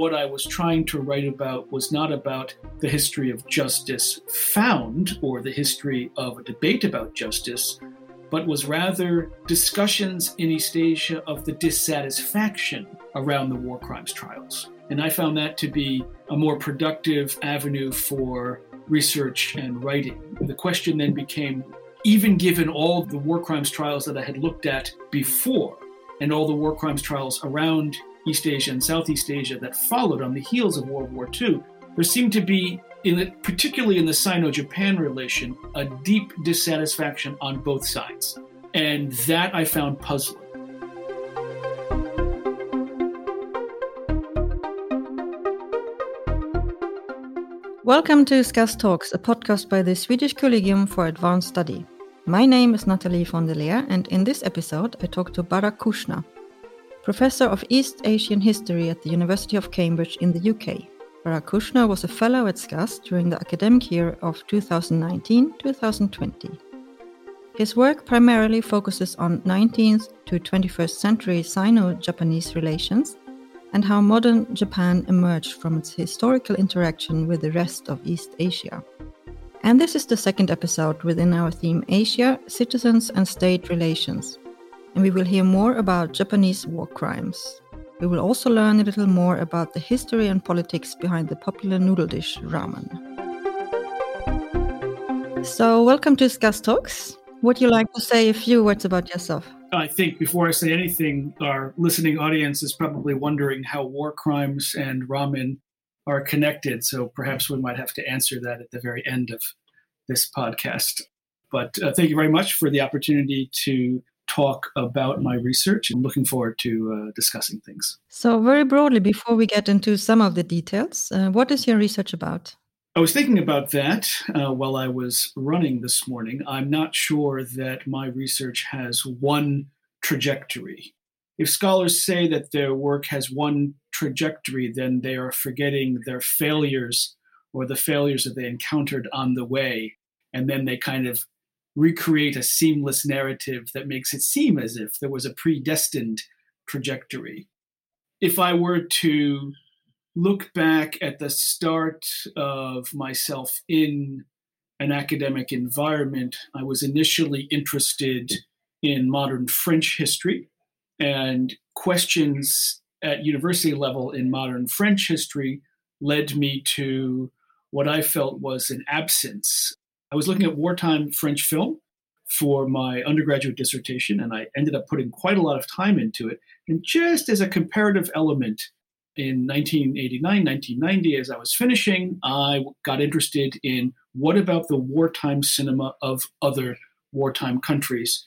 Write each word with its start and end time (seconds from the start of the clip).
what 0.00 0.14
I 0.14 0.24
was 0.24 0.46
trying 0.46 0.86
to 0.86 0.98
write 0.98 1.28
about 1.28 1.70
was 1.70 1.92
not 1.92 2.10
about 2.10 2.54
the 2.78 2.88
history 2.88 3.30
of 3.30 3.46
justice 3.46 4.22
found 4.28 5.18
or 5.20 5.42
the 5.42 5.52
history 5.52 6.10
of 6.16 6.38
a 6.38 6.42
debate 6.42 6.84
about 6.84 7.12
justice, 7.12 7.78
but 8.30 8.46
was 8.46 8.64
rather 8.64 9.30
discussions 9.46 10.34
in 10.38 10.50
East 10.52 10.74
Asia 10.74 11.22
of 11.26 11.44
the 11.44 11.52
dissatisfaction 11.52 12.86
around 13.14 13.50
the 13.50 13.56
war 13.56 13.78
crimes 13.78 14.10
trials. 14.10 14.70
And 14.88 15.02
I 15.02 15.10
found 15.10 15.36
that 15.36 15.58
to 15.58 15.68
be 15.68 16.02
a 16.30 16.36
more 16.36 16.56
productive 16.58 17.38
avenue 17.42 17.92
for 17.92 18.62
research 18.88 19.54
and 19.56 19.84
writing. 19.84 20.38
The 20.40 20.54
question 20.54 20.96
then 20.96 21.12
became 21.12 21.62
even 22.04 22.38
given 22.38 22.70
all 22.70 23.02
the 23.02 23.18
war 23.18 23.38
crimes 23.38 23.70
trials 23.70 24.06
that 24.06 24.16
I 24.16 24.22
had 24.22 24.38
looked 24.38 24.64
at 24.64 24.94
before 25.10 25.76
and 26.22 26.32
all 26.32 26.46
the 26.46 26.54
war 26.54 26.74
crimes 26.74 27.02
trials 27.02 27.44
around 27.44 27.98
East 28.30 28.46
Asia 28.46 28.70
and 28.70 28.84
Southeast 28.84 29.28
Asia 29.28 29.58
that 29.58 29.74
followed 29.74 30.22
on 30.22 30.32
the 30.32 30.40
heels 30.40 30.76
of 30.76 30.88
World 30.88 31.12
War 31.12 31.28
II, 31.40 31.60
there 31.96 32.04
seemed 32.04 32.32
to 32.34 32.40
be, 32.40 32.80
in 33.02 33.16
the, 33.16 33.32
particularly 33.42 33.98
in 33.98 34.06
the 34.06 34.14
Sino 34.14 34.52
Japan 34.52 34.96
relation, 34.96 35.58
a 35.74 35.84
deep 36.04 36.32
dissatisfaction 36.44 37.36
on 37.40 37.58
both 37.58 37.84
sides. 37.84 38.38
And 38.72 39.10
that 39.26 39.52
I 39.52 39.64
found 39.64 39.98
puzzling. 39.98 40.44
Welcome 47.82 48.24
to 48.26 48.44
SCAS 48.44 48.76
Talks, 48.76 49.12
a 49.12 49.18
podcast 49.18 49.68
by 49.68 49.82
the 49.82 49.96
Swedish 49.96 50.34
Collegium 50.34 50.86
for 50.86 51.06
Advanced 51.08 51.48
Study. 51.48 51.84
My 52.26 52.46
name 52.46 52.74
is 52.76 52.86
Nathalie 52.86 53.24
von 53.24 53.46
der 53.46 53.54
Leer, 53.54 53.84
and 53.88 54.06
in 54.06 54.22
this 54.22 54.44
episode, 54.44 54.94
I 55.02 55.06
talk 55.06 55.32
to 55.32 55.42
Barak 55.42 55.80
Kushner, 55.80 56.24
professor 57.12 57.46
of 57.46 57.64
East 57.70 58.02
Asian 58.04 58.40
history 58.40 58.88
at 58.88 59.02
the 59.02 59.10
University 59.10 59.56
of 59.56 59.72
Cambridge 59.72 60.16
in 60.20 60.30
the 60.32 60.50
UK. 60.50 60.86
Barak 61.24 61.44
Kushner 61.44 61.88
was 61.88 62.04
a 62.04 62.14
fellow 62.20 62.46
at 62.46 62.56
SCAS 62.56 63.00
during 63.00 63.28
the 63.28 63.40
academic 63.40 63.90
year 63.90 64.16
of 64.22 64.46
2019 64.46 65.54
2020. 65.58 66.50
His 67.56 67.74
work 67.74 68.06
primarily 68.06 68.60
focuses 68.60 69.16
on 69.16 69.40
19th 69.40 70.04
to 70.26 70.38
21st 70.38 70.96
century 71.04 71.42
Sino 71.42 71.94
Japanese 71.94 72.54
relations 72.54 73.16
and 73.72 73.84
how 73.84 74.00
modern 74.00 74.54
Japan 74.54 75.04
emerged 75.08 75.54
from 75.60 75.78
its 75.78 75.92
historical 75.92 76.54
interaction 76.54 77.26
with 77.26 77.40
the 77.40 77.50
rest 77.50 77.88
of 77.88 78.06
East 78.06 78.36
Asia. 78.38 78.84
And 79.64 79.80
this 79.80 79.96
is 79.96 80.06
the 80.06 80.16
second 80.16 80.48
episode 80.52 81.02
within 81.02 81.34
our 81.34 81.50
theme 81.50 81.82
Asia, 81.88 82.38
Citizens 82.46 83.10
and 83.10 83.26
State 83.26 83.68
Relations. 83.68 84.38
And 84.94 85.02
we 85.02 85.10
will 85.10 85.24
hear 85.24 85.44
more 85.44 85.76
about 85.76 86.12
Japanese 86.12 86.66
war 86.66 86.86
crimes. 86.86 87.60
We 88.00 88.06
will 88.06 88.18
also 88.18 88.50
learn 88.50 88.80
a 88.80 88.84
little 88.84 89.06
more 89.06 89.38
about 89.38 89.72
the 89.72 89.80
history 89.80 90.26
and 90.26 90.44
politics 90.44 90.94
behind 90.94 91.28
the 91.28 91.36
popular 91.36 91.78
noodle 91.78 92.06
dish 92.06 92.38
ramen. 92.38 92.88
So, 95.44 95.82
welcome 95.84 96.16
to 96.16 96.28
SCAS 96.28 96.60
Talks. 96.60 97.16
Would 97.42 97.60
you 97.60 97.70
like 97.70 97.92
to 97.92 98.00
say 98.00 98.28
a 98.28 98.34
few 98.34 98.64
words 98.64 98.84
about 98.84 99.08
yourself? 99.08 99.48
I 99.72 99.86
think 99.86 100.18
before 100.18 100.48
I 100.48 100.50
say 100.50 100.72
anything, 100.72 101.32
our 101.40 101.72
listening 101.76 102.18
audience 102.18 102.62
is 102.62 102.72
probably 102.72 103.14
wondering 103.14 103.62
how 103.62 103.84
war 103.84 104.12
crimes 104.12 104.74
and 104.76 105.08
ramen 105.08 105.58
are 106.06 106.20
connected. 106.20 106.84
So 106.84 107.12
perhaps 107.14 107.48
we 107.48 107.58
might 107.58 107.78
have 107.78 107.92
to 107.94 108.06
answer 108.08 108.40
that 108.42 108.60
at 108.60 108.70
the 108.72 108.80
very 108.80 109.02
end 109.06 109.30
of 109.30 109.40
this 110.08 110.28
podcast. 110.36 111.02
But 111.52 111.74
uh, 111.82 111.92
thank 111.92 112.10
you 112.10 112.16
very 112.16 112.28
much 112.30 112.54
for 112.54 112.68
the 112.68 112.80
opportunity 112.80 113.50
to 113.64 114.02
talk 114.30 114.70
about 114.76 115.22
my 115.22 115.34
research 115.34 115.90
and 115.90 116.02
looking 116.02 116.24
forward 116.24 116.58
to 116.58 116.72
uh, 116.92 117.12
discussing 117.14 117.60
things. 117.60 117.98
So, 118.08 118.40
very 118.40 118.64
broadly, 118.64 119.00
before 119.00 119.34
we 119.34 119.46
get 119.46 119.68
into 119.68 119.96
some 119.96 120.20
of 120.20 120.34
the 120.34 120.42
details, 120.44 121.10
uh, 121.12 121.30
what 121.30 121.50
is 121.50 121.66
your 121.66 121.78
research 121.78 122.12
about? 122.12 122.54
I 122.96 123.00
was 123.00 123.12
thinking 123.12 123.38
about 123.38 123.70
that 123.70 124.08
uh, 124.34 124.52
while 124.52 124.76
I 124.76 124.88
was 124.88 125.32
running 125.36 125.80
this 125.80 126.08
morning. 126.08 126.40
I'm 126.46 126.70
not 126.70 126.94
sure 126.94 127.44
that 127.44 127.86
my 127.86 128.06
research 128.06 128.66
has 128.70 129.04
one 129.06 129.66
trajectory. 130.02 130.94
If 131.38 131.48
scholars 131.48 132.04
say 132.04 132.28
that 132.28 132.52
their 132.52 132.74
work 132.74 133.06
has 133.06 133.30
one 133.30 133.74
trajectory, 133.92 134.72
then 134.72 135.00
they 135.00 135.16
are 135.16 135.32
forgetting 135.32 136.02
their 136.04 136.20
failures 136.20 137.16
or 137.52 137.66
the 137.66 137.76
failures 137.76 138.24
that 138.24 138.36
they 138.36 138.46
encountered 138.46 139.08
on 139.12 139.34
the 139.34 139.44
way. 139.44 139.96
And 140.32 140.48
then 140.48 140.64
they 140.64 140.76
kind 140.76 141.06
of 141.06 141.24
recreate 141.80 142.36
a 142.36 142.42
seamless 142.42 143.06
narrative 143.06 143.70
that 143.72 143.88
makes 143.88 144.12
it 144.12 144.22
seem 144.22 144.58
as 144.58 144.76
if 144.76 144.98
there 145.00 145.10
was 145.10 145.24
a 145.24 145.34
predestined 145.34 146.22
trajectory. 146.68 147.48
If 148.20 148.38
I 148.38 148.52
were 148.52 148.82
to 148.82 149.52
look 150.14 150.52
back 150.52 150.98
at 151.00 151.18
the 151.18 151.30
start 151.30 152.04
of 152.36 152.92
myself 152.92 153.62
in 153.68 154.24
an 154.78 154.92
academic 154.92 155.52
environment, 155.52 156.36
I 156.54 156.62
was 156.62 156.82
initially 156.82 157.42
interested 157.50 158.30
in 158.82 159.10
modern 159.10 159.46
French 159.46 159.96
history 159.96 160.48
and 160.98 161.54
questions 161.74 162.82
at 163.02 163.24
university 163.24 163.74
level 163.74 164.10
in 164.10 164.30
modern 164.30 164.66
French 164.66 165.08
history 165.08 165.62
led 166.00 166.36
me 166.36 166.62
to 166.62 167.30
what 167.70 167.88
I 167.88 168.02
felt 168.02 168.40
was 168.40 168.70
an 168.70 168.84
absence. 168.88 169.74
I 170.12 170.16
was 170.16 170.26
looking 170.26 170.46
at 170.46 170.56
wartime 170.56 171.12
French 171.12 171.42
film 171.42 171.78
for 172.28 172.68
my 172.68 173.02
undergraduate 173.02 173.56
dissertation, 173.56 174.20
and 174.20 174.34
I 174.34 174.46
ended 174.56 174.74
up 174.74 174.86
putting 174.88 175.10
quite 175.10 175.38
a 175.38 175.42
lot 175.42 175.58
of 175.58 175.66
time 175.70 175.98
into 175.98 176.28
it. 176.28 176.40
And 176.68 176.82
just 176.82 177.28
as 177.28 177.40
a 177.40 177.48
comparative 177.48 178.10
element, 178.14 178.60
in 179.16 179.46
1989, 179.46 180.44
1990, 180.44 181.16
as 181.16 181.30
I 181.30 181.36
was 181.36 181.54
finishing, 181.54 182.18
I 182.22 182.64
got 182.84 183.02
interested 183.02 183.58
in 183.62 183.92
what 184.14 184.36
about 184.36 184.68
the 184.68 184.76
wartime 184.76 185.42
cinema 185.42 185.94
of 186.00 186.22
other 186.40 186.76
wartime 187.12 187.60
countries. 187.60 188.26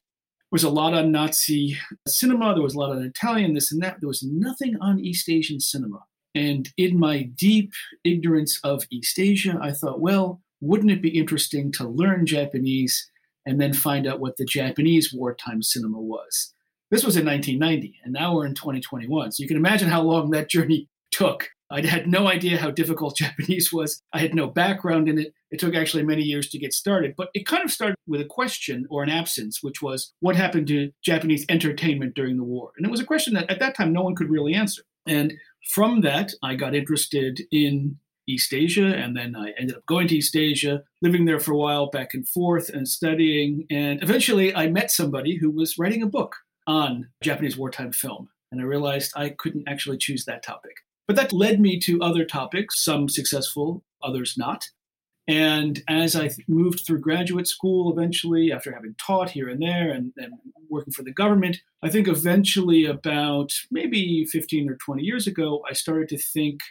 There 0.51 0.57
was 0.57 0.63
a 0.63 0.69
lot 0.69 0.93
on 0.93 1.11
Nazi 1.11 1.77
cinema, 2.07 2.53
there 2.53 2.61
was 2.61 2.75
a 2.75 2.79
lot 2.79 2.91
on 2.91 3.01
Italian, 3.01 3.53
this 3.53 3.71
and 3.71 3.81
that. 3.81 3.97
There 4.01 4.07
was 4.07 4.23
nothing 4.23 4.77
on 4.81 4.99
East 4.99 5.29
Asian 5.29 5.59
cinema. 5.59 6.03
And 6.35 6.69
in 6.77 6.99
my 6.99 7.23
deep 7.23 7.71
ignorance 8.03 8.59
of 8.63 8.83
East 8.91 9.17
Asia, 9.17 9.57
I 9.61 9.71
thought, 9.71 9.99
well, 9.99 10.42
wouldn't 10.63 10.91
it 10.91 11.01
be 11.01 11.17
interesting 11.17 11.71
to 11.73 11.87
learn 11.87 12.25
Japanese 12.25 13.09
and 13.45 13.59
then 13.59 13.73
find 13.73 14.07
out 14.07 14.21
what 14.21 14.37
the 14.37 14.45
Japanese 14.45 15.13
wartime 15.13 15.61
cinema 15.61 15.99
was? 15.99 16.53
This 16.89 17.03
was 17.03 17.17
in 17.17 17.25
1990, 17.25 17.99
and 18.03 18.13
now 18.13 18.33
we're 18.33 18.45
in 18.45 18.53
2021. 18.53 19.31
So 19.31 19.41
you 19.41 19.47
can 19.47 19.57
imagine 19.57 19.89
how 19.89 20.01
long 20.01 20.29
that 20.31 20.49
journey 20.49 20.87
took. 21.11 21.49
I 21.69 21.85
had 21.85 22.07
no 22.07 22.27
idea 22.27 22.57
how 22.57 22.71
difficult 22.71 23.17
Japanese 23.17 23.73
was. 23.73 24.01
I 24.13 24.19
had 24.19 24.33
no 24.33 24.47
background 24.47 25.09
in 25.09 25.19
it. 25.19 25.33
It 25.51 25.59
took 25.59 25.75
actually 25.75 26.03
many 26.03 26.21
years 26.21 26.49
to 26.49 26.59
get 26.59 26.73
started, 26.73 27.15
but 27.17 27.29
it 27.33 27.45
kind 27.45 27.63
of 27.63 27.71
started 27.71 27.95
with 28.07 28.21
a 28.21 28.25
question 28.25 28.85
or 28.89 29.03
an 29.03 29.09
absence, 29.09 29.61
which 29.61 29.81
was 29.81 30.13
what 30.21 30.35
happened 30.35 30.67
to 30.67 30.91
Japanese 31.03 31.45
entertainment 31.49 32.15
during 32.15 32.37
the 32.37 32.43
war? 32.43 32.71
And 32.77 32.85
it 32.85 32.91
was 32.91 33.01
a 33.01 33.05
question 33.05 33.33
that 33.33 33.49
at 33.51 33.59
that 33.59 33.75
time 33.75 33.91
no 33.91 34.03
one 34.03 34.15
could 34.15 34.29
really 34.29 34.53
answer. 34.53 34.83
And 35.05 35.33
from 35.69 36.01
that, 36.01 36.31
I 36.41 36.55
got 36.55 36.75
interested 36.75 37.41
in 37.51 37.97
East 38.27 38.53
Asia, 38.53 38.85
and 38.85 39.15
then 39.15 39.35
I 39.35 39.53
ended 39.59 39.75
up 39.75 39.85
going 39.85 40.07
to 40.07 40.15
East 40.15 40.35
Asia, 40.35 40.83
living 41.01 41.25
there 41.25 41.39
for 41.39 41.51
a 41.51 41.57
while, 41.57 41.89
back 41.89 42.13
and 42.13 42.27
forth, 42.27 42.69
and 42.69 42.87
studying. 42.87 43.65
And 43.69 44.01
eventually, 44.01 44.55
I 44.55 44.67
met 44.67 44.91
somebody 44.91 45.35
who 45.35 45.51
was 45.51 45.77
writing 45.77 46.03
a 46.03 46.07
book 46.07 46.35
on 46.67 47.09
Japanese 47.21 47.57
wartime 47.57 47.91
film. 47.91 48.29
And 48.51 48.61
I 48.61 48.65
realized 48.65 49.11
I 49.15 49.29
couldn't 49.29 49.67
actually 49.67 49.97
choose 49.97 50.25
that 50.25 50.43
topic. 50.43 50.75
But 51.07 51.15
that 51.17 51.33
led 51.33 51.59
me 51.59 51.79
to 51.81 52.01
other 52.01 52.23
topics, 52.23 52.83
some 52.83 53.09
successful, 53.09 53.83
others 54.01 54.35
not. 54.37 54.69
And 55.27 55.81
as 55.87 56.15
I 56.15 56.29
moved 56.47 56.85
through 56.85 56.99
graduate 56.99 57.47
school, 57.47 57.91
eventually, 57.91 58.51
after 58.51 58.73
having 58.73 58.95
taught 58.97 59.29
here 59.29 59.49
and 59.49 59.61
there 59.61 59.91
and, 59.91 60.11
and, 60.17 60.33
working 60.69 60.93
for 60.93 61.03
the 61.03 61.11
government, 61.11 61.57
I 61.83 61.89
think 61.89 62.07
eventually, 62.07 62.85
about 62.85 63.53
maybe 63.69 64.25
15 64.25 64.69
or 64.69 64.75
20 64.75 65.03
years 65.03 65.27
ago, 65.27 65.61
I 65.69 65.73
started 65.73 66.09
to 66.09 66.17
think 66.17 66.61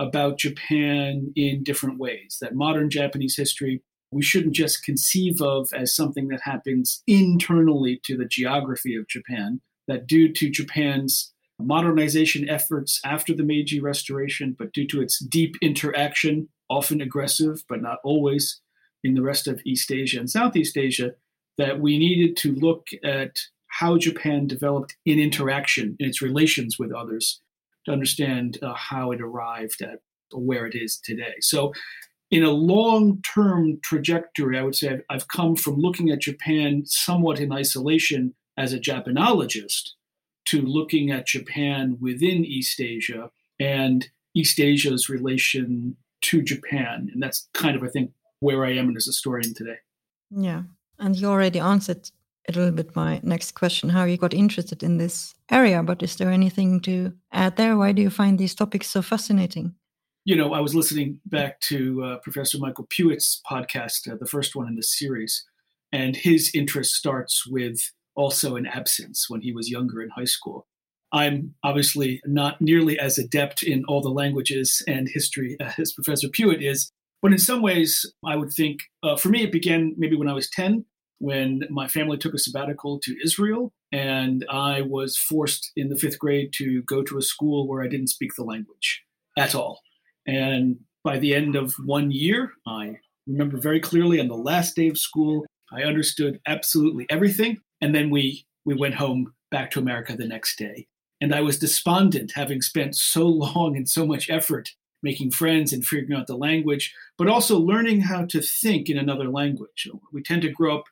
about 0.00 0.38
Japan 0.38 1.32
in 1.36 1.62
different 1.62 1.98
ways. 1.98 2.38
That 2.40 2.54
modern 2.54 2.90
Japanese 2.90 3.36
history 3.36 3.82
we 4.12 4.22
shouldn't 4.22 4.54
just 4.54 4.84
conceive 4.84 5.40
of 5.40 5.68
as 5.72 5.94
something 5.94 6.28
that 6.28 6.40
happens 6.42 7.02
internally 7.06 8.00
to 8.04 8.16
the 8.16 8.24
geography 8.24 8.96
of 8.96 9.08
Japan, 9.08 9.60
that 9.86 10.06
due 10.06 10.32
to 10.32 10.50
Japan's 10.50 11.32
modernization 11.60 12.48
efforts 12.48 13.00
after 13.04 13.34
the 13.34 13.44
Meiji 13.44 13.80
Restoration, 13.80 14.56
but 14.58 14.72
due 14.72 14.86
to 14.88 15.00
its 15.00 15.18
deep 15.18 15.54
interaction, 15.62 16.48
often 16.68 17.00
aggressive, 17.00 17.62
but 17.68 17.82
not 17.82 17.98
always, 18.02 18.60
in 19.04 19.14
the 19.14 19.22
rest 19.22 19.46
of 19.46 19.60
East 19.64 19.92
Asia 19.92 20.18
and 20.18 20.28
Southeast 20.28 20.76
Asia, 20.76 21.12
that 21.58 21.80
we 21.80 21.98
needed 21.98 22.36
to 22.38 22.54
look 22.54 22.88
at 23.04 23.36
how 23.68 23.96
Japan 23.96 24.46
developed 24.46 24.96
in 25.06 25.18
interaction 25.18 25.96
in 26.00 26.08
its 26.08 26.20
relations 26.20 26.78
with 26.78 26.92
others 26.92 27.40
to 27.84 27.92
understand 27.92 28.58
uh, 28.62 28.74
how 28.74 29.12
it 29.12 29.20
arrived 29.20 29.82
at 29.82 30.00
where 30.32 30.66
it 30.66 30.74
is 30.74 30.98
today. 30.98 31.34
So 31.40 31.72
in 32.30 32.44
a 32.44 32.50
long 32.50 33.22
term 33.22 33.80
trajectory, 33.82 34.58
I 34.58 34.62
would 34.62 34.76
say 34.76 34.90
I've, 34.90 35.02
I've, 35.10 35.28
come 35.28 35.56
from 35.56 35.76
looking 35.76 36.10
at 36.10 36.20
Japan 36.20 36.84
somewhat 36.86 37.40
in 37.40 37.52
isolation 37.52 38.34
as 38.56 38.72
a 38.72 38.78
Japanologist 38.78 39.90
to 40.46 40.62
looking 40.62 41.10
at 41.10 41.26
Japan 41.26 41.96
within 42.00 42.44
East 42.44 42.80
Asia 42.80 43.30
and 43.58 44.08
East 44.34 44.60
Asia's 44.60 45.08
relation 45.08 45.96
to 46.22 46.42
Japan. 46.42 47.10
And 47.12 47.22
that's 47.22 47.48
kind 47.54 47.76
of, 47.76 47.82
I 47.82 47.88
think, 47.88 48.12
where 48.40 48.64
I 48.64 48.74
am 48.74 48.94
as 48.96 49.06
a 49.06 49.10
historian 49.10 49.54
today. 49.54 49.78
Yeah. 50.30 50.62
And 50.98 51.16
you 51.16 51.28
already 51.28 51.58
answered 51.58 52.10
a 52.48 52.52
little 52.52 52.72
bit 52.72 52.96
my 52.96 53.20
next 53.22 53.52
question 53.52 53.88
how 53.88 54.04
you 54.04 54.16
got 54.16 54.34
interested 54.34 54.82
in 54.82 54.98
this 54.98 55.34
area. 55.50 55.82
But 55.82 56.02
is 56.02 56.16
there 56.16 56.30
anything 56.30 56.80
to 56.80 57.12
add 57.32 57.56
there? 57.56 57.76
Why 57.76 57.92
do 57.92 58.02
you 58.02 58.10
find 58.10 58.38
these 58.38 58.54
topics 58.54 58.88
so 58.88 59.02
fascinating? 59.02 59.74
You 60.24 60.36
know, 60.36 60.52
I 60.52 60.60
was 60.60 60.74
listening 60.74 61.20
back 61.26 61.60
to 61.62 62.04
uh, 62.04 62.16
Professor 62.18 62.58
Michael 62.58 62.86
Puett's 62.86 63.40
podcast, 63.50 64.10
uh, 64.10 64.16
the 64.20 64.26
first 64.26 64.54
one 64.54 64.68
in 64.68 64.76
the 64.76 64.82
series, 64.82 65.44
and 65.92 66.14
his 66.14 66.50
interest 66.54 66.94
starts 66.94 67.46
with 67.46 67.80
also 68.16 68.56
an 68.56 68.66
absence 68.66 69.26
when 69.28 69.40
he 69.40 69.52
was 69.52 69.70
younger 69.70 70.02
in 70.02 70.10
high 70.10 70.24
school. 70.24 70.66
I'm 71.12 71.54
obviously 71.64 72.20
not 72.24 72.60
nearly 72.60 72.98
as 72.98 73.18
adept 73.18 73.62
in 73.62 73.84
all 73.88 74.00
the 74.00 74.10
languages 74.10 74.82
and 74.86 75.08
history 75.08 75.56
as 75.78 75.92
Professor 75.92 76.28
Puett 76.28 76.62
is, 76.62 76.92
but 77.22 77.32
in 77.32 77.38
some 77.38 77.62
ways, 77.62 78.06
I 78.24 78.36
would 78.36 78.52
think 78.52 78.80
uh, 79.02 79.16
for 79.16 79.28
me, 79.28 79.42
it 79.42 79.52
began 79.52 79.94
maybe 79.96 80.16
when 80.16 80.28
I 80.28 80.32
was 80.32 80.48
10, 80.50 80.84
when 81.20 81.62
my 81.70 81.86
family 81.86 82.16
took 82.16 82.34
a 82.34 82.38
sabbatical 82.38 82.98
to 83.00 83.14
Israel, 83.22 83.72
and 83.92 84.44
I 84.50 84.80
was 84.80 85.16
forced 85.16 85.70
in 85.76 85.88
the 85.88 85.96
fifth 85.96 86.18
grade 86.18 86.52
to 86.54 86.82
go 86.82 87.02
to 87.02 87.18
a 87.18 87.22
school 87.22 87.68
where 87.68 87.82
I 87.82 87.88
didn't 87.88 88.08
speak 88.08 88.34
the 88.34 88.44
language 88.44 89.02
at 89.38 89.54
all. 89.54 89.80
And 90.26 90.80
by 91.04 91.18
the 91.18 91.34
end 91.34 91.56
of 91.56 91.74
one 91.84 92.10
year, 92.10 92.52
I 92.66 92.98
remember 93.26 93.58
very 93.58 93.80
clearly 93.80 94.18
on 94.18 94.28
the 94.28 94.34
last 94.34 94.74
day 94.76 94.88
of 94.88 94.98
school, 94.98 95.44
I 95.72 95.82
understood 95.82 96.40
absolutely 96.46 97.06
everything. 97.10 97.58
And 97.80 97.94
then 97.94 98.10
we, 98.10 98.46
we 98.64 98.74
went 98.74 98.94
home 98.94 99.34
back 99.50 99.70
to 99.72 99.78
America 99.78 100.16
the 100.16 100.26
next 100.26 100.56
day. 100.58 100.86
And 101.20 101.34
I 101.34 101.42
was 101.42 101.58
despondent, 101.58 102.32
having 102.34 102.62
spent 102.62 102.96
so 102.96 103.26
long 103.26 103.76
and 103.76 103.88
so 103.88 104.06
much 104.06 104.30
effort 104.30 104.70
making 105.02 105.30
friends 105.30 105.72
and 105.72 105.84
figuring 105.84 106.18
out 106.18 106.26
the 106.26 106.36
language, 106.36 106.94
but 107.16 107.28
also 107.28 107.58
learning 107.58 108.00
how 108.00 108.24
to 108.26 108.40
think 108.40 108.88
in 108.88 108.98
another 108.98 109.28
language. 109.28 109.88
We 110.12 110.22
tend 110.22 110.42
to 110.42 110.50
grow 110.50 110.78
up 110.78 110.84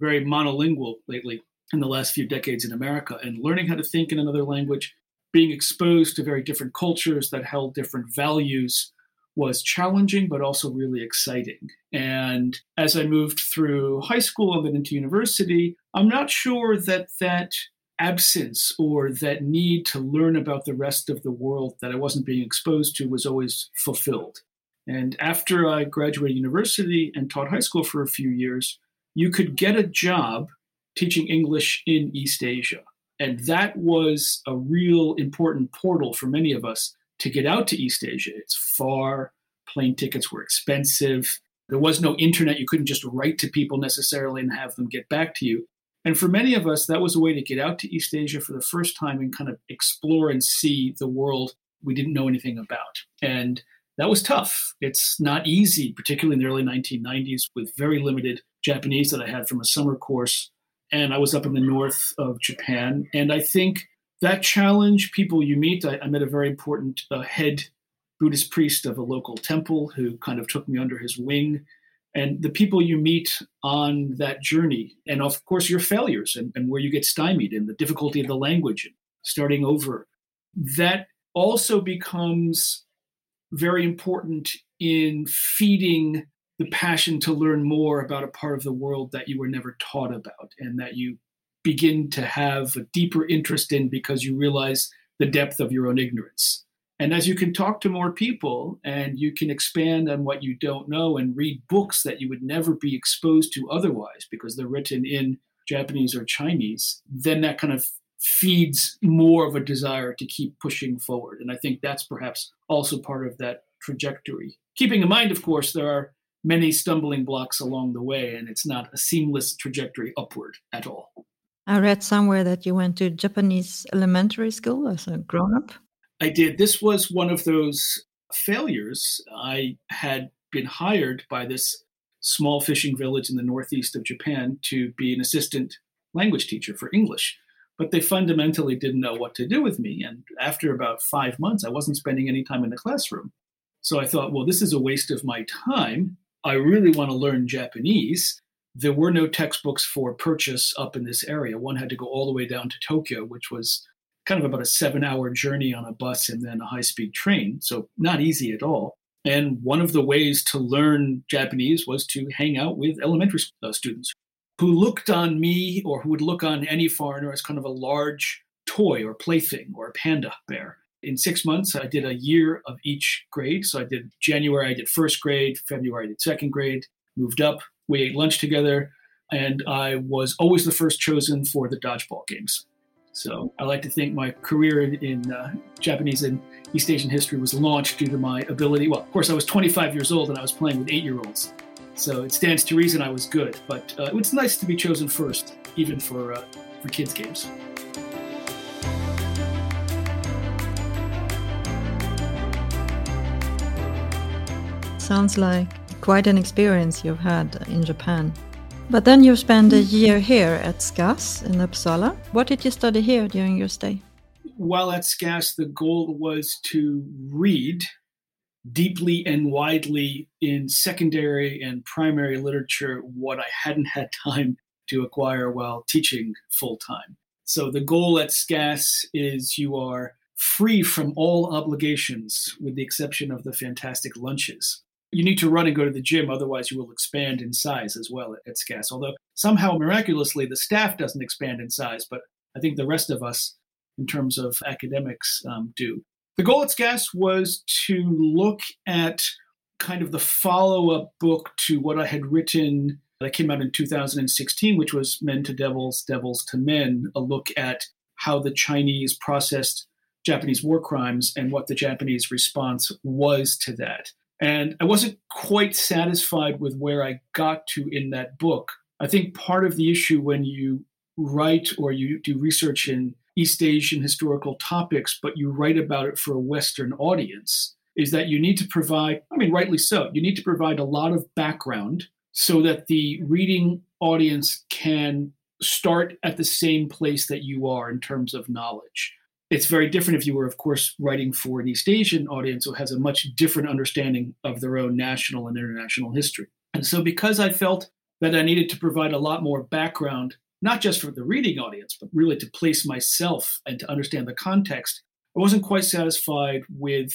very 0.00 0.24
monolingual 0.24 0.96
lately 1.08 1.42
in 1.72 1.80
the 1.80 1.88
last 1.88 2.12
few 2.12 2.26
decades 2.26 2.64
in 2.64 2.72
America, 2.72 3.18
and 3.22 3.42
learning 3.42 3.66
how 3.66 3.74
to 3.74 3.82
think 3.82 4.12
in 4.12 4.18
another 4.18 4.44
language, 4.44 4.94
being 5.32 5.50
exposed 5.50 6.14
to 6.16 6.22
very 6.22 6.42
different 6.42 6.74
cultures 6.74 7.30
that 7.30 7.44
held 7.44 7.74
different 7.74 8.06
values 8.14 8.92
was 9.36 9.62
challenging, 9.62 10.28
but 10.28 10.40
also 10.40 10.70
really 10.70 11.02
exciting. 11.02 11.68
And 11.92 12.56
as 12.76 12.96
I 12.96 13.04
moved 13.04 13.40
through 13.40 14.02
high 14.02 14.20
school 14.20 14.56
and 14.56 14.66
then 14.66 14.76
into 14.76 14.94
university, 14.94 15.76
I'm 15.92 16.08
not 16.08 16.30
sure 16.30 16.78
that 16.78 17.08
that 17.20 17.52
absence 17.98 18.74
or 18.78 19.10
that 19.10 19.42
need 19.42 19.86
to 19.86 19.98
learn 19.98 20.36
about 20.36 20.64
the 20.64 20.74
rest 20.74 21.10
of 21.10 21.22
the 21.22 21.30
world 21.30 21.74
that 21.80 21.92
I 21.92 21.96
wasn't 21.96 22.26
being 22.26 22.44
exposed 22.44 22.96
to 22.96 23.08
was 23.08 23.26
always 23.26 23.70
fulfilled. 23.76 24.38
And 24.86 25.16
after 25.18 25.68
I 25.68 25.84
graduated 25.84 26.36
university 26.36 27.10
and 27.14 27.30
taught 27.30 27.48
high 27.48 27.60
school 27.60 27.84
for 27.84 28.02
a 28.02 28.08
few 28.08 28.28
years, 28.28 28.78
you 29.14 29.30
could 29.30 29.56
get 29.56 29.76
a 29.76 29.82
job 29.82 30.48
teaching 30.96 31.26
English 31.28 31.82
in 31.86 32.14
East 32.14 32.42
Asia. 32.42 32.82
And 33.20 33.40
that 33.46 33.76
was 33.76 34.42
a 34.46 34.56
real 34.56 35.14
important 35.14 35.72
portal 35.72 36.12
for 36.12 36.26
many 36.26 36.52
of 36.52 36.64
us 36.64 36.94
to 37.20 37.30
get 37.30 37.46
out 37.46 37.68
to 37.68 37.76
East 37.76 38.04
Asia. 38.04 38.32
It's 38.34 38.56
far, 38.76 39.32
plane 39.68 39.94
tickets 39.94 40.32
were 40.32 40.42
expensive. 40.42 41.40
There 41.68 41.78
was 41.78 42.00
no 42.00 42.16
internet. 42.16 42.58
You 42.58 42.66
couldn't 42.66 42.86
just 42.86 43.04
write 43.04 43.38
to 43.38 43.48
people 43.48 43.78
necessarily 43.78 44.42
and 44.42 44.52
have 44.52 44.74
them 44.74 44.88
get 44.88 45.08
back 45.08 45.34
to 45.36 45.46
you. 45.46 45.66
And 46.04 46.18
for 46.18 46.28
many 46.28 46.54
of 46.54 46.66
us, 46.66 46.86
that 46.86 47.00
was 47.00 47.16
a 47.16 47.20
way 47.20 47.32
to 47.32 47.40
get 47.40 47.58
out 47.58 47.78
to 47.78 47.94
East 47.94 48.14
Asia 48.14 48.40
for 48.40 48.52
the 48.52 48.60
first 48.60 48.96
time 48.98 49.20
and 49.20 49.34
kind 49.34 49.48
of 49.48 49.58
explore 49.68 50.28
and 50.28 50.42
see 50.42 50.94
the 50.98 51.08
world 51.08 51.52
we 51.82 51.94
didn't 51.94 52.12
know 52.12 52.28
anything 52.28 52.58
about. 52.58 53.02
And 53.22 53.62
that 53.98 54.10
was 54.10 54.22
tough. 54.22 54.74
It's 54.80 55.20
not 55.20 55.46
easy, 55.46 55.92
particularly 55.92 56.34
in 56.34 56.40
the 56.40 56.48
early 56.48 56.62
1990s, 56.62 57.42
with 57.54 57.76
very 57.76 58.00
limited 58.00 58.42
Japanese 58.64 59.10
that 59.10 59.22
I 59.22 59.28
had 59.28 59.48
from 59.48 59.60
a 59.60 59.64
summer 59.64 59.96
course. 59.96 60.50
And 60.92 61.14
I 61.14 61.18
was 61.18 61.34
up 61.34 61.46
in 61.46 61.54
the 61.54 61.60
north 61.60 62.12
of 62.18 62.40
Japan. 62.40 63.08
And 63.14 63.32
I 63.32 63.40
think 63.40 63.86
that 64.20 64.42
challenge, 64.42 65.12
people 65.12 65.42
you 65.42 65.56
meet, 65.56 65.84
I, 65.84 65.98
I 66.02 66.08
met 66.08 66.22
a 66.22 66.26
very 66.26 66.48
important 66.48 67.02
uh, 67.10 67.22
head 67.22 67.64
Buddhist 68.20 68.50
priest 68.50 68.86
of 68.86 68.96
a 68.96 69.02
local 69.02 69.36
temple 69.36 69.92
who 69.94 70.16
kind 70.18 70.38
of 70.38 70.48
took 70.48 70.68
me 70.68 70.78
under 70.78 70.98
his 70.98 71.18
wing 71.18 71.64
and 72.14 72.40
the 72.42 72.50
people 72.50 72.80
you 72.80 72.96
meet 72.96 73.42
on 73.62 74.14
that 74.18 74.40
journey, 74.40 74.96
and 75.06 75.20
of 75.20 75.44
course 75.46 75.68
your 75.68 75.80
failures 75.80 76.36
and, 76.36 76.52
and 76.54 76.70
where 76.70 76.80
you 76.80 76.90
get 76.90 77.04
stymied 77.04 77.52
and 77.52 77.68
the 77.68 77.74
difficulty 77.74 78.20
of 78.20 78.28
the 78.28 78.36
language 78.36 78.88
starting 79.22 79.64
over, 79.64 80.06
that 80.76 81.08
also 81.34 81.80
becomes 81.80 82.84
very 83.54 83.84
important 83.84 84.50
in 84.80 85.26
feeding 85.26 86.24
the 86.58 86.66
passion 86.66 87.18
to 87.20 87.32
learn 87.32 87.62
more 87.62 88.00
about 88.00 88.24
a 88.24 88.28
part 88.28 88.56
of 88.56 88.62
the 88.62 88.72
world 88.72 89.12
that 89.12 89.28
you 89.28 89.38
were 89.38 89.48
never 89.48 89.76
taught 89.80 90.14
about 90.14 90.52
and 90.58 90.78
that 90.78 90.96
you 90.96 91.18
begin 91.62 92.10
to 92.10 92.22
have 92.22 92.76
a 92.76 92.84
deeper 92.92 93.26
interest 93.26 93.72
in 93.72 93.88
because 93.88 94.22
you 94.22 94.36
realize 94.36 94.90
the 95.18 95.26
depth 95.26 95.60
of 95.60 95.72
your 95.72 95.88
own 95.88 95.98
ignorance. 95.98 96.64
And 97.00 97.12
as 97.12 97.26
you 97.26 97.34
can 97.34 97.52
talk 97.52 97.80
to 97.80 97.88
more 97.88 98.12
people 98.12 98.78
and 98.84 99.18
you 99.18 99.32
can 99.32 99.50
expand 99.50 100.08
on 100.08 100.24
what 100.24 100.42
you 100.42 100.56
don't 100.56 100.88
know 100.88 101.16
and 101.16 101.36
read 101.36 101.62
books 101.68 102.02
that 102.04 102.20
you 102.20 102.28
would 102.28 102.42
never 102.42 102.74
be 102.74 102.94
exposed 102.94 103.52
to 103.54 103.68
otherwise 103.68 104.26
because 104.30 104.56
they're 104.56 104.68
written 104.68 105.04
in 105.04 105.38
Japanese 105.66 106.14
or 106.14 106.24
Chinese, 106.24 107.02
then 107.10 107.40
that 107.40 107.58
kind 107.58 107.72
of 107.72 107.88
feeds 108.24 108.98
more 109.02 109.46
of 109.46 109.54
a 109.54 109.60
desire 109.60 110.14
to 110.14 110.26
keep 110.26 110.58
pushing 110.58 110.98
forward. 110.98 111.40
And 111.40 111.52
I 111.52 111.56
think 111.56 111.80
that's 111.80 112.04
perhaps 112.04 112.52
also 112.68 112.98
part 112.98 113.26
of 113.26 113.36
that 113.38 113.64
trajectory. 113.82 114.58
Keeping 114.76 115.02
in 115.02 115.08
mind, 115.08 115.30
of 115.30 115.42
course, 115.42 115.72
there 115.72 115.90
are 115.90 116.12
many 116.42 116.72
stumbling 116.72 117.24
blocks 117.24 117.60
along 117.60 117.92
the 117.92 118.02
way, 118.02 118.34
and 118.34 118.48
it's 118.48 118.66
not 118.66 118.88
a 118.92 118.98
seamless 118.98 119.54
trajectory 119.54 120.12
upward 120.16 120.56
at 120.72 120.86
all. 120.86 121.12
I 121.66 121.78
read 121.78 122.02
somewhere 122.02 122.44
that 122.44 122.66
you 122.66 122.74
went 122.74 122.96
to 122.98 123.10
Japanese 123.10 123.86
elementary 123.92 124.50
school 124.50 124.88
as 124.88 125.06
a 125.06 125.18
grown 125.18 125.54
up. 125.56 125.72
I 126.20 126.30
did. 126.30 126.58
This 126.58 126.80
was 126.80 127.10
one 127.10 127.30
of 127.30 127.44
those 127.44 128.04
failures. 128.32 129.20
I 129.36 129.76
had 129.90 130.30
been 130.50 130.66
hired 130.66 131.24
by 131.30 131.46
this 131.46 131.84
small 132.20 132.60
fishing 132.60 132.96
village 132.96 133.28
in 133.28 133.36
the 133.36 133.42
northeast 133.42 133.96
of 133.96 134.04
Japan 134.04 134.58
to 134.62 134.92
be 134.92 135.12
an 135.12 135.20
assistant 135.20 135.76
language 136.14 136.46
teacher 136.46 136.74
for 136.74 136.90
English. 136.92 137.38
But 137.76 137.90
they 137.90 138.00
fundamentally 138.00 138.76
didn't 138.76 139.00
know 139.00 139.14
what 139.14 139.34
to 139.36 139.48
do 139.48 139.62
with 139.62 139.78
me. 139.78 140.04
And 140.06 140.22
after 140.40 140.72
about 140.72 141.02
five 141.02 141.38
months, 141.38 141.64
I 141.64 141.70
wasn't 141.70 141.96
spending 141.96 142.28
any 142.28 142.44
time 142.44 142.62
in 142.62 142.70
the 142.70 142.76
classroom. 142.76 143.32
So 143.80 144.00
I 144.00 144.06
thought, 144.06 144.32
well, 144.32 144.46
this 144.46 144.62
is 144.62 144.72
a 144.72 144.78
waste 144.78 145.10
of 145.10 145.24
my 145.24 145.44
time. 145.66 146.16
I 146.44 146.52
really 146.52 146.90
want 146.90 147.10
to 147.10 147.16
learn 147.16 147.48
Japanese. 147.48 148.40
There 148.74 148.92
were 148.92 149.10
no 149.10 149.26
textbooks 149.26 149.84
for 149.84 150.14
purchase 150.14 150.72
up 150.78 150.96
in 150.96 151.04
this 151.04 151.24
area. 151.24 151.58
One 151.58 151.76
had 151.76 151.90
to 151.90 151.96
go 151.96 152.06
all 152.06 152.26
the 152.26 152.32
way 152.32 152.46
down 152.46 152.68
to 152.68 152.76
Tokyo, 152.86 153.24
which 153.24 153.50
was 153.50 153.86
kind 154.26 154.40
of 154.40 154.46
about 154.46 154.62
a 154.62 154.66
seven 154.66 155.04
hour 155.04 155.30
journey 155.30 155.74
on 155.74 155.84
a 155.84 155.92
bus 155.92 156.28
and 156.28 156.42
then 156.42 156.60
a 156.60 156.66
high 156.66 156.80
speed 156.80 157.12
train. 157.12 157.60
So, 157.60 157.88
not 157.98 158.20
easy 158.20 158.52
at 158.52 158.62
all. 158.62 158.94
And 159.24 159.62
one 159.62 159.80
of 159.80 159.92
the 159.92 160.02
ways 160.02 160.44
to 160.44 160.58
learn 160.58 161.24
Japanese 161.30 161.86
was 161.86 162.06
to 162.08 162.28
hang 162.36 162.58
out 162.58 162.76
with 162.76 163.02
elementary 163.02 163.40
uh, 163.62 163.72
students 163.72 164.12
who 164.58 164.72
looked 164.72 165.10
on 165.10 165.40
me 165.40 165.82
or 165.84 166.02
who 166.02 166.10
would 166.10 166.20
look 166.20 166.42
on 166.42 166.66
any 166.66 166.88
foreigner 166.88 167.32
as 167.32 167.42
kind 167.42 167.58
of 167.58 167.64
a 167.64 167.68
large 167.68 168.42
toy 168.66 169.04
or 169.04 169.14
plaything 169.14 169.72
or 169.76 169.88
a 169.88 169.92
panda 169.92 170.32
bear. 170.48 170.78
In 171.02 171.16
six 171.16 171.44
months, 171.44 171.76
I 171.76 171.86
did 171.86 172.04
a 172.04 172.14
year 172.14 172.62
of 172.66 172.78
each 172.82 173.26
grade. 173.30 173.66
So 173.66 173.80
I 173.80 173.84
did 173.84 174.10
January, 174.20 174.68
I 174.68 174.74
did 174.74 174.88
first 174.88 175.20
grade, 175.20 175.58
February, 175.68 176.04
I 176.04 176.08
did 176.08 176.20
second 176.20 176.50
grade, 176.50 176.86
moved 177.16 177.40
up, 177.40 177.60
we 177.88 178.02
ate 178.02 178.14
lunch 178.14 178.38
together, 178.38 178.90
and 179.30 179.62
I 179.66 179.96
was 179.96 180.34
always 180.38 180.64
the 180.64 180.72
first 180.72 181.00
chosen 181.00 181.44
for 181.44 181.68
the 181.68 181.78
dodgeball 181.78 182.26
games. 182.26 182.66
So 183.12 183.52
I 183.58 183.64
like 183.64 183.82
to 183.82 183.90
think 183.90 184.14
my 184.14 184.30
career 184.30 184.82
in, 184.82 184.94
in 184.96 185.32
uh, 185.32 185.54
Japanese 185.78 186.24
and 186.24 186.40
East 186.72 186.90
Asian 186.90 187.10
history 187.10 187.38
was 187.38 187.54
launched 187.54 187.98
due 187.98 188.08
to 188.08 188.18
my 188.18 188.40
ability. 188.48 188.88
Well, 188.88 189.00
of 189.00 189.12
course, 189.12 189.30
I 189.30 189.34
was 189.34 189.44
25 189.44 189.94
years 189.94 190.10
old 190.10 190.30
and 190.30 190.38
I 190.38 190.42
was 190.42 190.50
playing 190.50 190.80
with 190.80 190.90
eight 190.90 191.04
year 191.04 191.18
olds. 191.18 191.54
So 191.96 192.24
it 192.24 192.32
stands 192.32 192.64
to 192.64 192.76
reason 192.76 193.00
I 193.00 193.08
was 193.08 193.26
good. 193.26 193.56
But 193.66 193.94
uh, 193.98 194.10
it's 194.14 194.32
nice 194.32 194.56
to 194.58 194.66
be 194.66 194.76
chosen 194.76 195.08
first, 195.08 195.54
even 195.76 196.00
for, 196.00 196.32
uh, 196.32 196.42
for 196.82 196.88
kids' 196.88 197.14
games. 197.14 197.48
Sounds 204.98 205.38
like 205.38 205.68
quite 206.00 206.26
an 206.26 206.38
experience 206.38 207.04
you've 207.04 207.20
had 207.20 207.64
in 207.68 207.84
Japan. 207.84 208.32
But 208.90 209.04
then 209.04 209.24
you 209.24 209.36
spent 209.36 209.72
a 209.72 209.80
year 209.80 210.18
here 210.18 210.60
at 210.62 210.82
SCAS 210.82 211.42
in 211.42 211.54
Uppsala. 211.54 212.16
What 212.32 212.46
did 212.46 212.64
you 212.64 212.70
study 212.70 213.00
here 213.00 213.28
during 213.28 213.56
your 213.56 213.68
stay? 213.68 214.02
While 214.56 214.90
at 214.92 215.04
SCAS, 215.04 215.54
the 215.54 215.66
goal 215.66 216.14
was 216.18 216.58
to 216.64 217.04
read 217.30 217.84
deeply 218.72 219.24
and 219.26 219.50
widely 219.50 220.28
in 220.40 220.68
secondary 220.68 221.60
and 221.62 221.84
primary 221.84 222.38
literature 222.38 223.00
what 223.00 223.38
I 223.38 223.46
hadn't 223.62 223.86
had 223.86 224.10
time 224.24 224.56
to 224.88 225.02
acquire 225.02 225.50
while 225.50 225.84
teaching 225.88 226.34
full 226.50 226.76
time. 226.78 227.16
So 227.44 227.70
the 227.70 227.80
goal 227.80 228.18
at 228.18 228.32
SCAS 228.32 229.04
is 229.12 229.58
you 229.58 229.76
are 229.76 230.14
free 230.36 230.82
from 230.82 231.12
all 231.16 231.54
obligations 231.54 232.56
with 232.60 232.74
the 232.74 232.82
exception 232.82 233.30
of 233.30 233.44
the 233.44 233.52
fantastic 233.52 234.16
lunches. 234.16 234.82
You 235.12 235.24
need 235.24 235.38
to 235.38 235.50
run 235.50 235.66
and 235.66 235.76
go 235.76 235.84
to 235.84 235.90
the 235.90 236.02
gym, 236.02 236.28
otherwise, 236.28 236.70
you 236.70 236.78
will 236.78 236.90
expand 236.90 237.40
in 237.40 237.52
size 237.52 237.96
as 237.96 238.08
well 238.10 238.34
at, 238.46 238.58
SCAS. 238.58 238.90
Although 238.90 239.14
somehow 239.34 239.78
miraculously 239.78 240.46
the 240.46 240.56
staff 240.56 240.96
doesn't 240.96 241.22
expand 241.22 241.60
in 241.60 241.70
size, 241.70 242.06
but 242.10 242.22
I 242.56 242.60
think 242.60 242.76
the 242.76 242.86
rest 242.86 243.10
of 243.10 243.22
us, 243.22 243.54
in 243.96 244.06
terms 244.06 244.38
of 244.38 244.56
academics, 244.66 245.40
um, 245.48 245.72
do. 245.76 246.02
The 246.36 246.42
goal 246.42 246.62
at 246.62 246.70
SCAS 246.70 247.14
was 247.14 247.62
to 247.86 248.02
look 248.18 248.60
at 248.86 249.22
kind 249.78 250.02
of 250.02 250.10
the 250.10 250.18
follow 250.18 250.90
up 250.90 251.12
book 251.20 251.50
to 251.66 251.78
what 251.78 251.98
I 251.98 252.06
had 252.06 252.26
written 252.26 253.00
that 253.20 253.32
came 253.32 253.50
out 253.50 253.60
in 253.60 253.70
2016, 253.70 254.76
which 254.76 254.92
was 254.92 255.18
Men 255.22 255.44
to 255.44 255.52
Devils, 255.52 256.02
Devils 256.02 256.44
to 256.46 256.56
Men, 256.56 257.06
a 257.14 257.20
look 257.20 257.48
at 257.56 257.84
how 258.16 258.40
the 258.40 258.50
Chinese 258.50 259.14
processed 259.14 259.86
Japanese 260.26 260.64
war 260.64 260.80
crimes 260.80 261.32
and 261.36 261.52
what 261.52 261.68
the 261.68 261.74
Japanese 261.74 262.30
response 262.30 262.90
was 263.04 263.56
to 263.58 263.72
that. 263.74 264.10
And 264.40 264.74
I 264.80 264.84
wasn't 264.84 265.18
quite 265.30 265.76
satisfied 265.76 266.60
with 266.60 266.76
where 266.76 267.04
I 267.04 267.20
got 267.32 267.66
to 267.68 267.88
in 267.92 268.10
that 268.10 268.38
book. 268.38 268.72
I 268.98 269.06
think 269.06 269.34
part 269.34 269.64
of 269.64 269.76
the 269.76 269.90
issue 269.90 270.20
when 270.20 270.44
you 270.44 270.84
write 271.16 271.70
or 271.78 271.92
you 271.92 272.20
do 272.20 272.38
research 272.38 272.88
in 272.88 273.14
East 273.36 273.62
Asian 273.62 274.02
historical 274.02 274.54
topics, 274.56 275.18
but 275.22 275.36
you 275.36 275.50
write 275.50 275.78
about 275.78 276.06
it 276.06 276.18
for 276.18 276.34
a 276.34 276.40
Western 276.40 276.92
audience, 276.94 277.74
is 277.96 278.10
that 278.10 278.28
you 278.28 278.40
need 278.40 278.58
to 278.58 278.66
provide, 278.68 279.22
I 279.32 279.36
mean, 279.36 279.52
rightly 279.52 279.78
so, 279.78 280.10
you 280.12 280.22
need 280.22 280.36
to 280.36 280.42
provide 280.42 280.78
a 280.78 280.84
lot 280.84 281.12
of 281.12 281.26
background 281.34 282.04
so 282.32 282.62
that 282.62 282.86
the 282.88 283.22
reading 283.22 283.82
audience 284.00 284.64
can 284.68 285.32
start 285.62 286.14
at 286.22 286.36
the 286.36 286.44
same 286.44 286.88
place 286.88 287.28
that 287.28 287.44
you 287.44 287.68
are 287.68 287.90
in 287.90 288.00
terms 288.00 288.34
of 288.34 288.48
knowledge. 288.48 289.14
It's 289.50 289.66
very 289.66 289.88
different 289.88 290.18
if 290.18 290.26
you 290.26 290.34
were, 290.34 290.46
of 290.46 290.56
course, 290.56 290.94
writing 290.98 291.32
for 291.32 291.60
an 291.60 291.68
East 291.68 291.88
Asian 291.88 292.26
audience 292.28 292.64
who 292.64 292.72
has 292.72 292.90
a 292.90 292.98
much 292.98 293.34
different 293.36 293.68
understanding 293.68 294.34
of 294.42 294.60
their 294.60 294.78
own 294.78 294.96
national 294.96 295.46
and 295.46 295.56
international 295.56 296.12
history. 296.12 296.46
And 296.72 296.84
so, 296.84 297.02
because 297.02 297.38
I 297.38 297.50
felt 297.50 297.88
that 298.20 298.34
I 298.34 298.42
needed 298.42 298.68
to 298.70 298.78
provide 298.78 299.12
a 299.12 299.18
lot 299.18 299.42
more 299.42 299.62
background, 299.62 300.36
not 300.64 300.80
just 300.80 301.02
for 301.02 301.10
the 301.10 301.22
reading 301.22 301.58
audience, 301.58 301.94
but 302.00 302.08
really 302.14 302.36
to 302.36 302.50
place 302.50 302.86
myself 302.86 303.60
and 303.66 303.78
to 303.78 303.90
understand 303.90 304.26
the 304.26 304.32
context, 304.32 305.02
I 305.36 305.40
wasn't 305.40 305.62
quite 305.62 305.84
satisfied 305.84 306.62
with 306.74 307.12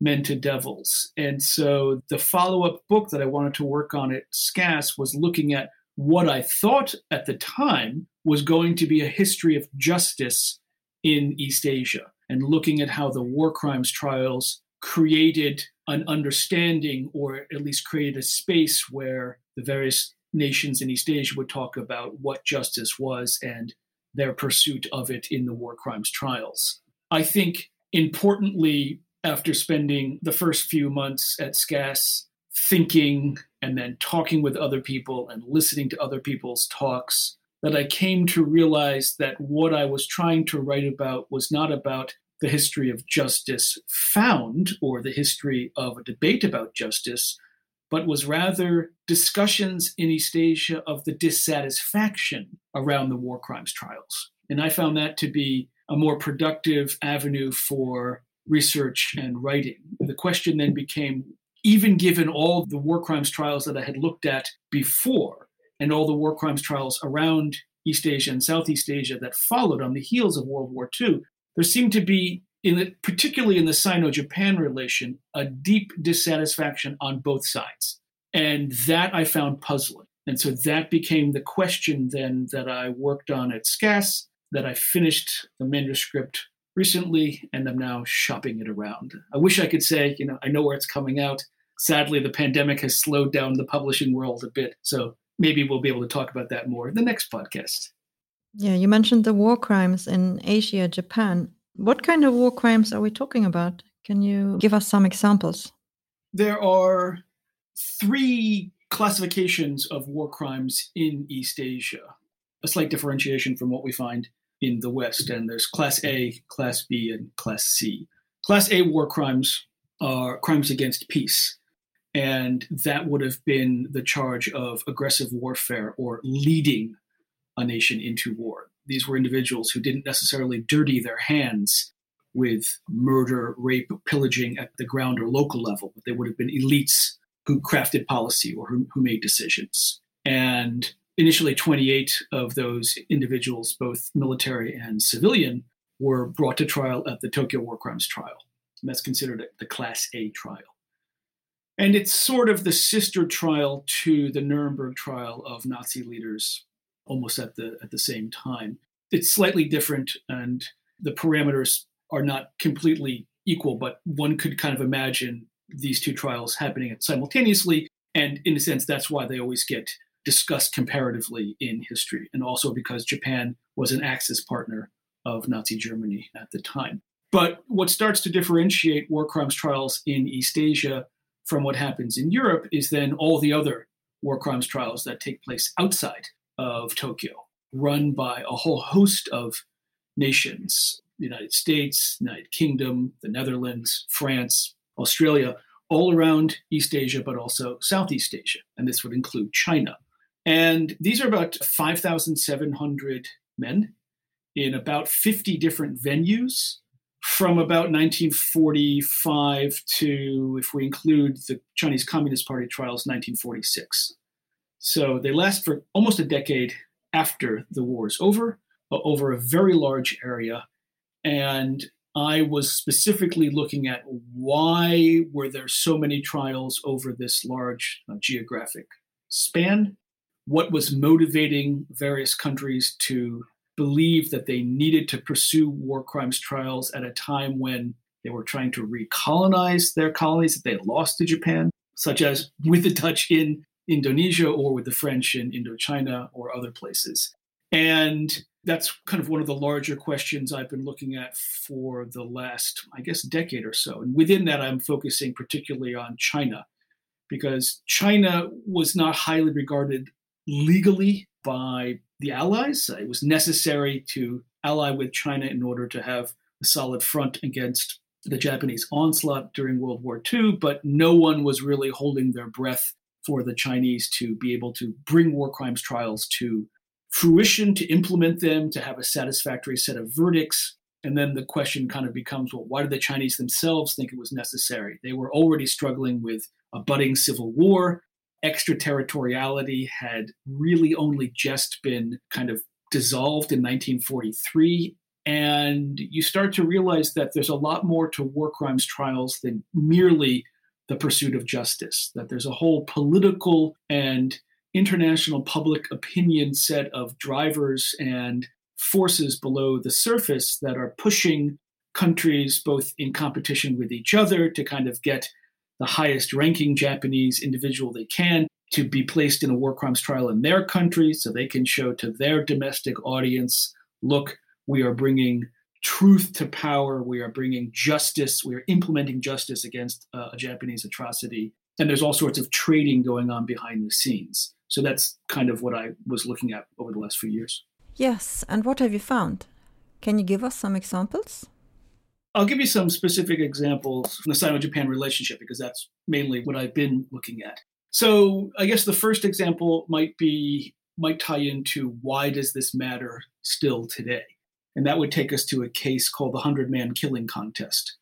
Men 0.00 0.24
to 0.24 0.34
Devils. 0.34 1.12
And 1.16 1.40
so 1.40 2.02
the 2.10 2.18
follow 2.18 2.64
up 2.64 2.80
book 2.88 3.10
that 3.10 3.22
I 3.22 3.26
wanted 3.26 3.54
to 3.54 3.64
work 3.64 3.94
on 3.94 4.12
at 4.12 4.24
SCAS 4.32 4.98
was 4.98 5.14
looking 5.14 5.54
at 5.54 5.70
what 5.94 6.28
I 6.28 6.42
thought 6.42 6.92
at 7.12 7.26
the 7.26 7.34
time 7.34 8.08
was 8.24 8.42
going 8.42 8.74
to 8.76 8.86
be 8.86 9.00
a 9.00 9.08
history 9.08 9.54
of 9.54 9.68
justice 9.76 10.58
in 11.04 11.34
East 11.38 11.66
Asia 11.66 12.10
and 12.28 12.42
looking 12.42 12.80
at 12.80 12.90
how 12.90 13.10
the 13.10 13.22
war 13.22 13.52
crimes 13.52 13.92
trials 13.92 14.60
created 14.80 15.62
an 15.86 16.04
understanding 16.08 17.10
or 17.12 17.46
at 17.52 17.62
least 17.62 17.86
created 17.86 18.16
a 18.16 18.22
space 18.22 18.86
where 18.90 19.38
the 19.56 19.62
various 19.62 20.14
nations 20.32 20.82
in 20.82 20.90
East 20.90 21.08
Asia 21.08 21.34
would 21.36 21.48
talk 21.48 21.76
about 21.76 22.20
what 22.20 22.44
justice 22.44 22.98
was 22.98 23.38
and 23.42 23.74
their 24.14 24.32
pursuit 24.32 24.86
of 24.92 25.10
it 25.10 25.28
in 25.30 25.46
the 25.46 25.54
war 25.54 25.74
crimes 25.74 26.10
trials. 26.10 26.80
I 27.10 27.22
think 27.22 27.70
importantly, 27.92 29.00
after 29.24 29.54
spending 29.54 30.18
the 30.22 30.32
first 30.32 30.66
few 30.66 30.90
months 30.90 31.36
at 31.40 31.56
SCAS 31.56 32.26
thinking 32.68 33.38
and 33.62 33.76
then 33.76 33.96
talking 34.00 34.42
with 34.42 34.56
other 34.56 34.80
people 34.80 35.28
and 35.28 35.42
listening 35.46 35.88
to 35.90 36.00
other 36.00 36.20
people's 36.20 36.66
talks, 36.68 37.36
that 37.62 37.76
I 37.76 37.84
came 37.84 38.26
to 38.28 38.44
realize 38.44 39.16
that 39.18 39.40
what 39.40 39.74
I 39.74 39.84
was 39.84 40.06
trying 40.06 40.46
to 40.46 40.60
write 40.60 40.86
about 40.86 41.30
was 41.30 41.50
not 41.50 41.72
about 41.72 42.14
the 42.40 42.48
history 42.48 42.88
of 42.90 43.06
justice 43.06 43.76
found 43.88 44.72
or 44.80 45.02
the 45.02 45.10
history 45.10 45.72
of 45.76 45.98
a 45.98 46.04
debate 46.04 46.44
about 46.44 46.74
justice, 46.74 47.36
but 47.90 48.06
was 48.06 48.26
rather 48.26 48.92
discussions 49.06 49.94
in 49.96 50.10
East 50.10 50.36
Asia 50.36 50.82
of 50.86 51.04
the 51.04 51.12
dissatisfaction 51.12 52.58
around 52.74 53.08
the 53.08 53.16
war 53.16 53.38
crimes 53.38 53.72
trials. 53.72 54.30
And 54.50 54.60
I 54.60 54.68
found 54.68 54.96
that 54.96 55.16
to 55.18 55.30
be 55.30 55.68
a 55.88 55.96
more 55.96 56.18
productive 56.18 56.98
avenue 57.02 57.50
for 57.50 58.22
research 58.46 59.14
and 59.18 59.42
writing. 59.42 59.78
The 60.00 60.14
question 60.14 60.58
then 60.58 60.74
became 60.74 61.24
even 61.64 61.96
given 61.96 62.28
all 62.28 62.66
the 62.66 62.78
war 62.78 63.02
crimes 63.02 63.30
trials 63.30 63.64
that 63.64 63.76
I 63.76 63.82
had 63.82 63.96
looked 63.96 64.26
at 64.26 64.48
before 64.70 65.48
and 65.80 65.92
all 65.92 66.06
the 66.06 66.14
war 66.14 66.36
crimes 66.36 66.62
trials 66.62 67.00
around 67.02 67.56
East 67.86 68.06
Asia 68.06 68.30
and 68.30 68.42
Southeast 68.42 68.90
Asia 68.90 69.18
that 69.20 69.34
followed 69.34 69.82
on 69.82 69.94
the 69.94 70.00
heels 70.00 70.36
of 70.36 70.46
World 70.46 70.72
War 70.72 70.90
II, 71.00 71.20
there 71.56 71.64
seemed 71.64 71.92
to 71.92 72.00
be, 72.00 72.42
in 72.62 72.76
the, 72.76 72.94
particularly 73.02 73.56
in 73.56 73.66
the 73.66 73.72
Sino 73.72 74.10
Japan 74.10 74.56
relation, 74.56 75.18
a 75.34 75.44
deep 75.44 75.92
dissatisfaction 76.00 76.96
on 77.00 77.20
both 77.20 77.46
sides. 77.46 78.00
And 78.34 78.72
that 78.86 79.14
I 79.14 79.24
found 79.24 79.60
puzzling. 79.60 80.06
And 80.26 80.38
so 80.38 80.50
that 80.50 80.90
became 80.90 81.32
the 81.32 81.40
question 81.40 82.08
then 82.10 82.48
that 82.52 82.68
I 82.68 82.90
worked 82.90 83.30
on 83.30 83.52
at 83.52 83.66
SCAS, 83.66 84.26
that 84.52 84.66
I 84.66 84.74
finished 84.74 85.48
the 85.58 85.64
manuscript 85.64 86.46
recently, 86.76 87.48
and 87.52 87.68
I'm 87.68 87.78
now 87.78 88.04
shopping 88.06 88.60
it 88.60 88.68
around. 88.68 89.14
I 89.32 89.38
wish 89.38 89.58
I 89.58 89.66
could 89.66 89.82
say, 89.82 90.14
you 90.18 90.26
know, 90.26 90.38
I 90.42 90.48
know 90.48 90.62
where 90.62 90.76
it's 90.76 90.86
coming 90.86 91.18
out. 91.18 91.42
Sadly, 91.78 92.20
the 92.20 92.28
pandemic 92.28 92.80
has 92.80 93.00
slowed 93.00 93.32
down 93.32 93.54
the 93.54 93.64
publishing 93.64 94.12
world 94.12 94.44
a 94.44 94.50
bit. 94.50 94.74
So 94.82 95.16
maybe 95.38 95.66
we'll 95.66 95.80
be 95.80 95.88
able 95.88 96.02
to 96.02 96.08
talk 96.08 96.30
about 96.30 96.50
that 96.50 96.68
more 96.68 96.88
in 96.88 96.94
the 96.94 97.02
next 97.02 97.32
podcast. 97.32 97.88
Yeah, 98.54 98.74
you 98.74 98.88
mentioned 98.88 99.24
the 99.24 99.34
war 99.34 99.56
crimes 99.56 100.06
in 100.06 100.40
Asia, 100.44 100.88
Japan. 100.88 101.52
What 101.78 102.02
kind 102.02 102.24
of 102.24 102.34
war 102.34 102.50
crimes 102.50 102.92
are 102.92 103.00
we 103.00 103.08
talking 103.08 103.44
about? 103.44 103.84
Can 104.04 104.20
you 104.20 104.58
give 104.58 104.74
us 104.74 104.88
some 104.88 105.06
examples? 105.06 105.72
There 106.32 106.60
are 106.60 107.20
three 108.00 108.72
classifications 108.90 109.86
of 109.86 110.08
war 110.08 110.28
crimes 110.28 110.90
in 110.96 111.24
East 111.28 111.60
Asia, 111.60 112.16
a 112.64 112.68
slight 112.68 112.90
differentiation 112.90 113.56
from 113.56 113.70
what 113.70 113.84
we 113.84 113.92
find 113.92 114.28
in 114.60 114.80
the 114.80 114.90
West. 114.90 115.30
And 115.30 115.48
there's 115.48 115.66
Class 115.66 116.04
A, 116.04 116.42
Class 116.48 116.84
B, 116.84 117.12
and 117.12 117.30
Class 117.36 117.62
C. 117.62 118.08
Class 118.44 118.72
A 118.72 118.82
war 118.82 119.06
crimes 119.06 119.64
are 120.00 120.38
crimes 120.38 120.72
against 120.72 121.08
peace. 121.08 121.58
And 122.12 122.66
that 122.70 123.06
would 123.06 123.20
have 123.20 123.44
been 123.44 123.86
the 123.92 124.02
charge 124.02 124.48
of 124.48 124.82
aggressive 124.88 125.28
warfare 125.30 125.94
or 125.96 126.18
leading 126.24 126.96
a 127.56 127.64
nation 127.64 128.00
into 128.00 128.34
war. 128.34 128.70
These 128.88 129.06
were 129.06 129.16
individuals 129.16 129.70
who 129.70 129.80
didn't 129.80 130.06
necessarily 130.06 130.58
dirty 130.58 131.00
their 131.00 131.18
hands 131.18 131.92
with 132.34 132.64
murder, 132.88 133.54
rape, 133.58 133.90
pillaging 134.06 134.58
at 134.58 134.70
the 134.78 134.84
ground 134.84 135.20
or 135.20 135.28
local 135.28 135.62
level, 135.62 135.92
but 135.94 136.04
they 136.04 136.12
would 136.12 136.28
have 136.28 136.36
been 136.36 136.50
elites 136.50 137.14
who 137.46 137.60
crafted 137.60 138.06
policy 138.06 138.54
or 138.54 138.66
who, 138.66 138.86
who 138.92 139.02
made 139.02 139.20
decisions. 139.22 140.00
And 140.24 140.92
initially 141.16 141.54
28 141.54 142.22
of 142.32 142.54
those 142.54 142.98
individuals, 143.08 143.74
both 143.78 144.10
military 144.14 144.74
and 144.74 145.02
civilian, 145.02 145.64
were 145.98 146.26
brought 146.26 146.56
to 146.58 146.66
trial 146.66 147.02
at 147.08 147.20
the 147.20 147.30
Tokyo 147.30 147.60
War 147.60 147.76
Crimes 147.76 148.06
trial. 148.06 148.38
And 148.82 148.88
that's 148.88 149.00
considered 149.00 149.44
the 149.58 149.66
Class 149.66 150.08
A 150.14 150.28
trial. 150.30 150.76
And 151.76 151.94
it's 151.94 152.12
sort 152.12 152.48
of 152.48 152.64
the 152.64 152.72
sister 152.72 153.26
trial 153.26 153.84
to 154.02 154.30
the 154.32 154.40
Nuremberg 154.40 154.96
trial 154.96 155.42
of 155.46 155.64
Nazi 155.64 156.02
leaders 156.02 156.64
almost 157.08 157.38
at 157.38 157.56
the 157.56 157.78
at 157.82 157.90
the 157.90 157.98
same 157.98 158.30
time. 158.30 158.78
It's 159.10 159.32
slightly 159.32 159.64
different 159.64 160.12
and 160.28 160.64
the 161.00 161.12
parameters 161.12 161.84
are 162.10 162.22
not 162.22 162.50
completely 162.58 163.26
equal, 163.46 163.76
but 163.76 164.00
one 164.04 164.36
could 164.36 164.58
kind 164.58 164.74
of 164.74 164.80
imagine 164.80 165.46
these 165.68 166.00
two 166.00 166.12
trials 166.12 166.56
happening 166.56 166.94
simultaneously. 167.00 167.88
And 168.14 168.40
in 168.44 168.56
a 168.56 168.60
sense, 168.60 168.84
that's 168.84 169.10
why 169.10 169.26
they 169.26 169.38
always 169.38 169.64
get 169.64 169.90
discussed 170.24 170.74
comparatively 170.74 171.56
in 171.60 171.84
history, 171.88 172.28
and 172.32 172.42
also 172.42 172.74
because 172.74 173.04
Japan 173.04 173.56
was 173.76 173.92
an 173.92 174.02
Axis 174.02 174.42
partner 174.44 174.90
of 175.24 175.48
Nazi 175.48 175.76
Germany 175.76 176.28
at 176.36 176.50
the 176.52 176.60
time. 176.60 177.02
But 177.30 177.62
what 177.66 177.90
starts 177.90 178.20
to 178.22 178.30
differentiate 178.30 179.10
war 179.10 179.26
crimes 179.26 179.54
trials 179.54 180.02
in 180.06 180.28
East 180.28 180.58
Asia 180.58 181.06
from 181.44 181.62
what 181.62 181.76
happens 181.76 182.18
in 182.18 182.30
Europe 182.30 182.66
is 182.72 182.90
then 182.90 183.12
all 183.14 183.38
the 183.38 183.52
other 183.52 183.86
war 184.22 184.38
crimes 184.38 184.66
trials 184.66 185.04
that 185.04 185.20
take 185.20 185.42
place 185.42 185.72
outside 185.78 186.28
of 186.58 186.94
Tokyo, 186.94 187.32
run 187.72 188.12
by 188.12 188.42
a 188.48 188.56
whole 188.56 188.80
host 188.80 189.28
of 189.28 189.64
nations 190.16 191.00
the 191.18 191.24
United 191.24 191.52
States, 191.52 192.16
United 192.20 192.50
Kingdom, 192.50 193.12
the 193.22 193.28
Netherlands, 193.28 194.06
France, 194.08 194.74
Australia, 194.98 195.56
all 195.88 196.14
around 196.14 196.58
East 196.70 196.94
Asia, 196.94 197.22
but 197.22 197.36
also 197.36 197.78
Southeast 197.80 198.34
Asia. 198.34 198.60
And 198.76 198.86
this 198.86 199.02
would 199.02 199.12
include 199.12 199.52
China. 199.52 199.96
And 200.46 200.96
these 201.00 201.20
are 201.20 201.28
about 201.28 201.56
5,700 201.56 203.28
men 203.58 203.94
in 204.54 204.74
about 204.74 205.08
50 205.08 205.56
different 205.56 206.00
venues 206.00 206.76
from 207.20 207.58
about 207.58 207.90
1945 207.90 209.82
to, 209.96 210.56
if 210.60 210.72
we 210.72 210.84
include 210.84 211.36
the 211.48 211.60
Chinese 211.74 212.04
Communist 212.04 212.46
Party 212.46 212.66
trials, 212.66 213.06
1946. 213.06 214.14
So 214.78 215.18
they 215.18 215.32
last 215.32 215.64
for 215.64 215.82
almost 215.92 216.18
a 216.18 216.24
decade 216.24 216.74
after 217.12 217.66
the 217.70 217.82
war 217.82 218.06
is 218.06 218.18
over, 218.20 218.58
over 218.90 219.32
a 219.32 219.40
very 219.40 219.74
large 219.74 220.18
area. 220.24 220.66
And 221.24 221.84
I 222.16 222.42
was 222.42 222.72
specifically 222.72 223.50
looking 223.50 223.86
at 223.86 224.02
why 224.32 225.22
were 225.32 225.48
there 225.48 225.68
so 225.68 225.98
many 225.98 226.20
trials 226.20 226.80
over 226.84 227.12
this 227.12 227.44
large 227.44 228.02
uh, 228.10 228.14
geographic 228.18 228.86
span? 229.28 229.96
What 230.46 230.72
was 230.72 230.94
motivating 230.94 231.86
various 231.90 232.34
countries 232.34 232.96
to 233.00 233.44
believe 233.76 234.30
that 234.30 234.46
they 234.46 234.62
needed 234.62 235.08
to 235.08 235.18
pursue 235.18 235.70
war 235.70 236.02
crimes 236.02 236.40
trials 236.40 236.90
at 236.92 237.04
a 237.04 237.12
time 237.12 237.58
when 237.58 237.94
they 238.24 238.30
were 238.30 238.42
trying 238.42 238.72
to 238.72 238.86
recolonize 238.86 239.94
their 239.94 240.10
colonies 240.10 240.54
that 240.54 240.64
they 240.64 240.72
had 240.72 240.86
lost 240.86 241.18
to 241.18 241.24
Japan, 241.24 241.70
such 241.94 242.20
as 242.20 242.50
with 242.64 242.82
the 242.82 242.92
Dutch 242.92 243.30
in 243.30 243.64
Indonesia 243.88 244.48
or 244.48 244.72
with 244.74 244.84
the 244.84 244.90
French 244.90 245.34
in 245.34 245.50
Indochina 245.50 246.28
or 246.32 246.54
other 246.54 246.70
places. 246.70 247.34
And 247.72 248.44
that's 248.64 248.94
kind 249.06 249.22
of 249.22 249.28
one 249.28 249.40
of 249.40 249.46
the 249.46 249.54
larger 249.54 249.96
questions 249.96 250.52
I've 250.52 250.68
been 250.68 250.84
looking 250.84 251.16
at 251.16 251.36
for 251.36 252.04
the 252.04 252.24
last, 252.24 252.86
I 252.96 253.00
guess, 253.00 253.22
decade 253.22 253.64
or 253.64 253.72
so. 253.72 254.02
And 254.02 254.14
within 254.14 254.44
that, 254.46 254.60
I'm 254.60 254.80
focusing 254.80 255.32
particularly 255.34 255.94
on 255.94 256.16
China, 256.18 256.66
because 257.28 257.82
China 257.86 258.48
was 258.66 258.94
not 258.96 259.14
highly 259.14 259.52
regarded 259.52 260.08
legally 260.46 261.28
by 261.44 262.00
the 262.20 262.32
Allies. 262.32 262.90
It 262.90 263.08
was 263.08 263.22
necessary 263.22 264.04
to 264.08 264.42
ally 264.64 264.90
with 264.90 265.12
China 265.12 265.46
in 265.46 265.62
order 265.62 265.86
to 265.86 266.02
have 266.02 266.32
a 266.62 266.66
solid 266.66 267.02
front 267.02 267.38
against 267.42 268.00
the 268.24 268.38
Japanese 268.38 268.86
onslaught 268.90 269.54
during 269.54 269.78
World 269.78 270.02
War 270.02 270.20
II, 270.32 270.52
but 270.52 270.84
no 270.84 271.14
one 271.14 271.44
was 271.44 271.62
really 271.62 271.90
holding 271.90 272.32
their 272.32 272.48
breath 272.48 272.94
for 273.28 273.42
the 273.42 273.54
Chinese 273.54 274.08
to 274.08 274.34
be 274.36 274.54
able 274.54 274.72
to 274.72 274.94
bring 275.04 275.34
war 275.34 275.50
crimes 275.50 275.82
trials 275.82 276.26
to 276.38 276.66
fruition, 277.10 277.74
to 277.74 277.84
implement 277.88 278.40
them, 278.40 278.70
to 278.70 278.80
have 278.80 278.98
a 278.98 279.04
satisfactory 279.04 279.76
set 279.76 279.96
of 279.96 280.10
verdicts. 280.16 280.76
And 281.04 281.16
then 281.16 281.34
the 281.34 281.44
question 281.44 281.88
kind 281.88 282.06
of 282.06 282.14
becomes 282.14 282.54
well, 282.54 282.64
why 282.66 282.80
did 282.80 282.90
the 282.90 282.98
Chinese 282.98 283.36
themselves 283.36 283.94
think 283.94 284.12
it 284.12 284.18
was 284.18 284.32
necessary? 284.32 284.98
They 285.04 285.12
were 285.12 285.30
already 285.30 285.66
struggling 285.66 286.22
with 286.22 286.42
a 286.74 286.80
budding 286.80 287.14
civil 287.14 287.52
war. 287.52 288.02
Extraterritoriality 288.42 289.90
had 290.00 290.30
really 290.46 290.94
only 290.94 291.30
just 291.36 291.80
been 291.82 292.18
kind 292.32 292.48
of 292.48 292.62
dissolved 292.90 293.52
in 293.52 293.58
1943. 293.58 294.96
And 295.26 296.00
you 296.10 296.22
start 296.22 296.54
to 296.54 296.64
realize 296.64 297.12
that 297.12 297.32
there's 297.34 297.50
a 297.50 297.54
lot 297.54 297.84
more 297.84 298.08
to 298.12 298.22
war 298.22 298.50
crimes 298.50 298.86
trials 298.86 299.38
than 299.42 299.64
merely 299.74 300.44
the 300.88 300.96
pursuit 300.96 301.34
of 301.34 301.44
justice, 301.44 302.10
that 302.14 302.28
there's 302.28 302.46
a 302.46 302.52
whole 302.52 302.84
political 302.86 303.76
and 303.90 304.38
international 304.74 305.42
public 305.42 305.90
opinion 305.90 306.54
set 306.54 306.86
of 306.92 307.18
drivers 307.18 307.94
and 307.98 308.46
forces 308.76 309.38
below 309.38 309.78
the 309.78 309.90
surface 309.90 310.58
that 310.62 310.76
are 310.76 310.94
pushing 310.98 311.58
countries 311.94 312.62
both 312.64 312.92
in 312.98 313.12
competition 313.12 313.76
with 313.76 313.90
each 313.90 314.14
other 314.14 314.48
to 314.48 314.62
kind 314.62 314.88
of 314.88 315.02
get 315.02 315.28
the 315.80 315.86
highest 315.86 316.32
ranking 316.32 316.76
Japanese 316.76 317.42
individual 317.42 317.92
they 317.92 318.04
can 318.04 318.46
to 318.72 318.88
be 318.88 319.02
placed 319.02 319.42
in 319.42 319.50
a 319.50 319.54
war 319.54 319.74
crimes 319.74 320.00
trial 320.00 320.28
in 320.28 320.42
their 320.42 320.64
country 320.64 321.12
so 321.12 321.32
they 321.32 321.46
can 321.46 321.64
show 321.64 321.92
to 321.92 322.12
their 322.12 322.44
domestic 322.44 322.94
audience 323.04 323.74
look, 324.02 324.38
we 324.66 324.82
are 324.82 324.94
bringing 324.94 325.48
truth 325.82 326.32
to 326.34 326.46
power, 326.46 327.02
we 327.02 327.20
are 327.20 327.28
bringing 327.28 327.70
justice, 327.72 328.44
we 328.44 328.54
are 328.54 328.64
implementing 328.68 329.20
justice 329.20 329.64
against 329.64 330.06
uh, 330.14 330.30
a 330.32 330.36
Japanese 330.36 330.84
atrocity. 330.84 331.52
And 331.78 331.88
there's 331.88 332.02
all 332.02 332.12
sorts 332.12 332.38
of 332.38 332.50
trading 332.50 333.02
going 333.02 333.30
on 333.30 333.46
behind 333.46 333.86
the 333.86 333.90
scenes. 333.90 334.54
So 334.66 334.82
that's 334.82 335.18
kind 335.28 335.48
of 335.48 335.62
what 335.62 335.74
I 335.74 335.90
was 336.06 336.26
looking 336.26 336.52
at 336.52 336.66
over 336.78 336.92
the 336.92 336.98
last 336.98 337.18
few 337.18 337.30
years. 337.30 337.64
Yes. 337.94 338.44
And 338.48 338.64
what 338.64 338.80
have 338.80 338.92
you 338.92 338.98
found? 338.98 339.46
Can 340.00 340.18
you 340.18 340.24
give 340.24 340.44
us 340.44 340.54
some 340.54 340.76
examples? 340.76 341.46
I'll 342.34 342.46
give 342.46 342.60
you 342.60 342.66
some 342.66 342.90
specific 342.90 343.40
examples 343.40 344.16
from 344.16 344.30
the 344.30 344.38
Sino 344.38 344.58
Japan 344.58 344.88
relationship 344.88 345.40
because 345.40 345.58
that's 345.58 345.88
mainly 346.06 346.44
what 346.44 346.56
I've 346.56 346.74
been 346.74 347.06
looking 347.10 347.42
at. 347.42 347.60
So 347.90 348.50
I 348.58 348.66
guess 348.66 348.84
the 348.84 348.92
first 348.92 349.24
example 349.24 349.86
might 349.88 350.16
be 350.18 350.74
might 350.98 351.20
tie 351.20 351.38
into 351.38 351.96
why 352.02 352.28
does 352.28 352.52
this 352.52 352.74
matter 352.74 353.22
still 353.42 353.86
today? 353.86 354.24
And 354.76 354.86
that 354.86 354.98
would 354.98 355.10
take 355.10 355.32
us 355.32 355.44
to 355.46 355.62
a 355.62 355.68
case 355.68 356.08
called 356.08 356.32
the 356.32 356.38
100 356.38 356.70
man 356.70 356.94
killing 356.94 357.26
contest. 357.26 357.96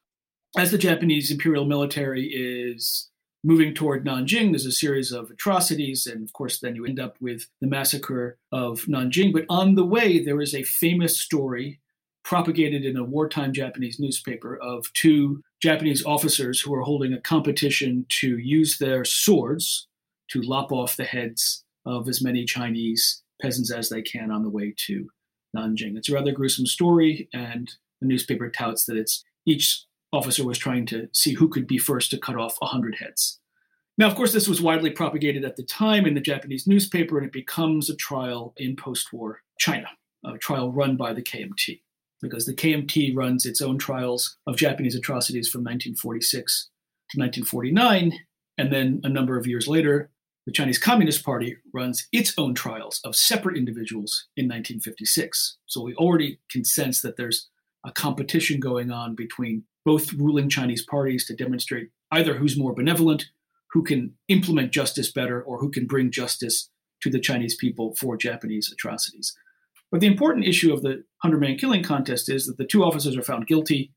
As 0.56 0.70
the 0.70 0.78
Japanese 0.78 1.30
imperial 1.30 1.64
military 1.64 2.26
is 2.26 3.10
moving 3.44 3.74
toward 3.74 4.04
Nanjing, 4.04 4.50
there's 4.50 4.66
a 4.66 4.72
series 4.72 5.12
of 5.12 5.30
atrocities, 5.30 6.06
and 6.06 6.24
of 6.24 6.32
course, 6.32 6.58
then 6.58 6.74
you 6.74 6.84
end 6.84 6.98
up 6.98 7.16
with 7.20 7.46
the 7.60 7.66
massacre 7.66 8.38
of 8.52 8.80
Nanjing. 8.82 9.32
But 9.32 9.44
on 9.48 9.74
the 9.74 9.84
way, 9.84 10.22
there 10.22 10.40
is 10.40 10.54
a 10.54 10.62
famous 10.62 11.18
story 11.18 11.80
propagated 12.24 12.84
in 12.84 12.96
a 12.96 13.04
wartime 13.04 13.52
Japanese 13.52 14.00
newspaper 14.00 14.56
of 14.56 14.92
two 14.94 15.40
Japanese 15.62 16.04
officers 16.04 16.60
who 16.60 16.74
are 16.74 16.82
holding 16.82 17.12
a 17.12 17.20
competition 17.20 18.04
to 18.08 18.38
use 18.38 18.78
their 18.78 19.04
swords 19.04 19.86
to 20.30 20.42
lop 20.42 20.72
off 20.72 20.96
the 20.96 21.04
heads 21.04 21.64
of 21.84 22.08
as 22.08 22.20
many 22.20 22.44
Chinese 22.44 23.22
peasants 23.40 23.70
as 23.70 23.88
they 23.88 24.02
can 24.02 24.32
on 24.32 24.42
the 24.42 24.50
way 24.50 24.74
to 24.76 25.08
Nanjing. 25.54 25.96
It's 25.96 26.08
a 26.08 26.14
rather 26.14 26.32
gruesome 26.32 26.66
story, 26.66 27.28
and 27.32 27.70
the 28.00 28.06
newspaper 28.06 28.48
touts 28.48 28.84
that 28.86 28.96
it's 28.96 29.24
each 29.46 29.84
officer 30.12 30.44
was 30.44 30.58
trying 30.58 30.86
to 30.86 31.08
see 31.12 31.34
who 31.34 31.48
could 31.48 31.66
be 31.66 31.78
first 31.78 32.10
to 32.10 32.18
cut 32.18 32.36
off 32.36 32.56
100 32.58 32.96
heads. 32.96 33.38
Now, 33.98 34.06
of 34.06 34.14
course, 34.14 34.32
this 34.32 34.48
was 34.48 34.60
widely 34.60 34.90
propagated 34.90 35.44
at 35.44 35.56
the 35.56 35.62
time 35.62 36.04
in 36.04 36.14
the 36.14 36.20
Japanese 36.20 36.66
newspaper, 36.66 37.18
and 37.18 37.26
it 37.26 37.32
becomes 37.32 37.88
a 37.88 37.96
trial 37.96 38.52
in 38.58 38.76
post 38.76 39.12
war 39.12 39.40
China, 39.58 39.88
a 40.24 40.36
trial 40.38 40.70
run 40.70 40.96
by 40.96 41.12
the 41.12 41.22
KMT, 41.22 41.80
because 42.20 42.44
the 42.44 42.54
KMT 42.54 43.16
runs 43.16 43.46
its 43.46 43.62
own 43.62 43.78
trials 43.78 44.36
of 44.46 44.56
Japanese 44.56 44.94
atrocities 44.94 45.48
from 45.48 45.60
1946 45.60 46.70
to 47.10 47.20
1949. 47.20 48.12
And 48.58 48.72
then 48.72 49.00
a 49.04 49.08
number 49.08 49.38
of 49.38 49.46
years 49.46 49.66
later, 49.68 50.10
the 50.46 50.52
Chinese 50.52 50.78
Communist 50.78 51.24
Party 51.24 51.56
runs 51.74 52.06
its 52.12 52.32
own 52.38 52.54
trials 52.54 53.00
of 53.04 53.16
separate 53.16 53.56
individuals 53.56 54.28
in 54.36 54.44
1956. 54.44 55.58
So 55.66 55.82
we 55.82 55.94
already 55.96 56.38
can 56.50 56.64
sense 56.64 57.00
that 57.02 57.16
there's 57.16 57.48
a 57.84 57.90
competition 57.90 58.60
going 58.60 58.92
on 58.92 59.16
between 59.16 59.64
both 59.84 60.12
ruling 60.12 60.48
Chinese 60.48 60.84
parties 60.84 61.26
to 61.26 61.34
demonstrate 61.34 61.90
either 62.12 62.34
who's 62.34 62.56
more 62.56 62.72
benevolent, 62.72 63.26
who 63.72 63.82
can 63.82 64.14
implement 64.28 64.72
justice 64.72 65.10
better, 65.10 65.42
or 65.42 65.58
who 65.58 65.70
can 65.70 65.86
bring 65.86 66.12
justice 66.12 66.70
to 67.02 67.10
the 67.10 67.20
Chinese 67.20 67.56
people 67.56 67.94
for 67.96 68.16
Japanese 68.16 68.70
atrocities. 68.72 69.36
But 69.90 70.00
the 70.00 70.06
important 70.06 70.46
issue 70.46 70.72
of 70.72 70.82
the 70.82 71.04
100 71.22 71.40
man 71.40 71.58
killing 71.58 71.82
contest 71.82 72.28
is 72.28 72.46
that 72.46 72.56
the 72.56 72.64
two 72.64 72.84
officers 72.84 73.16
are 73.16 73.22
found 73.22 73.48
guilty 73.48 73.92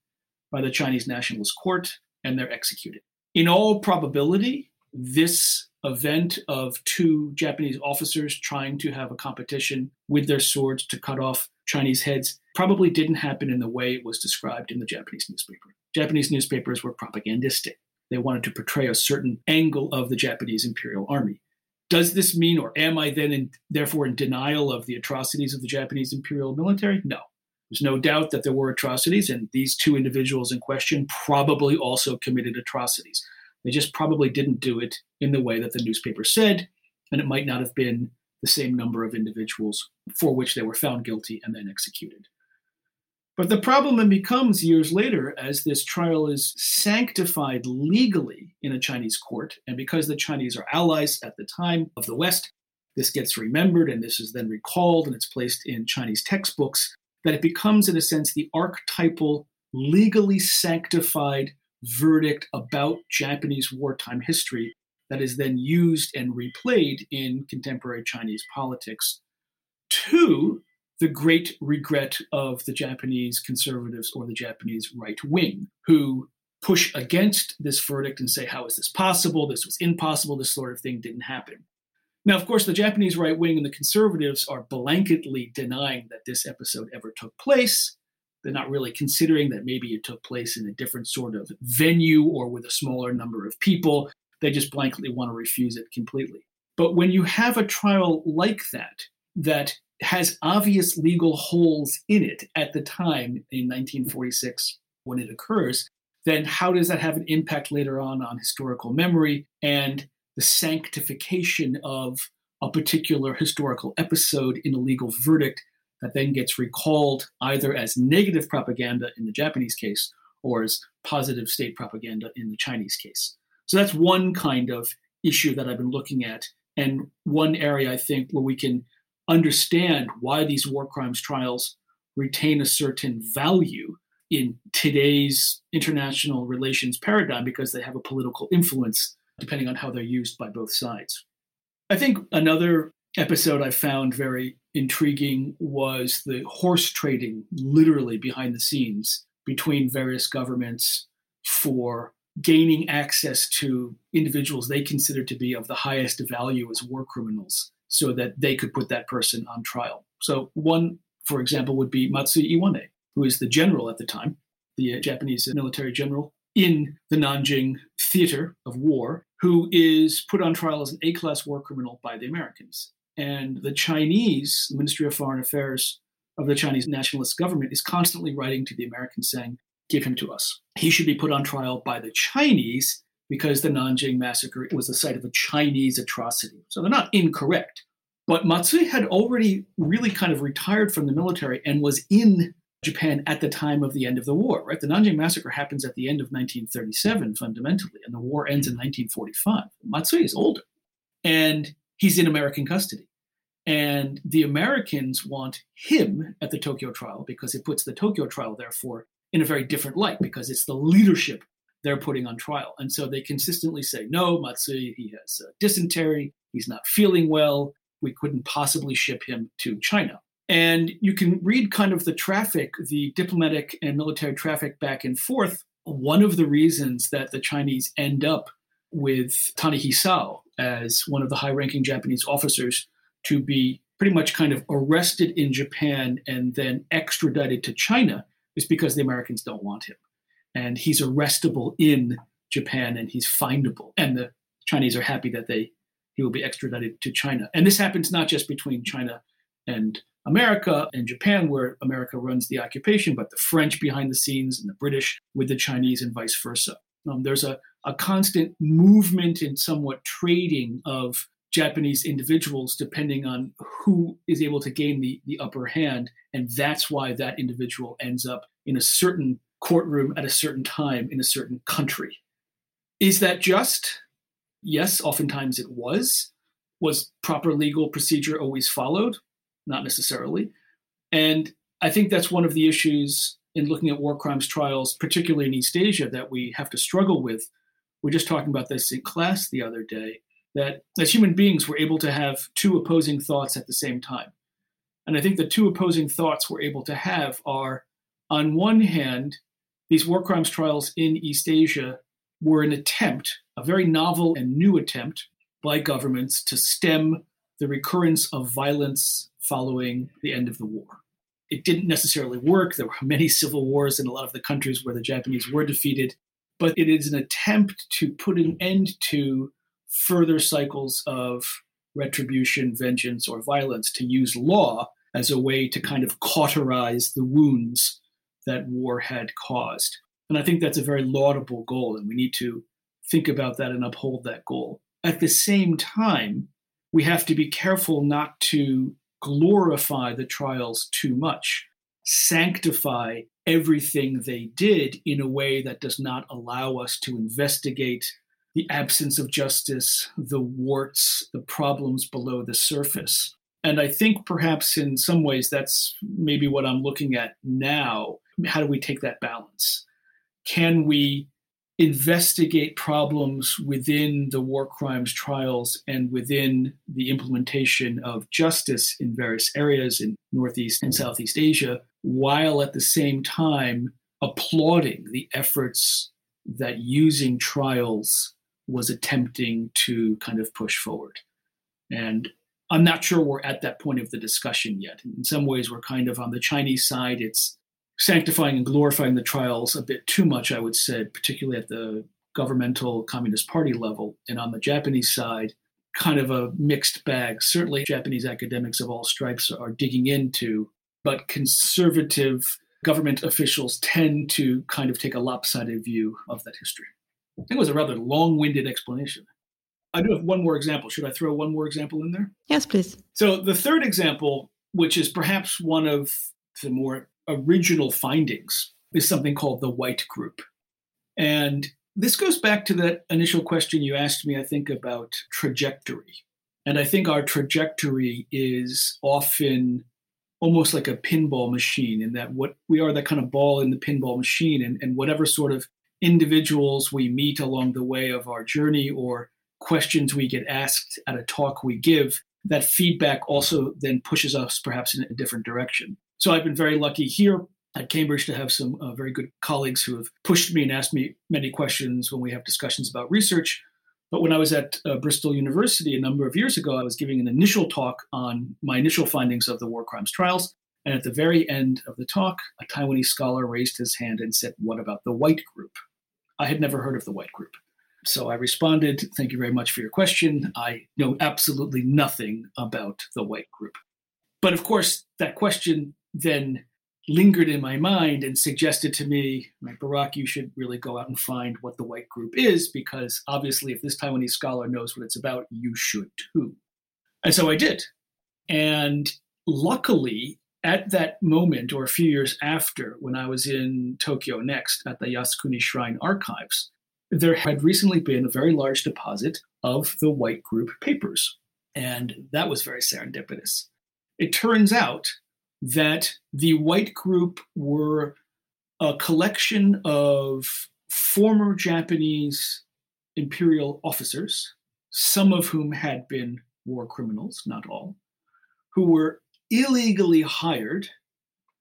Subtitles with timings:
[0.52, 1.92] by the Chinese Nationalist Court
[2.24, 3.02] and they're executed.
[3.36, 10.28] In all probability, this event of two Japanese officers trying to have a competition with
[10.28, 14.20] their swords to cut off Chinese heads probably didn't happen in the way it was
[14.20, 15.76] described in the Japanese newspaper.
[15.96, 17.80] Japanese newspapers were propagandistic.
[18.12, 21.42] They wanted to portray a certain angle of the Japanese imperial army.
[21.90, 25.62] Does this mean, or am I then in, therefore in denial of the atrocities of
[25.62, 27.02] the Japanese imperial military?
[27.04, 27.20] No.
[27.70, 32.18] There's no doubt that there were atrocities, and these two individuals in question probably also
[32.18, 33.24] committed atrocities.
[33.64, 36.68] They just probably didn't do it in the way that the newspaper said,
[37.12, 40.74] and it might not have been the same number of individuals for which they were
[40.74, 42.28] found guilty and then executed.
[43.36, 48.80] But the problem then becomes years later as this trial is sanctified legally in a
[48.80, 52.52] Chinese court, and because the Chinese are allies at the time of the West,
[52.98, 56.94] this gets remembered and this is then recalled and it's placed in Chinese textbooks,
[57.24, 61.52] that it becomes, in a sense, the archetypal, legally sanctified
[61.84, 64.76] verdict about Japanese wartime history
[65.10, 69.22] that is then used and replayed in contemporary Chinese politics.
[69.90, 70.62] To
[71.00, 76.30] the great regret of the Japanese conservatives or the Japanese right wing, who
[76.62, 79.48] push against this verdict and say, How is this possible?
[79.48, 80.38] This was impossible.
[80.38, 81.66] This sort of thing didn't happen.
[82.26, 86.46] Now, of course, the Japanese right wing and the conservatives are blanketly denying that this
[86.46, 87.96] episode ever took place.
[88.44, 92.24] They're not really considering that maybe it took place in a different sort of venue
[92.24, 94.12] or with a smaller number of people.
[94.42, 96.46] They just blankly want to refuse it completely.
[96.78, 99.04] But when you have a trial like that,
[99.36, 105.90] that has obvious legal holes in it at the time in 1946 when it occurs,
[106.26, 111.78] then how does that have an impact later on on historical memory and the sanctification
[111.84, 112.18] of
[112.62, 115.62] a particular historical episode in a legal verdict
[116.02, 120.12] that then gets recalled either as negative propaganda in the Japanese case
[120.44, 123.36] or as positive state propaganda in the Chinese case.
[123.66, 124.90] So that's one kind of
[125.24, 126.46] issue that I've been looking at,
[126.78, 128.86] and one area I think where we can
[129.28, 131.76] understand why these war crimes trials
[132.16, 133.96] retain a certain value
[134.32, 140.04] in today's international relations paradigm because they have a political influence depending on how they're
[140.04, 141.26] used by both sides.
[141.90, 148.60] I think another episode I found very intriguing was the horse trading, literally behind the
[148.60, 151.08] scenes, between various governments
[151.46, 157.04] for gaining access to individuals they considered to be of the highest value as war
[157.06, 160.06] criminals so that they could put that person on trial.
[160.22, 164.38] So, one, for example, would be Matsui Iwane, who is the general at the time,
[164.78, 170.54] the uh, Japanese military general in the Nanjing theater of war, who is put on
[170.54, 172.94] trial as an A class war criminal by the Americans.
[173.20, 176.00] And the Chinese, Ministry of Foreign Affairs
[176.38, 179.58] of the Chinese nationalist government, is constantly writing to the Americans saying,
[179.90, 180.62] Give him to us.
[180.78, 184.94] He should be put on trial by the Chinese because the Nanjing massacre was the
[184.94, 186.64] site of a Chinese atrocity.
[186.70, 187.84] So they're not incorrect.
[188.26, 192.54] But Matsui had already really kind of retired from the military and was in
[192.86, 194.80] Japan at the time of the end of the war, right?
[194.80, 198.76] The Nanjing massacre happens at the end of 1937 fundamentally, and the war ends in
[198.76, 199.64] 1945.
[199.84, 200.62] Matsui is older,
[201.26, 203.09] and he's in American custody.
[203.70, 208.56] And the Americans want him at the Tokyo trial because it puts the Tokyo trial,
[208.56, 211.44] therefore, in a very different light because it's the leadership
[211.84, 212.74] they're putting on trial.
[212.80, 217.74] And so they consistently say, no, Matsui, he has uh, dysentery, he's not feeling well,
[218.02, 220.20] we couldn't possibly ship him to China.
[220.50, 225.18] And you can read kind of the traffic, the diplomatic and military traffic back and
[225.18, 225.64] forth.
[225.84, 228.50] One of the reasons that the Chinese end up
[228.92, 232.88] with Tani Hisao as one of the high ranking Japanese officers
[233.24, 238.66] to be pretty much kind of arrested in Japan and then extradited to China is
[238.66, 239.98] because the Americans don't want him.
[240.56, 242.18] And he's arrestable in
[242.50, 243.92] Japan and he's findable.
[243.98, 244.32] And the
[244.66, 245.72] Chinese are happy that they
[246.16, 247.50] he will be extradited to China.
[247.54, 249.22] And this happens not just between China
[249.68, 254.60] and America and Japan, where America runs the occupation, but the French behind the scenes
[254.60, 256.76] and the British with the Chinese and vice versa.
[257.10, 264.18] Um, there's a, a constant movement and somewhat trading of Japanese individuals depending on who
[264.28, 266.12] is able to gain the, the upper hand.
[266.34, 271.10] And that's why that individual ends up in a certain courtroom at a certain time
[271.12, 272.16] in a certain country.
[273.00, 274.02] Is that just?
[274.62, 276.32] Yes, oftentimes it was.
[276.82, 279.18] Was proper legal procedure always followed?
[279.70, 280.50] not necessarily.
[281.14, 285.46] And I think that's one of the issues in looking at war crimes trials, particularly
[285.46, 287.50] in East Asia, that we have to struggle with.
[288.02, 290.20] We're just talking about this in class the other day
[290.60, 294.34] that as human beings, we're able to have two opposing thoughts at the same time.
[295.08, 297.86] And I think the two opposing thoughts we're able to have are
[298.30, 299.38] on one hand,
[299.90, 302.00] these war crimes trials in East Asia
[302.42, 305.28] were an attempt, a very novel and new attempt
[305.64, 307.24] by governments to stem
[307.62, 310.88] the recurrence of violence following the end of the war.
[311.50, 312.76] It didn't necessarily work.
[312.76, 315.66] There were many civil wars in a lot of the countries where the Japanese were
[315.66, 316.16] defeated,
[316.60, 319.54] but it is an attempt to put an end to
[319.90, 321.62] further cycles of
[321.96, 327.26] retribution, vengeance, or violence, to use law as a way to kind of cauterize the
[327.26, 328.00] wounds
[328.46, 329.98] that war had caused.
[330.30, 332.64] And I think that's a very laudable goal, and we need to
[333.10, 334.82] think about that and uphold that goal.
[335.04, 336.50] At the same time,
[336.92, 341.68] we have to be careful not to glorify the trials too much,
[342.06, 348.06] sanctify everything they did in a way that does not allow us to investigate
[348.56, 353.36] the absence of justice, the warts, the problems below the surface.
[353.64, 358.20] And I think perhaps in some ways that's maybe what I'm looking at now.
[358.46, 359.86] How do we take that balance?
[360.46, 361.28] Can we
[361.78, 369.50] investigate problems within the war crimes trials and within the implementation of justice in various
[369.56, 376.12] areas in Northeast and Southeast Asia, while at the same time applauding the efforts
[376.46, 378.34] that using trials
[378.70, 381.20] was attempting to kind of push forward.
[381.92, 382.30] And
[382.72, 385.02] I'm not sure we're at that point of the discussion yet.
[385.04, 387.58] In some ways, we're kind of on the Chinese side, it's
[387.98, 392.06] sanctifying and glorifying the trials a bit too much, I would say, particularly at the
[392.36, 394.16] governmental Communist Party level.
[394.30, 395.54] And on the Japanese side,
[395.96, 397.42] kind of a mixed bag.
[397.42, 400.70] Certainly, Japanese academics of all stripes are digging into,
[401.04, 402.44] but conservative
[402.86, 406.86] government officials tend to kind of take a lopsided view of that history.
[407.40, 409.26] I think it was a rather long winded explanation.
[409.94, 410.90] I do have one more example.
[410.90, 412.32] Should I throw one more example in there?
[412.48, 412.98] Yes, please.
[413.14, 416.12] So, the third example, which is perhaps one of
[416.62, 420.42] the more original findings, is something called the white group.
[421.18, 426.24] And this goes back to that initial question you asked me, I think, about trajectory.
[426.66, 429.84] And I think our trajectory is often
[430.40, 433.70] almost like a pinball machine in that what we are that kind of ball in
[433.70, 435.68] the pinball machine and, and whatever sort of
[436.02, 441.18] individuals we meet along the way of our journey or questions we get asked at
[441.18, 445.98] a talk we give, that feedback also then pushes us perhaps in a different direction.
[446.18, 447.42] So I've been very lucky here
[447.76, 450.94] at Cambridge to have some uh, very good colleagues who have pushed me and asked
[450.94, 453.62] me many questions when we have discussions about research.
[454.12, 456.96] But when I was at uh, Bristol University a number of years ago, I was
[456.96, 460.56] giving an initial talk on my initial findings of the war crimes trials.
[460.86, 464.34] And at the very end of the talk, a Taiwanese scholar raised his hand and
[464.34, 465.72] said, What about the white group?
[466.40, 467.52] I had never heard of the white group.
[468.06, 470.52] So I responded, Thank you very much for your question.
[470.56, 473.76] I know absolutely nothing about the white group.
[474.42, 476.64] But of course, that question then
[477.10, 479.48] lingered in my mind and suggested to me,
[479.82, 483.74] Barak, you should really go out and find what the white group is, because obviously,
[483.74, 486.56] if this Taiwanese scholar knows what it's about, you should too.
[487.26, 487.84] And so I did.
[488.48, 489.12] And
[489.46, 494.84] luckily, at that moment, or a few years after, when I was in Tokyo next
[494.86, 496.72] at the Yasukuni Shrine Archives,
[497.12, 501.38] there had recently been a very large deposit of the white group papers.
[501.76, 503.66] And that was very serendipitous.
[504.18, 505.08] It turns out
[505.62, 508.16] that the white group were
[508.80, 510.46] a collection of
[510.90, 512.64] former Japanese
[513.16, 514.56] imperial officers,
[514.90, 517.96] some of whom had been war criminals, not all,
[518.74, 520.88] who were illegally hired,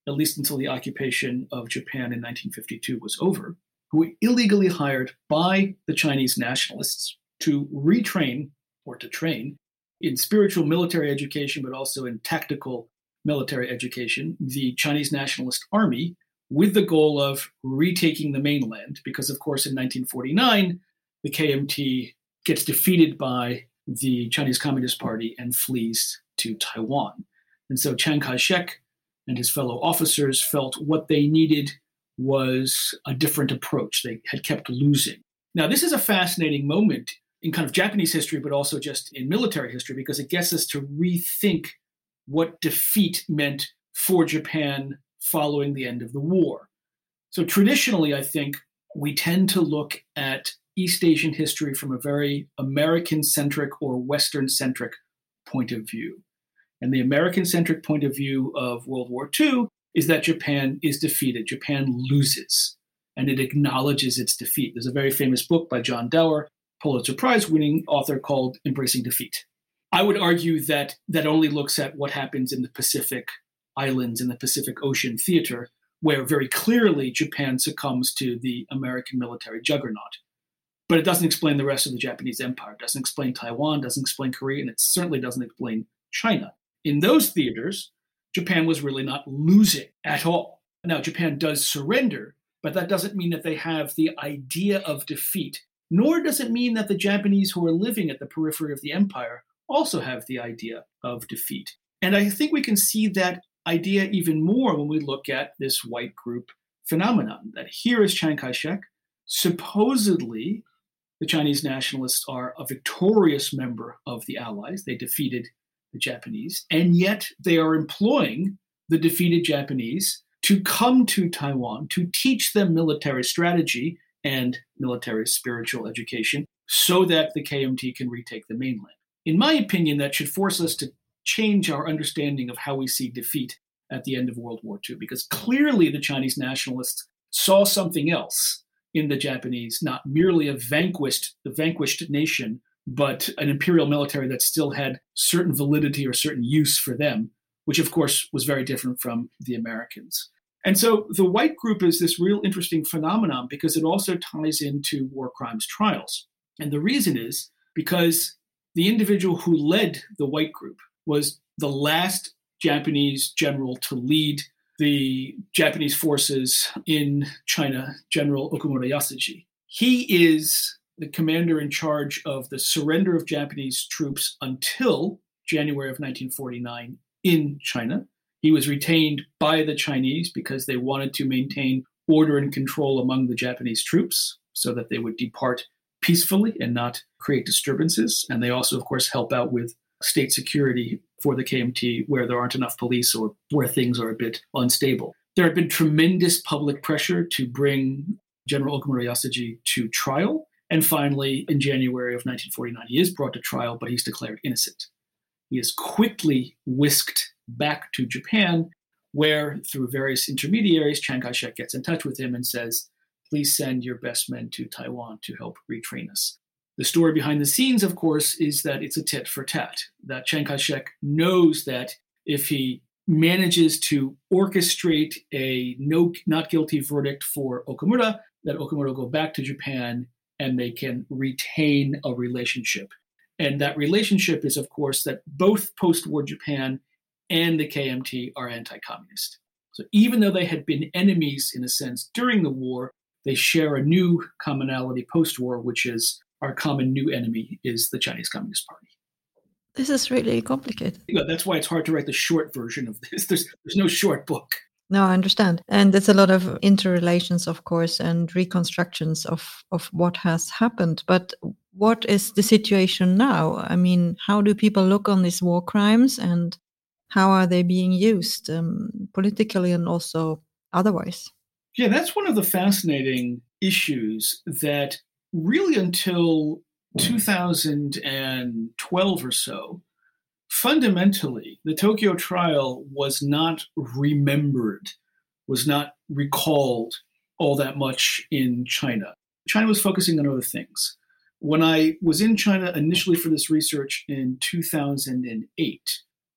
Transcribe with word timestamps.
at 0.07 0.15
least 0.15 0.39
until 0.39 0.57
the 0.57 0.69
occupation 0.69 1.47
of 1.53 1.69
Japan 1.69 2.13
in 2.13 2.21
1952 2.21 2.99
was 3.01 3.19
over, 3.21 3.57
who 3.91 3.99
were 3.99 4.11
illegally 4.21 4.69
hired 4.69 5.13
by 5.29 5.75
the 5.87 5.95
Chinese 5.95 6.37
nationalists 6.39 7.17
to 7.41 7.67
retrain 7.67 8.51
or 8.85 8.97
to 8.97 9.09
train 9.09 9.57
in 10.01 10.17
spiritual 10.17 10.65
military 10.65 11.11
education, 11.11 11.63
but 11.63 11.73
also 11.73 12.05
in 12.07 12.19
tactical 12.21 12.89
military 13.25 13.69
education, 13.71 14.37
the 14.41 14.75
Chinese 14.75 15.13
Nationalist 15.13 15.65
Army, 15.73 16.17
with 16.51 16.75
the 16.75 16.83
goal 16.83 17.21
of 17.21 17.51
retaking 17.63 18.33
the 18.33 18.39
mainland. 18.39 19.01
Because, 19.05 19.29
of 19.29 19.39
course, 19.39 19.67
in 19.67 19.73
1949, 19.73 20.81
the 21.23 21.31
KMT 21.31 22.15
gets 22.45 22.65
defeated 22.65 23.19
by 23.19 23.65
the 23.87 24.29
Chinese 24.29 24.59
Communist 24.59 25.01
Party 25.01 25.35
and 25.39 25.55
flees 25.55 26.21
to 26.39 26.55
Taiwan. 26.55 27.25
And 27.71 27.79
so 27.79 27.95
Chiang 27.95 28.21
Kai 28.21 28.37
shek 28.37 28.81
and 29.27 29.37
his 29.37 29.51
fellow 29.51 29.81
officers 29.81 30.45
felt 30.45 30.77
what 30.81 31.09
they 31.09 31.27
needed 31.27 31.73
was 32.17 32.99
a 33.07 33.15
different 33.15 33.53
approach. 33.53 34.03
They 34.03 34.21
had 34.27 34.45
kept 34.45 34.69
losing. 34.69 35.21
Now, 35.55 35.69
this 35.69 35.83
is 35.83 35.93
a 35.93 35.99
fascinating 35.99 36.67
moment 36.67 37.11
in 37.43 37.53
kind 37.53 37.67
of 37.67 37.73
Japanese 37.73 38.13
history, 38.13 38.41
but 38.41 38.53
also 38.53 38.79
just 38.81 39.11
in 39.13 39.29
military 39.29 39.73
history, 39.73 39.95
because 39.95 40.19
it 40.19 40.31
gets 40.31 40.53
us 40.53 40.67
to 40.67 40.83
rethink 40.83 41.69
what 42.27 42.61
defeat 42.61 43.25
meant 43.29 43.69
for 43.95 44.25
Japan 44.25 44.99
following 45.21 45.75
the 45.75 45.87
end 45.87 46.03
of 46.03 46.13
the 46.13 46.21
war. 46.21 46.69
So 47.31 47.45
traditionally, 47.45 48.15
I 48.15 48.23
think 48.23 48.57
we 48.97 49.15
tend 49.15 49.49
to 49.51 49.61
look 49.61 50.03
at 50.17 50.53
East 50.77 51.05
Asian 51.05 51.33
history 51.33 51.75
from 51.75 51.93
a 51.93 51.99
very 51.99 52.49
American 52.59 53.23
centric 53.23 53.83
or 53.83 53.99
Western 53.99 54.49
centric 54.49 54.93
point 55.47 55.73
of 55.73 55.89
view. 55.89 56.23
And 56.81 56.93
the 56.93 57.01
American 57.01 57.45
centric 57.45 57.85
point 57.85 58.05
of 58.05 58.15
view 58.15 58.53
of 58.57 58.87
World 58.87 59.11
War 59.11 59.31
II 59.39 59.67
is 59.95 60.07
that 60.07 60.23
Japan 60.23 60.79
is 60.83 60.99
defeated, 60.99 61.47
Japan 61.47 61.87
loses, 61.89 62.77
and 63.17 63.29
it 63.29 63.41
acknowledges 63.41 64.19
its 64.19 64.37
defeat. 64.37 64.75
There's 64.75 64.87
a 64.87 64.93
very 64.93 65.11
famous 65.11 65.45
book 65.45 65.69
by 65.69 65.81
John 65.81 66.09
Dower, 66.09 66.49
Pulitzer 66.81 67.15
Prize 67.15 67.49
winning 67.51 67.85
author 67.89 68.19
called 68.19 68.59
Embracing 68.65 69.03
Defeat. 69.03 69.45
I 69.91 70.03
would 70.03 70.19
argue 70.19 70.61
that 70.67 70.97
that 71.09 71.27
only 71.27 71.49
looks 71.49 71.79
at 71.79 71.97
what 71.97 72.13
happens 72.13 72.53
in 72.53 72.63
the 72.63 72.69
Pacific 72.69 73.29
Islands 73.77 74.21
in 74.21 74.29
the 74.29 74.37
Pacific 74.37 74.83
Ocean 74.83 75.17
theater, 75.19 75.69
where 76.01 76.25
very 76.25 76.49
clearly 76.49 77.11
Japan 77.11 77.59
succumbs 77.59 78.13
to 78.15 78.39
the 78.41 78.67
American 78.71 79.19
military 79.19 79.63
juggernaut. 79.63 80.19
But 80.89 80.99
it 80.99 81.05
doesn't 81.05 81.27
explain 81.27 81.57
the 81.57 81.65
rest 81.65 81.87
of 81.87 81.93
the 81.93 81.99
Japanese 81.99 82.41
empire, 82.41 82.73
it 82.73 82.79
doesn't 82.79 83.01
explain 83.01 83.35
Taiwan, 83.35 83.81
doesn't 83.81 84.03
explain 84.03 84.33
Korea, 84.33 84.61
and 84.61 84.71
it 84.71 84.81
certainly 84.81 85.21
doesn't 85.21 85.43
explain 85.43 85.87
China. 86.13 86.55
In 86.85 87.01
those 87.01 87.31
theaters, 87.31 87.93
Japan 88.35 88.67
was 88.67 88.83
really 88.83 89.03
not 89.03 89.27
losing 89.27 89.89
at 90.05 90.27
all. 90.27 90.63
Now, 90.85 91.01
Japan 91.01 91.39
does 91.39 91.69
surrender, 91.69 92.37
but 92.63 92.75
that 92.75 92.89
doesn't 92.89 93.17
mean 93.17 93.31
that 93.31 93.43
they 93.43 93.57
have 93.57 93.95
the 93.95 94.11
idea 94.23 94.79
of 94.81 95.07
defeat, 95.07 95.63
nor 95.91 96.23
does 96.23 96.41
it 96.41 96.51
mean 96.51 96.75
that 96.75 96.89
the 96.89 96.95
Japanese 96.95 97.51
who 97.51 97.67
are 97.67 97.73
living 97.73 98.11
at 98.11 98.21
the 98.21 98.27
periphery 98.27 98.73
of 98.73 98.81
the 98.81 98.93
empire 98.93 99.45
also 99.69 100.01
have 100.01 100.25
the 100.27 100.39
idea 100.39 100.85
of 101.03 101.29
defeat. 101.29 101.77
And 102.01 102.17
I 102.17 102.31
think 102.31 102.53
we 102.53 102.63
can 102.63 102.77
see 102.77 103.09
that 103.09 103.43
idea 103.67 104.05
even 104.05 104.43
more 104.43 104.77
when 104.77 104.89
we 104.89 105.01
look 105.01 105.29
at 105.29 105.53
this 105.59 105.85
white 105.85 106.15
group 106.15 106.51
phenomenon 106.87 107.53
that 107.55 107.69
here 107.69 108.03
is 108.03 108.15
Chiang 108.15 108.37
Kai 108.37 108.53
shek. 108.53 108.81
Supposedly, 109.27 110.63
the 111.21 111.27
Chinese 111.27 111.65
nationalists 111.65 112.25
are 112.29 112.55
a 112.59 112.65
victorious 112.65 113.53
member 113.53 113.99
of 114.07 114.25
the 114.27 114.39
Allies. 114.39 114.85
They 114.85 114.95
defeated 114.95 115.49
the 115.93 115.99
Japanese, 115.99 116.65
and 116.71 116.97
yet 116.97 117.27
they 117.39 117.59
are 117.59 117.75
employing 117.75 118.59
the 118.89 118.99
defeated 118.99 119.45
Japanese 119.45 120.23
to 120.43 120.61
come 120.61 121.05
to 121.07 121.29
Taiwan 121.29 121.89
to 121.89 122.09
teach 122.13 122.53
them 122.53 122.75
military 122.75 123.25
strategy 123.25 123.99
and 124.25 124.59
military 124.79 125.27
spiritual 125.27 125.87
education 125.87 126.45
so 126.69 127.05
that 127.05 127.33
the 127.35 127.43
KMT 127.43 127.95
can 127.95 128.09
retake 128.09 128.47
the 128.49 128.55
mainland. 128.55 128.95
In 129.27 129.39
my 129.39 129.53
opinion, 129.55 129.99
that 129.99 130.15
should 130.15 130.29
force 130.29 130.61
us 130.61 130.75
to 130.77 130.93
change 131.25 131.71
our 131.71 131.89
understanding 131.89 132.51
of 132.51 132.57
how 132.57 132.75
we 132.75 132.87
see 132.87 133.11
defeat 133.11 133.59
at 133.91 134.05
the 134.05 134.17
end 134.17 134.29
of 134.29 134.39
World 134.39 134.61
War 134.63 134.81
II, 134.89 134.97
because 134.97 135.25
clearly 135.25 135.91
the 135.91 136.01
Chinese 136.01 136.39
nationalists 136.39 137.07
saw 137.31 137.65
something 137.65 138.11
else 138.11 138.65
in 138.95 139.09
the 139.09 139.17
Japanese, 139.17 139.81
not 139.83 140.03
merely 140.07 140.49
a 140.49 140.57
vanquished, 140.57 141.35
the 141.45 141.51
vanquished 141.51 142.09
nation, 142.11 142.61
but 142.89 143.29
an 143.37 143.51
imperial 143.51 143.87
military 143.87 144.27
that 144.29 144.41
still 144.41 144.71
had 144.71 145.01
certain 145.15 145.55
validity 145.55 146.07
or 146.07 146.15
certain 146.15 146.43
use 146.43 146.79
for 146.79 146.97
them, 146.97 147.31
which 147.67 147.79
of 147.79 147.91
course 147.91 148.29
was 148.33 148.45
very 148.45 148.65
different 148.65 148.99
from 148.99 149.29
the 149.41 149.55
Americans. 149.55 150.31
And 150.65 150.79
so 150.79 151.07
the 151.11 151.25
white 151.25 151.57
group 151.57 151.83
is 151.83 152.01
this 152.01 152.19
real 152.19 152.41
interesting 152.43 152.85
phenomenon 152.85 153.47
because 153.49 153.77
it 153.77 153.85
also 153.85 154.17
ties 154.17 154.61
into 154.61 155.09
war 155.13 155.31
crimes 155.31 155.67
trials. 155.67 156.27
And 156.59 156.73
the 156.73 156.81
reason 156.81 157.17
is 157.17 157.51
because 157.75 158.37
the 158.75 158.89
individual 158.89 159.37
who 159.37 159.55
led 159.55 160.03
the 160.19 160.27
white 160.27 160.53
group 160.53 160.79
was 161.07 161.41
the 161.59 161.69
last 161.69 162.35
Japanese 162.61 163.31
general 163.31 163.77
to 163.77 163.95
lead 163.95 164.43
the 164.79 165.35
Japanese 165.55 165.95
forces 165.95 166.69
in 166.87 167.27
China, 167.47 167.95
General 168.11 168.51
Okamura 168.51 168.89
Yasuji. 168.89 169.45
He 169.67 170.33
is 170.35 170.78
the 170.99 171.09
commander 171.09 171.61
in 171.61 171.71
charge 171.71 172.23
of 172.27 172.49
the 172.49 172.59
surrender 172.59 173.17
of 173.17 173.27
Japanese 173.27 173.87
troops 173.87 174.37
until 174.41 175.21
January 175.47 175.89
of 175.89 175.99
1949 175.99 176.99
in 177.25 177.59
China. 177.63 178.07
He 178.41 178.51
was 178.51 178.69
retained 178.69 179.23
by 179.41 179.65
the 179.65 179.75
Chinese 179.75 180.31
because 180.31 180.67
they 180.67 180.77
wanted 180.77 181.13
to 181.15 181.25
maintain 181.25 181.85
order 182.07 182.39
and 182.39 182.53
control 182.53 183.01
among 183.01 183.27
the 183.27 183.35
Japanese 183.35 183.83
troops 183.83 184.39
so 184.53 184.75
that 184.75 184.89
they 184.89 184.99
would 184.99 185.17
depart 185.17 185.67
peacefully 186.01 186.55
and 186.61 186.75
not 186.75 187.03
create 187.21 187.47
disturbances. 187.47 188.25
And 188.31 188.43
they 188.43 188.51
also, 188.51 188.77
of 188.77 188.85
course, 188.85 189.11
help 189.11 189.33
out 189.33 189.53
with 189.53 189.75
state 190.03 190.33
security 190.33 191.01
for 191.23 191.35
the 191.35 191.45
KMT 191.45 192.05
where 192.09 192.27
there 192.27 192.39
aren't 192.39 192.55
enough 192.55 192.79
police 192.79 193.15
or 193.15 193.35
where 193.51 193.67
things 193.67 193.99
are 193.99 194.11
a 194.11 194.15
bit 194.15 194.41
unstable. 194.55 195.15
There 195.37 195.45
had 195.45 195.55
been 195.55 195.69
tremendous 195.69 196.41
public 196.41 196.83
pressure 196.83 197.25
to 197.25 197.47
bring 197.47 198.19
General 198.49 198.81
Okamura 198.81 199.05
Yasuji 199.05 199.59
to 199.75 199.89
trial. 199.89 200.48
And 200.71 200.85
finally, 200.85 201.47
in 201.49 201.61
January 201.61 202.15
of 202.15 202.27
1949, 202.27 202.85
he 202.89 203.01
is 203.01 203.11
brought 203.11 203.33
to 203.33 203.41
trial, 203.41 203.79
but 203.81 203.91
he's 203.91 204.05
declared 204.05 204.41
innocent. 204.45 204.87
He 205.51 205.59
is 205.59 205.73
quickly 205.73 206.57
whisked 206.67 207.33
back 207.49 207.93
to 207.95 208.07
Japan, 208.07 208.71
where 209.13 209.61
through 209.71 209.91
various 209.91 210.29
intermediaries, 210.29 211.01
Chiang 211.01 211.23
Kai 211.23 211.33
shek 211.33 211.57
gets 211.57 211.75
in 211.75 211.83
touch 211.83 212.05
with 212.05 212.21
him 212.21 212.35
and 212.35 212.47
says, 212.47 212.91
Please 213.31 213.57
send 213.57 213.85
your 213.85 213.97
best 213.97 214.31
men 214.31 214.49
to 214.51 214.67
Taiwan 214.67 215.19
to 215.23 215.35
help 215.37 215.57
retrain 215.71 216.11
us. 216.11 216.39
The 216.79 216.85
story 216.85 217.13
behind 217.13 217.41
the 217.41 217.47
scenes, 217.47 217.83
of 217.83 217.97
course, 217.97 218.35
is 218.37 218.63
that 218.63 218.83
it's 218.83 218.97
a 218.97 219.03
tit 219.03 219.27
for 219.27 219.45
tat, 219.45 219.79
that 220.07 220.27
Chiang 220.27 220.45
Kai 220.45 220.57
shek 220.57 220.91
knows 221.03 221.65
that 221.65 221.95
if 222.25 222.49
he 222.49 222.83
manages 223.07 223.81
to 223.81 224.17
orchestrate 224.33 225.15
a 225.33 225.77
no 225.79 226.13
not 226.27 226.51
guilty 226.51 226.81
verdict 226.81 227.25
for 227.25 227.65
Okamura, 227.67 228.21
that 228.45 228.59
Okamura 228.59 228.87
will 228.87 228.95
go 228.95 229.07
back 229.07 229.35
to 229.35 229.43
Japan 229.43 230.07
and 230.39 230.59
they 230.59 230.71
can 230.71 231.07
retain 231.11 232.01
a 232.05 232.15
relationship. 232.15 232.93
And 233.39 233.61
that 233.61 233.77
relationship 233.77 234.45
is, 234.45 234.57
of 234.57 234.69
course, 234.69 235.05
that 235.05 235.23
both 235.27 235.75
post 235.77 236.07
war 236.07 236.23
Japan 236.23 236.81
and 237.31 237.61
the 237.61 237.69
KMT 237.69 238.33
are 238.37 238.49
anti 238.49 238.79
communist. 238.79 239.39
So 239.73 239.85
even 239.93 240.21
though 240.21 240.31
they 240.31 240.45
had 240.45 240.67
been 240.67 240.91
enemies 240.95 241.53
in 241.55 241.63
a 241.63 241.69
sense 241.69 242.11
during 242.15 242.43
the 242.43 242.51
war, 242.51 242.93
they 243.25 243.35
share 243.35 243.77
a 243.77 243.85
new 243.85 244.25
commonality 244.43 245.07
post 245.13 245.39
war, 245.39 245.61
which 245.61 245.87
is 245.87 246.21
our 246.43 246.53
common 246.53 246.93
new 246.93 247.11
enemy 247.11 247.61
is 247.63 247.91
the 247.91 247.99
Chinese 247.99 248.29
Communist 248.29 248.67
Party. 248.67 248.87
This 249.75 249.91
is 249.91 250.11
really 250.11 250.43
complicated. 250.43 251.01
Yeah, 251.07 251.23
that's 251.29 251.47
why 251.47 251.57
it's 251.57 251.67
hard 251.67 251.85
to 251.87 251.93
write 251.93 252.07
the 252.07 252.13
short 252.13 252.53
version 252.53 252.89
of 252.89 253.01
this. 253.01 253.27
There's, 253.27 253.45
there's 253.65 253.77
no 253.77 253.87
short 253.87 254.27
book. 254.27 254.57
No, 254.91 255.05
I 255.05 255.13
understand. 255.13 255.63
And 255.69 255.93
there's 255.93 256.09
a 256.09 256.15
lot 256.15 256.31
of 256.31 256.59
interrelations, 256.63 257.47
of 257.47 257.65
course, 257.65 258.01
and 258.01 258.35
reconstructions 258.35 259.27
of, 259.27 259.63
of 259.71 259.89
what 259.93 260.17
has 260.19 260.49
happened. 260.49 261.03
But 261.07 261.35
what 261.75 262.07
is 262.07 262.33
the 262.33 262.43
situation 262.43 263.17
now? 263.17 263.57
I 263.57 263.77
mean, 263.77 264.17
how 264.27 264.41
do 264.41 264.55
people 264.55 264.85
look 264.85 265.09
on 265.09 265.23
these 265.23 265.43
war 265.43 265.63
crimes 265.63 266.19
and 266.19 266.57
how 267.09 267.31
are 267.31 267.47
they 267.47 267.63
being 267.63 267.93
used 267.93 268.51
um, 268.51 268.91
politically 269.13 269.73
and 269.73 269.89
also 269.89 270.41
otherwise? 270.73 271.29
Yeah, 271.77 271.89
that's 271.89 272.17
one 272.17 272.27
of 272.27 272.35
the 272.35 272.43
fascinating 272.43 273.43
issues 273.61 274.43
that 274.47 274.97
really 275.33 275.77
until 275.77 276.63
2012 276.99 279.25
or 279.25 279.31
so, 279.31 279.83
fundamentally, 280.63 281.61
the 281.65 281.75
Tokyo 281.75 282.15
trial 282.15 282.85
was 282.91 283.23
not 283.23 283.65
remembered, 283.77 284.89
was 285.47 285.69
not 285.69 285.93
recalled 286.09 286.93
all 287.39 287.55
that 287.57 287.79
much 287.79 288.27
in 288.33 288.65
China. 288.67 289.15
China 289.47 289.69
was 289.69 289.81
focusing 289.81 290.19
on 290.19 290.27
other 290.27 290.43
things. 290.43 290.97
When 291.39 291.63
I 291.63 291.95
was 292.03 292.21
in 292.21 292.37
China 292.37 292.73
initially 292.75 293.17
for 293.17 293.29
this 293.29 293.49
research 293.49 294.05
in 294.09 294.37
2008, 294.41 295.81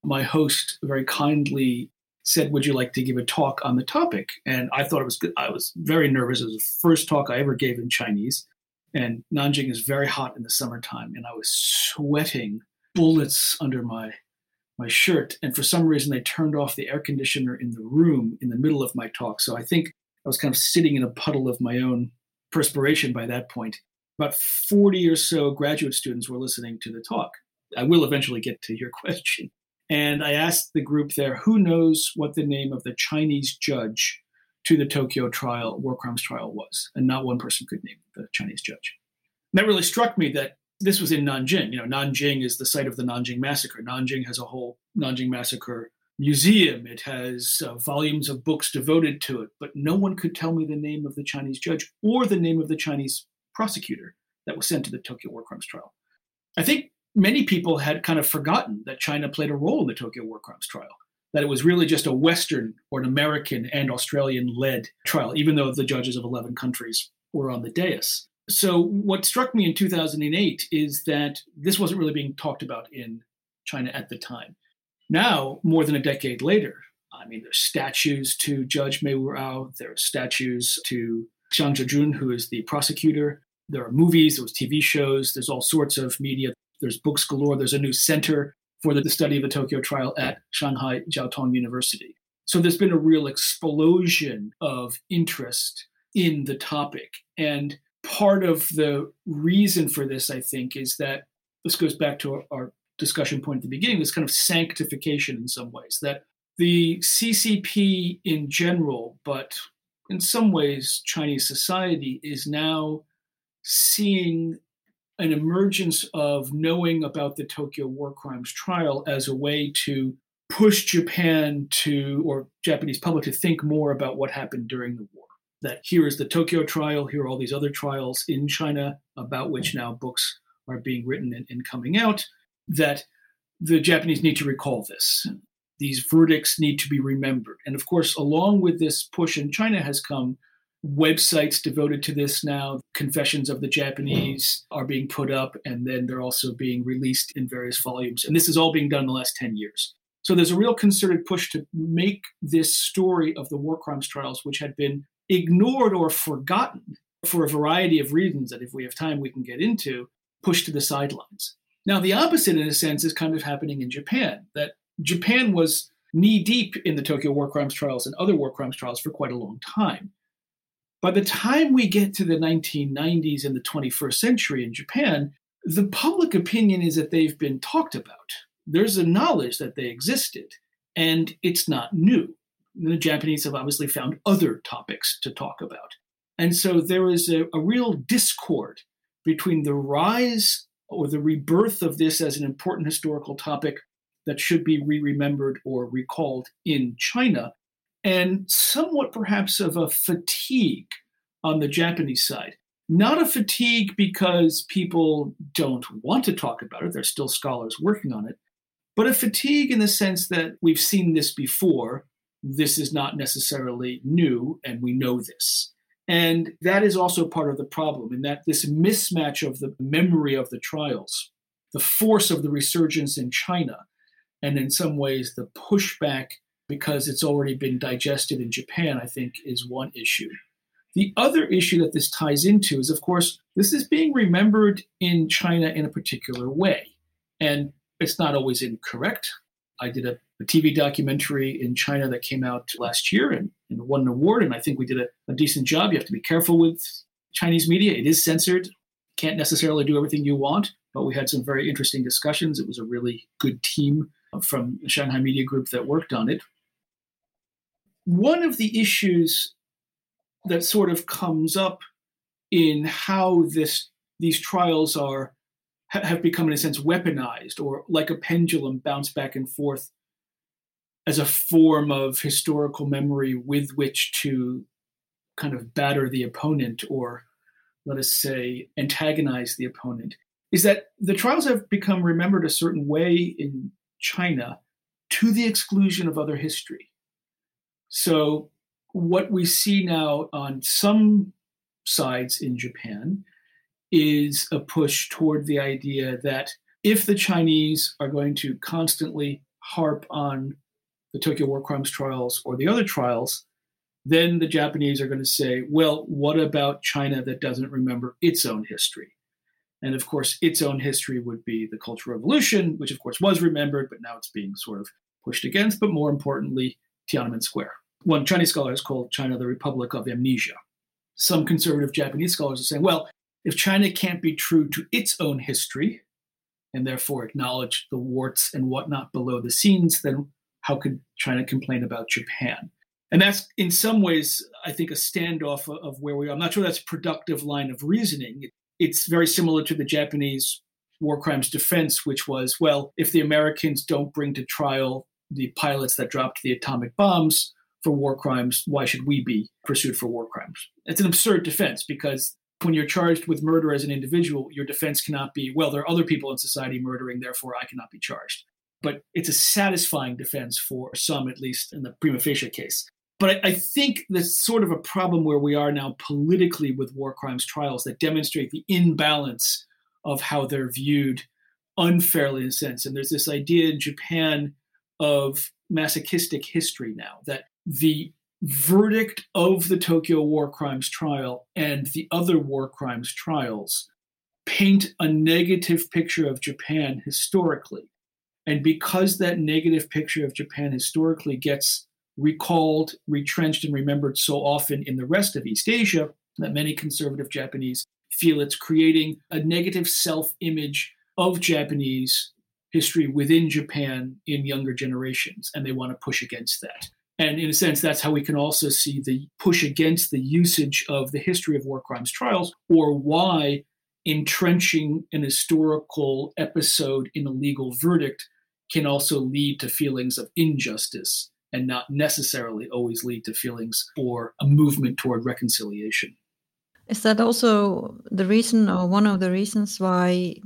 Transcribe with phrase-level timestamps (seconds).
[0.04, 1.90] my host very kindly
[2.24, 4.30] said, Would you like to give a talk on the topic?
[4.46, 5.34] And I thought it was good.
[5.36, 6.42] I was very nervous.
[6.42, 8.46] It was the first talk I ever gave in Chinese.
[8.94, 12.60] And Nanjing is very hot in the summertime, and I was sweating
[12.94, 14.12] bullets under my
[14.78, 15.38] my shirt.
[15.44, 18.56] And for some reason, they turned off the air conditioner in the room in the
[18.56, 19.40] middle of my talk.
[19.40, 19.90] So I think
[20.26, 22.12] I was kind of sitting in a puddle of my own
[22.52, 23.78] perspiration by that point.
[24.18, 27.32] About 40 or so graduate students were listening to the talk.
[27.78, 29.52] I will eventually get to your question.
[29.90, 34.22] And I asked the group there, who knows what the name of the Chinese judge
[34.66, 36.90] to the Tokyo trial, war crimes trial was?
[36.96, 38.96] And not one person could name the Chinese judge.
[39.52, 41.72] And that really struck me that this was in Nanjing.
[41.72, 43.82] You know, Nanjing is the site of the Nanjing massacre.
[43.82, 46.86] Nanjing has a whole Nanjing massacre museum.
[46.86, 50.66] It has uh, volumes of books devoted to it, but no one could tell me
[50.66, 54.16] the name of the Chinese judge or the name of the Chinese prosecutor
[54.46, 55.94] that was sent to the Tokyo war crimes trial.
[56.58, 59.94] I think many people had kind of forgotten that China played a role in the
[59.94, 60.96] Tokyo war crimes trial,
[61.34, 65.56] that it was really just a Western or an American and Australian led trial, even
[65.56, 68.28] though the judges of 11 countries were on the dais.
[68.58, 73.24] So, what struck me in 2008 is that this wasn't really being talked about in
[73.66, 74.56] China at the time.
[75.10, 76.76] Now, more than a decade later,
[77.14, 82.32] I mean, there's statues to Judge Mei Ruao, there are statues to Xiang Zhejun, who
[82.32, 83.42] is the prosecutor.
[83.70, 86.54] There are movies, there was TV shows, there's all sorts of media.
[86.82, 87.56] There's books galore.
[87.56, 91.54] There's a new center for the study of the Tokyo trial at Shanghai Jiao Tong
[91.54, 92.16] University.
[92.46, 95.86] So there's been a real explosion of interest
[96.16, 97.14] in the topic.
[97.38, 101.24] And part of the reason for this, I think, is that
[101.64, 105.48] this goes back to our, discussion point at the beginning this kind of sanctification in
[105.48, 106.22] some ways, that
[106.60, 109.60] the CCP in general, but
[110.12, 113.02] in some ways, Chinese society is now
[113.64, 114.60] seeing
[115.18, 120.16] an emergence of knowing about the Tokyo war crimes trial as a way to
[120.50, 125.21] push Japan to, or Japanese public to think more about what happened during the war
[125.62, 129.52] that here is the Tokyo trial, here are all these other trials in China about
[129.52, 132.26] which now books are being written and, and coming out,
[132.68, 133.04] that
[133.60, 135.28] the Japanese need to recall this.
[135.80, 137.58] These verdicts need to be remembered.
[137.66, 140.38] And of course, along with this push in China has come
[140.86, 142.82] websites devoted to this now.
[142.94, 147.48] Confessions of the Japanese are being put up, and then they're also being released in
[147.48, 148.26] various volumes.
[148.26, 149.96] And this is all being done in the last 10 years.
[150.24, 154.42] So there's a real concerted push to make this story of the war crimes trials,
[154.44, 158.96] which had been ignored or forgotten for a variety of reasons that if we have
[158.96, 160.10] time we can get into,
[160.44, 161.56] pushed to the sidelines.
[161.86, 165.90] Now, the opposite, in a sense, is kind of happening in Japan, that Japan was
[166.14, 169.32] knee deep in the Tokyo war crimes trials and other war crimes trials for quite
[169.32, 170.12] a long time.
[171.02, 175.88] By the time we get to the 1990s and the 21st century in Japan, the
[175.88, 178.30] public opinion is that they've been talked about.
[178.68, 180.54] There's a knowledge that they existed,
[180.96, 182.36] and it's not new.
[182.76, 185.96] The Japanese have obviously found other topics to talk about.
[186.38, 188.80] And so there is a, a real discord
[189.24, 193.78] between the rise or the rebirth of this as an important historical topic
[194.26, 197.54] that should be re remembered or recalled in China,
[198.04, 200.90] and somewhat perhaps of a fatigue
[201.44, 202.56] on the Japanese side.
[202.90, 208.12] Not a fatigue because people don't want to talk about it, there's still scholars working
[208.14, 208.38] on it,
[208.96, 212.06] but a fatigue in the sense that we've seen this before.
[212.44, 215.74] This is not necessarily new, and we know this.
[216.08, 220.34] And that is also part of the problem, in that this mismatch of the memory
[220.34, 221.32] of the trials,
[221.74, 223.86] the force of the resurgence in China,
[224.42, 226.32] and in some ways the pushback
[226.68, 230.30] because it's already been digested in Japan, I think, is one issue.
[230.96, 235.30] The other issue that this ties into is, of course, this is being remembered in
[235.30, 236.88] China in a particular way.
[237.40, 239.32] And it's not always incorrect.
[239.82, 243.82] I did a, a TV documentary in China that came out last year and, and
[243.82, 245.92] won an award, and I think we did a, a decent job.
[245.92, 246.82] You have to be careful with
[247.34, 248.70] Chinese media, it is censored.
[249.18, 252.60] Can't necessarily do everything you want, but we had some very interesting discussions.
[252.60, 254.10] It was a really good team
[254.44, 256.42] from Shanghai Media Group that worked on it.
[258.06, 259.54] One of the issues
[260.46, 261.80] that sort of comes up
[262.50, 265.34] in how this these trials are
[265.92, 269.92] have become in a sense weaponized or like a pendulum bounce back and forth
[271.06, 274.64] as a form of historical memory with which to
[275.36, 277.24] kind of batter the opponent or
[277.86, 280.16] let us say antagonize the opponent
[280.52, 284.60] is that the trials have become remembered a certain way in China
[285.10, 286.92] to the exclusion of other history.
[287.90, 288.50] So,
[288.94, 291.32] what we see now on some
[291.86, 293.24] sides in Japan
[293.92, 296.52] is a push toward the idea that
[296.84, 300.56] if the Chinese are going to constantly harp on
[301.14, 303.46] the Tokyo War Crimes trials or the other trials,
[304.06, 308.46] then the Japanese are going to say, well, what about China that doesn't remember its
[308.46, 309.14] own history?
[309.84, 313.42] And of course, its own history would be the Cultural Revolution, which of course was
[313.42, 314.88] remembered, but now it's being sort of
[315.24, 315.80] pushed against.
[315.80, 316.78] But more importantly,
[317.12, 317.74] Tiananmen Square.
[318.04, 320.56] One Chinese scholar has called China the Republic of Amnesia.
[321.16, 323.08] Some conservative Japanese scholars are saying, well,
[323.44, 326.02] if China can't be true to its own history
[326.74, 330.28] and therefore acknowledge the warts and whatnot below the scenes, then
[330.62, 332.70] how could China complain about Japan?
[333.12, 336.32] And that's in some ways, I think, a standoff of where we are.
[336.32, 340.60] I'm not sure that's a productive line of reasoning it's very similar to the Japanese
[341.00, 345.96] war crimes defense, which was well, if the Americans don't bring to trial the pilots
[345.96, 350.28] that dropped the atomic bombs for war crimes, why should we be pursued for war
[350.28, 350.68] crimes?
[350.86, 355.02] It's an absurd defense because when you're charged with murder as an individual, your defense
[355.02, 358.44] cannot be, well, there are other people in society murdering, therefore I cannot be charged.
[358.82, 362.90] But it's a satisfying defense for some, at least in the prima facie case.
[363.20, 366.96] But I, I think that's sort of a problem where we are now politically with
[366.96, 369.66] war crimes trials that demonstrate the imbalance
[370.04, 371.22] of how they're viewed
[371.78, 372.86] unfairly in a sense.
[372.86, 374.54] And there's this idea in Japan
[375.00, 378.12] of masochistic history now that the
[378.42, 383.90] verdict of the Tokyo war crimes trial and the other war crimes trials
[384.46, 387.90] paint a negative picture of Japan historically.
[388.48, 391.88] And because that negative picture of Japan historically gets
[392.18, 397.30] recalled, retrenched, and remembered so often in the rest of East Asia that many conservative
[397.30, 402.32] Japanese feel it's creating a negative self image of Japanese
[402.72, 406.90] history within Japan in younger generations, and they want to push against that.
[407.22, 410.84] And in a sense, that's how we can also see the push against the usage
[410.90, 413.64] of the history of war crimes trials, or why
[414.08, 418.28] entrenching an historical episode in a legal verdict
[418.72, 424.34] can also lead to feelings of injustice and not necessarily always lead to feelings or
[424.42, 426.18] a movement toward reconciliation.
[426.88, 430.38] Is that also the reason or one of the reasons why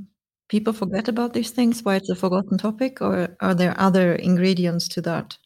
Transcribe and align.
people 0.50 0.74
forget 0.74 1.08
about 1.08 1.32
these 1.32 1.52
things, 1.52 1.82
why 1.82 1.96
it's 1.96 2.10
a 2.10 2.14
forgotten 2.14 2.58
topic, 2.58 3.00
or 3.00 3.34
are 3.40 3.54
there 3.54 3.80
other 3.80 4.14
ingredients 4.16 4.88
to 4.88 5.00
that? 5.00 5.38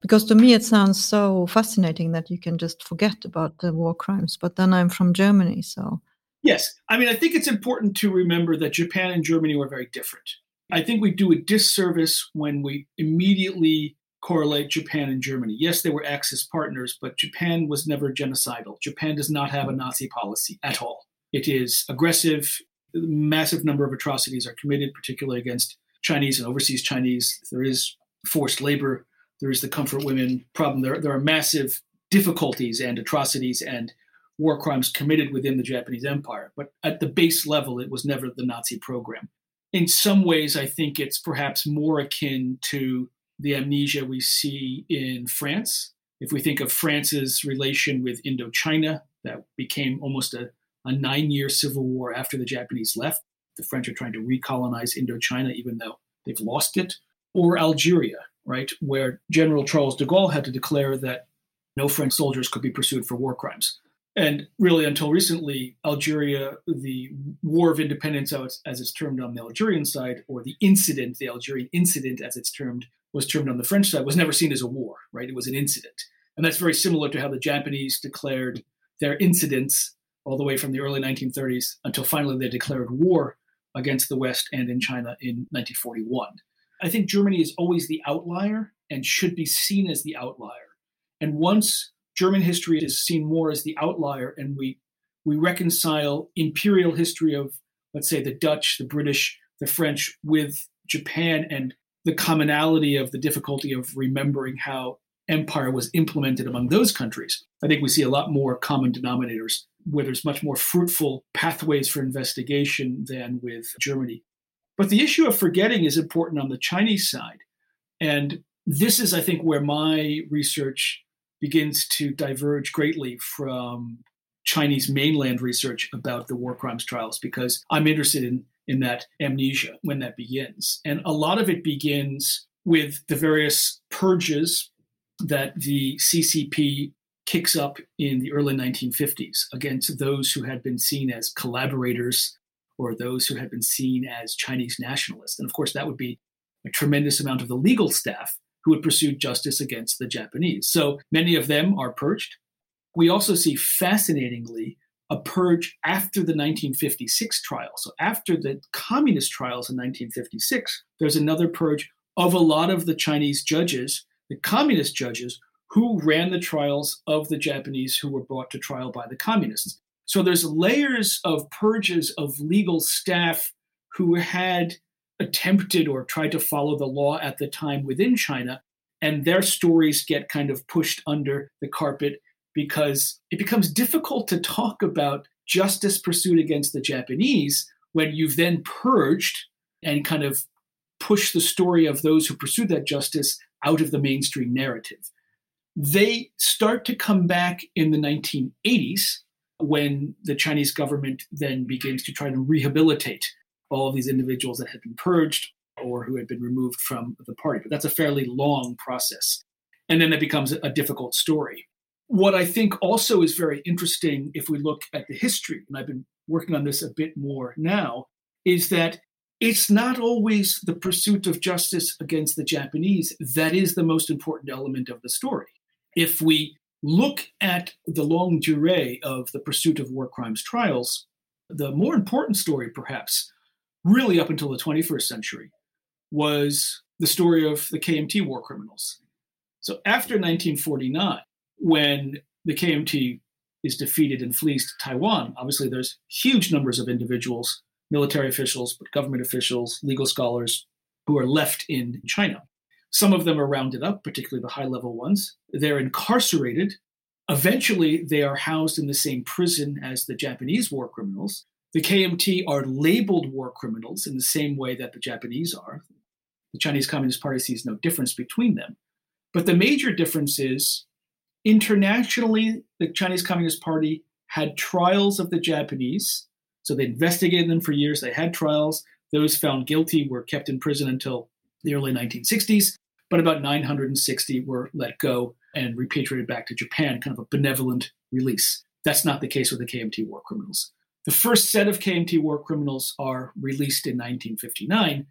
Because 0.00 0.24
to 0.26 0.34
me, 0.34 0.52
it 0.52 0.64
sounds 0.64 1.04
so 1.04 1.46
fascinating 1.48 2.12
that 2.12 2.30
you 2.30 2.38
can 2.38 2.56
just 2.56 2.82
forget 2.84 3.24
about 3.24 3.58
the 3.58 3.72
war 3.72 3.94
crimes. 3.94 4.36
But 4.40 4.56
then 4.56 4.72
I'm 4.72 4.88
from 4.88 5.12
Germany, 5.12 5.62
so. 5.62 6.00
Yes. 6.42 6.72
I 6.88 6.98
mean, 6.98 7.08
I 7.08 7.14
think 7.14 7.34
it's 7.34 7.48
important 7.48 7.96
to 7.98 8.12
remember 8.12 8.56
that 8.56 8.72
Japan 8.72 9.10
and 9.10 9.24
Germany 9.24 9.56
were 9.56 9.68
very 9.68 9.88
different. 9.92 10.28
I 10.70 10.82
think 10.82 11.02
we 11.02 11.10
do 11.10 11.32
a 11.32 11.36
disservice 11.36 12.28
when 12.32 12.62
we 12.62 12.86
immediately 12.96 13.96
correlate 14.20 14.70
Japan 14.70 15.08
and 15.08 15.22
Germany. 15.22 15.56
Yes, 15.58 15.82
they 15.82 15.90
were 15.90 16.04
Axis 16.04 16.44
partners, 16.44 16.96
but 17.00 17.16
Japan 17.16 17.68
was 17.68 17.86
never 17.86 18.12
genocidal. 18.12 18.80
Japan 18.80 19.16
does 19.16 19.30
not 19.30 19.50
have 19.50 19.68
a 19.68 19.72
Nazi 19.72 20.08
policy 20.08 20.58
at 20.62 20.82
all. 20.82 21.06
It 21.32 21.48
is 21.48 21.84
aggressive. 21.88 22.58
Massive 22.94 23.64
number 23.64 23.84
of 23.84 23.92
atrocities 23.92 24.46
are 24.46 24.56
committed, 24.60 24.92
particularly 24.94 25.40
against 25.40 25.76
Chinese 26.02 26.38
and 26.38 26.48
overseas 26.48 26.82
Chinese. 26.82 27.40
There 27.50 27.62
is 27.62 27.96
forced 28.26 28.60
labor 28.60 29.06
there 29.40 29.50
is 29.50 29.60
the 29.60 29.68
comfort 29.68 30.04
women 30.04 30.44
problem. 30.54 30.82
There, 30.82 31.00
there 31.00 31.12
are 31.12 31.20
massive 31.20 31.80
difficulties 32.10 32.80
and 32.80 32.98
atrocities 32.98 33.62
and 33.62 33.92
war 34.38 34.58
crimes 34.58 34.88
committed 34.88 35.32
within 35.32 35.56
the 35.56 35.62
Japanese 35.62 36.04
Empire. 36.04 36.52
But 36.56 36.72
at 36.82 37.00
the 37.00 37.06
base 37.06 37.46
level, 37.46 37.80
it 37.80 37.90
was 37.90 38.04
never 38.04 38.28
the 38.28 38.46
Nazi 38.46 38.78
program. 38.78 39.28
In 39.72 39.86
some 39.86 40.24
ways, 40.24 40.56
I 40.56 40.66
think 40.66 40.98
it's 40.98 41.18
perhaps 41.18 41.66
more 41.66 42.00
akin 42.00 42.58
to 42.62 43.10
the 43.38 43.54
amnesia 43.54 44.04
we 44.04 44.20
see 44.20 44.86
in 44.88 45.26
France. 45.26 45.92
If 46.20 46.32
we 46.32 46.40
think 46.40 46.60
of 46.60 46.72
France's 46.72 47.44
relation 47.44 48.02
with 48.02 48.22
Indochina, 48.22 49.02
that 49.24 49.44
became 49.56 49.98
almost 50.02 50.34
a, 50.34 50.50
a 50.84 50.92
nine 50.92 51.30
year 51.30 51.48
civil 51.48 51.84
war 51.84 52.14
after 52.14 52.36
the 52.36 52.44
Japanese 52.44 52.96
left. 52.96 53.22
The 53.56 53.64
French 53.64 53.88
are 53.88 53.94
trying 53.94 54.12
to 54.12 54.20
recolonize 54.20 54.96
Indochina, 54.96 55.52
even 55.54 55.78
though 55.78 55.98
they've 56.24 56.40
lost 56.40 56.76
it. 56.76 56.94
Or 57.34 57.58
Algeria, 57.58 58.18
right, 58.48 58.72
where 58.80 59.20
General 59.30 59.64
Charles 59.64 59.94
de 59.94 60.06
Gaulle 60.06 60.32
had 60.32 60.44
to 60.46 60.50
declare 60.50 60.96
that 60.96 61.26
no 61.76 61.86
French 61.86 62.14
soldiers 62.14 62.48
could 62.48 62.62
be 62.62 62.70
pursued 62.70 63.06
for 63.06 63.14
war 63.14 63.34
crimes. 63.34 63.78
And 64.16 64.48
really, 64.58 64.84
until 64.84 65.12
recently, 65.12 65.76
Algeria, 65.86 66.54
the 66.66 67.12
War 67.42 67.70
of 67.70 67.78
Independence, 67.78 68.32
as 68.32 68.80
it's 68.80 68.90
termed 68.90 69.20
on 69.20 69.34
the 69.34 69.42
Algerian 69.42 69.84
side, 69.84 70.24
or 70.26 70.42
the 70.42 70.56
incident, 70.60 71.18
the 71.18 71.28
Algerian 71.28 71.68
incident, 71.72 72.20
as 72.20 72.36
it's 72.36 72.50
termed, 72.50 72.86
was 73.12 73.26
termed 73.26 73.48
on 73.48 73.58
the 73.58 73.64
French 73.64 73.90
side, 73.90 74.04
was 74.04 74.16
never 74.16 74.32
seen 74.32 74.50
as 74.50 74.62
a 74.62 74.66
war, 74.66 74.96
right? 75.12 75.28
It 75.28 75.36
was 75.36 75.46
an 75.46 75.54
incident. 75.54 76.02
And 76.36 76.44
that's 76.44 76.56
very 76.56 76.74
similar 76.74 77.10
to 77.10 77.20
how 77.20 77.28
the 77.28 77.38
Japanese 77.38 78.00
declared 78.00 78.64
their 79.00 79.16
incidents 79.18 79.94
all 80.24 80.38
the 80.38 80.44
way 80.44 80.56
from 80.56 80.72
the 80.72 80.80
early 80.80 81.00
1930s 81.00 81.76
until 81.84 82.04
finally 82.04 82.38
they 82.38 82.48
declared 82.48 82.90
war 82.90 83.36
against 83.74 84.08
the 84.08 84.16
West 84.16 84.48
and 84.52 84.68
in 84.68 84.80
China 84.80 85.16
in 85.20 85.46
1941. 85.50 86.28
I 86.80 86.88
think 86.88 87.08
Germany 87.08 87.40
is 87.40 87.54
always 87.58 87.88
the 87.88 88.02
outlier 88.06 88.72
and 88.90 89.04
should 89.04 89.34
be 89.34 89.46
seen 89.46 89.90
as 89.90 90.02
the 90.02 90.16
outlier. 90.16 90.76
And 91.20 91.34
once 91.34 91.92
German 92.16 92.42
history 92.42 92.78
is 92.82 93.04
seen 93.04 93.24
more 93.24 93.50
as 93.50 93.62
the 93.62 93.76
outlier 93.80 94.34
and 94.36 94.56
we 94.56 94.78
we 95.24 95.36
reconcile 95.36 96.30
imperial 96.36 96.94
history 96.94 97.34
of 97.34 97.54
let's 97.94 98.08
say 98.08 98.22
the 98.22 98.34
Dutch, 98.34 98.76
the 98.78 98.86
British, 98.86 99.38
the 99.60 99.66
French 99.66 100.16
with 100.24 100.68
Japan 100.86 101.46
and 101.50 101.74
the 102.04 102.14
commonality 102.14 102.96
of 102.96 103.10
the 103.10 103.18
difficulty 103.18 103.72
of 103.72 103.90
remembering 103.96 104.56
how 104.56 104.98
empire 105.28 105.70
was 105.70 105.90
implemented 105.92 106.46
among 106.46 106.68
those 106.68 106.90
countries. 106.90 107.44
I 107.62 107.66
think 107.66 107.82
we 107.82 107.88
see 107.88 108.02
a 108.02 108.08
lot 108.08 108.32
more 108.32 108.56
common 108.56 108.92
denominators 108.92 109.64
where 109.84 110.04
there's 110.04 110.24
much 110.24 110.42
more 110.42 110.56
fruitful 110.56 111.24
pathways 111.34 111.88
for 111.88 112.00
investigation 112.00 113.04
than 113.06 113.40
with 113.42 113.66
Germany. 113.80 114.22
But 114.78 114.88
the 114.88 115.02
issue 115.02 115.26
of 115.26 115.36
forgetting 115.36 115.84
is 115.84 115.98
important 115.98 116.40
on 116.40 116.48
the 116.48 116.56
Chinese 116.56 117.10
side. 117.10 117.40
And 118.00 118.42
this 118.64 119.00
is, 119.00 119.12
I 119.12 119.20
think, 119.20 119.42
where 119.42 119.60
my 119.60 120.20
research 120.30 121.04
begins 121.40 121.86
to 121.88 122.12
diverge 122.12 122.72
greatly 122.72 123.18
from 123.18 123.98
Chinese 124.44 124.88
mainland 124.88 125.42
research 125.42 125.90
about 125.92 126.28
the 126.28 126.36
war 126.36 126.54
crimes 126.54 126.84
trials 126.84 127.18
because 127.18 127.62
I'm 127.70 127.86
interested 127.86 128.24
in, 128.24 128.44
in 128.66 128.80
that 128.80 129.06
amnesia 129.20 129.74
when 129.82 129.98
that 129.98 130.16
begins. 130.16 130.80
And 130.84 131.02
a 131.04 131.12
lot 131.12 131.40
of 131.40 131.50
it 131.50 131.64
begins 131.64 132.46
with 132.64 133.04
the 133.08 133.16
various 133.16 133.80
purges 133.90 134.70
that 135.20 135.54
the 135.56 135.96
CCP 135.96 136.92
kicks 137.26 137.56
up 137.56 137.78
in 137.98 138.20
the 138.20 138.32
early 138.32 138.54
1950s 138.54 139.46
against 139.52 139.98
those 139.98 140.32
who 140.32 140.44
had 140.44 140.62
been 140.62 140.78
seen 140.78 141.10
as 141.10 141.30
collaborators 141.30 142.38
or 142.78 142.94
those 142.94 143.26
who 143.26 143.36
had 143.36 143.50
been 143.50 143.62
seen 143.62 144.06
as 144.06 144.34
Chinese 144.34 144.76
nationalists. 144.78 145.38
And 145.38 145.48
of 145.48 145.52
course, 145.52 145.72
that 145.72 145.86
would 145.86 145.96
be 145.96 146.18
a 146.66 146.70
tremendous 146.70 147.20
amount 147.20 147.42
of 147.42 147.48
the 147.48 147.56
legal 147.56 147.90
staff 147.90 148.38
who 148.64 148.72
would 148.72 148.82
pursue 148.82 149.12
justice 149.12 149.60
against 149.60 149.98
the 149.98 150.06
Japanese. 150.06 150.68
So 150.68 150.98
many 151.12 151.36
of 151.36 151.46
them 151.46 151.78
are 151.78 151.92
purged. 151.92 152.36
We 152.96 153.08
also 153.08 153.34
see, 153.34 153.54
fascinatingly, 153.54 154.78
a 155.10 155.18
purge 155.18 155.76
after 155.84 156.20
the 156.20 156.34
1956 156.34 157.42
trial. 157.42 157.70
So 157.76 157.92
after 157.98 158.36
the 158.36 158.60
communist 158.72 159.30
trials 159.30 159.70
in 159.70 159.76
1956, 159.76 160.84
there's 161.00 161.16
another 161.16 161.48
purge 161.48 161.90
of 162.16 162.34
a 162.34 162.38
lot 162.38 162.70
of 162.70 162.86
the 162.86 162.94
Chinese 162.94 163.42
judges 163.42 164.04
the 164.28 164.36
communist 164.36 164.94
judges 164.94 165.40
who 165.70 165.98
ran 166.00 166.30
the 166.30 166.38
trials 166.38 167.02
of 167.06 167.28
the 167.28 167.38
Japanese 167.38 167.96
who 167.96 168.10
were 168.10 168.22
brought 168.22 168.50
to 168.50 168.58
trial 168.58 168.90
by 168.90 169.06
the 169.08 169.16
communists. 169.16 169.80
So 170.08 170.22
there's 170.22 170.44
layers 170.44 171.20
of 171.22 171.50
purges 171.50 172.14
of 172.16 172.40
legal 172.40 172.80
staff 172.80 173.52
who 173.92 174.14
had 174.14 174.76
attempted 175.20 175.86
or 175.86 176.02
tried 176.02 176.32
to 176.32 176.40
follow 176.40 176.78
the 176.78 176.86
law 176.86 177.18
at 177.18 177.36
the 177.36 177.46
time 177.46 177.84
within 177.84 178.16
China, 178.16 178.62
and 179.02 179.26
their 179.26 179.42
stories 179.42 180.06
get 180.06 180.30
kind 180.30 180.48
of 180.48 180.66
pushed 180.66 181.02
under 181.06 181.50
the 181.60 181.68
carpet 181.68 182.22
because 182.54 183.20
it 183.30 183.38
becomes 183.38 183.70
difficult 183.70 184.28
to 184.28 184.40
talk 184.40 184.82
about 184.82 185.28
justice 185.46 185.98
pursued 185.98 186.38
against 186.38 186.72
the 186.72 186.80
Japanese 186.80 187.70
when 187.92 188.14
you've 188.14 188.36
then 188.36 188.62
purged 188.62 189.38
and 189.82 190.06
kind 190.06 190.22
of 190.22 190.46
pushed 191.00 191.34
the 191.34 191.40
story 191.40 191.84
of 191.84 192.00
those 192.00 192.26
who 192.26 192.34
pursued 192.34 192.70
that 192.70 192.86
justice 192.86 193.38
out 193.62 193.82
of 193.82 193.90
the 193.90 194.00
mainstream 194.00 194.54
narrative. 194.54 195.10
They 195.76 196.30
start 196.38 196.86
to 196.86 196.94
come 196.94 197.26
back 197.26 197.60
in 197.76 197.90
the 197.90 197.98
1980s 197.98 199.18
when 199.60 200.14
the 200.24 200.34
Chinese 200.34 200.72
government 200.72 201.24
then 201.32 201.64
begins 201.64 202.02
to 202.04 202.12
try 202.12 202.30
to 202.30 202.38
rehabilitate 202.38 203.26
all 203.70 203.88
of 203.88 203.94
these 203.94 204.08
individuals 204.08 204.58
that 204.58 204.68
had 204.68 204.80
been 204.80 204.94
purged 204.94 205.48
or 205.82 206.04
who 206.04 206.16
had 206.16 206.26
been 206.26 206.40
removed 206.40 206.80
from 206.80 207.16
the 207.26 207.34
party. 207.34 207.60
But 207.62 207.70
that's 207.70 207.84
a 207.84 207.90
fairly 207.90 208.24
long 208.26 208.76
process. 208.78 209.44
And 209.88 210.00
then 210.00 210.12
it 210.12 210.20
becomes 210.20 210.52
a 210.52 210.70
difficult 210.70 211.14
story. 211.14 211.66
What 212.08 212.34
I 212.34 212.44
think 212.44 212.74
also 212.80 213.22
is 213.22 213.34
very 213.34 213.60
interesting 213.66 214.30
if 214.34 214.48
we 214.48 214.58
look 214.58 214.82
at 214.94 215.06
the 215.08 215.14
history, 215.14 215.64
and 215.68 215.76
I've 215.76 215.86
been 215.86 216.06
working 216.26 216.54
on 216.54 216.64
this 216.64 216.82
a 216.82 216.90
bit 216.94 217.16
more 217.16 217.54
now, 217.56 218.06
is 218.44 218.70
that 218.70 219.00
it's 219.40 219.70
not 219.70 220.00
always 220.00 220.60
the 220.64 220.74
pursuit 220.74 221.26
of 221.26 221.40
justice 221.40 221.94
against 222.00 222.36
the 222.36 222.44
Japanese 222.44 223.16
that 223.34 223.54
is 223.54 223.74
the 223.74 223.84
most 223.84 224.10
important 224.10 224.50
element 224.50 224.88
of 224.88 225.00
the 225.02 225.08
story. 225.08 225.46
If 225.94 226.20
we 226.20 226.56
look 226.82 227.28
at 227.40 227.74
the 227.86 228.04
longue 228.04 228.40
durée 228.40 229.02
of 229.02 229.30
the 229.32 229.40
pursuit 229.40 229.80
of 229.80 229.90
war 229.90 230.08
crimes 230.08 230.42
trials, 230.42 231.06
the 231.48 231.70
more 231.72 231.94
important 231.94 232.36
story, 232.36 232.70
perhaps, 232.70 233.32
really 233.84 234.20
up 234.20 234.30
until 234.30 234.50
the 234.50 234.58
21st 234.58 235.02
century, 235.02 235.50
was 236.10 236.82
the 236.98 237.06
story 237.06 237.50
of 237.50 237.68
the 237.70 237.78
KMT 237.78 238.26
war 238.26 238.42
criminals. 238.42 239.00
So 239.60 239.80
after 239.84 240.14
1949, 240.14 241.20
when 241.56 242.18
the 242.44 242.54
KMT 242.54 243.20
is 243.64 243.76
defeated 243.76 244.22
and 244.22 244.34
flees 244.34 244.66
to 244.66 244.84
Taiwan, 244.84 245.34
obviously 245.36 245.68
there's 245.68 245.98
huge 246.08 246.52
numbers 246.52 246.78
of 246.78 246.88
individuals 246.88 247.62
military 247.90 248.28
officials, 248.28 248.74
but 248.74 248.90
government 248.90 249.22
officials, 249.22 249.80
legal 249.82 250.06
scholars 250.06 250.66
who 251.06 251.18
are 251.18 251.26
left 251.26 251.64
in 251.68 252.02
China. 252.06 252.42
Some 252.90 253.12
of 253.12 253.24
them 253.24 253.38
are 253.38 253.46
rounded 253.46 253.82
up, 253.82 254.02
particularly 254.02 254.42
the 254.42 254.54
high 254.54 254.66
level 254.66 254.94
ones. 254.94 255.36
They're 255.50 255.78
incarcerated. 255.78 256.74
Eventually, 257.28 258.04
they 258.04 258.22
are 258.22 258.36
housed 258.36 258.78
in 258.78 258.86
the 258.86 258.94
same 258.94 259.24
prison 259.24 259.78
as 259.82 260.06
the 260.06 260.14
Japanese 260.14 260.72
war 260.72 260.88
criminals. 260.88 261.44
The 261.74 261.82
KMT 261.82 262.44
are 262.48 262.64
labeled 262.64 263.30
war 263.30 263.52
criminals 263.54 264.06
in 264.06 264.14
the 264.14 264.22
same 264.22 264.56
way 264.56 264.74
that 264.76 264.92
the 264.92 264.98
Japanese 264.98 265.54
are. 265.54 265.82
The 266.54 266.58
Chinese 266.58 266.86
Communist 266.86 267.20
Party 267.20 267.38
sees 267.38 267.66
no 267.66 267.74
difference 267.74 268.14
between 268.14 268.54
them. 268.54 268.76
But 269.34 269.44
the 269.44 269.54
major 269.54 269.92
difference 269.92 270.38
is 270.38 270.86
internationally, 271.44 272.62
the 272.80 272.90
Chinese 272.90 273.22
Communist 273.22 273.60
Party 273.60 274.04
had 274.28 274.56
trials 274.56 275.20
of 275.20 275.28
the 275.28 275.38
Japanese 275.38 276.28
so 276.68 276.74
they 276.74 276.84
investigated 276.84 277.48
them 277.48 277.62
for 277.62 277.72
years. 277.72 278.02
They 278.02 278.12
had 278.12 278.34
trials. 278.34 278.84
Those 279.10 279.38
found 279.38 279.66
guilty 279.66 280.06
were 280.06 280.22
kept 280.22 280.50
in 280.50 280.60
prison 280.60 280.86
until 280.86 281.30
the 281.64 281.74
early 281.74 281.92
1960s, 281.92 282.76
but 283.10 283.20
about 283.20 283.42
960 283.42 284.44
were 284.44 284.70
let 284.74 284.98
go 284.98 285.34
and 285.54 285.76
repatriated 285.76 286.26
back 286.26 286.46
to 286.46 286.54
Japan, 286.54 287.00
kind 287.00 287.16
of 287.16 287.22
a 287.22 287.28
benevolent 287.30 287.92
release. 288.12 288.62
That's 288.84 289.04
not 289.04 289.20
the 289.20 289.28
case 289.28 289.50
with 289.50 289.60
the 289.60 289.66
KMT 289.66 290.06
war 290.06 290.22
criminals. 290.24 290.72
The 291.04 291.12
first 291.12 291.50
set 291.50 291.68
of 291.68 291.78
KMT 291.78 292.20
war 292.20 292.42
criminals 292.42 292.94
are 292.98 293.32
released 293.40 293.86
in 293.86 293.96
1959, 293.96 295.06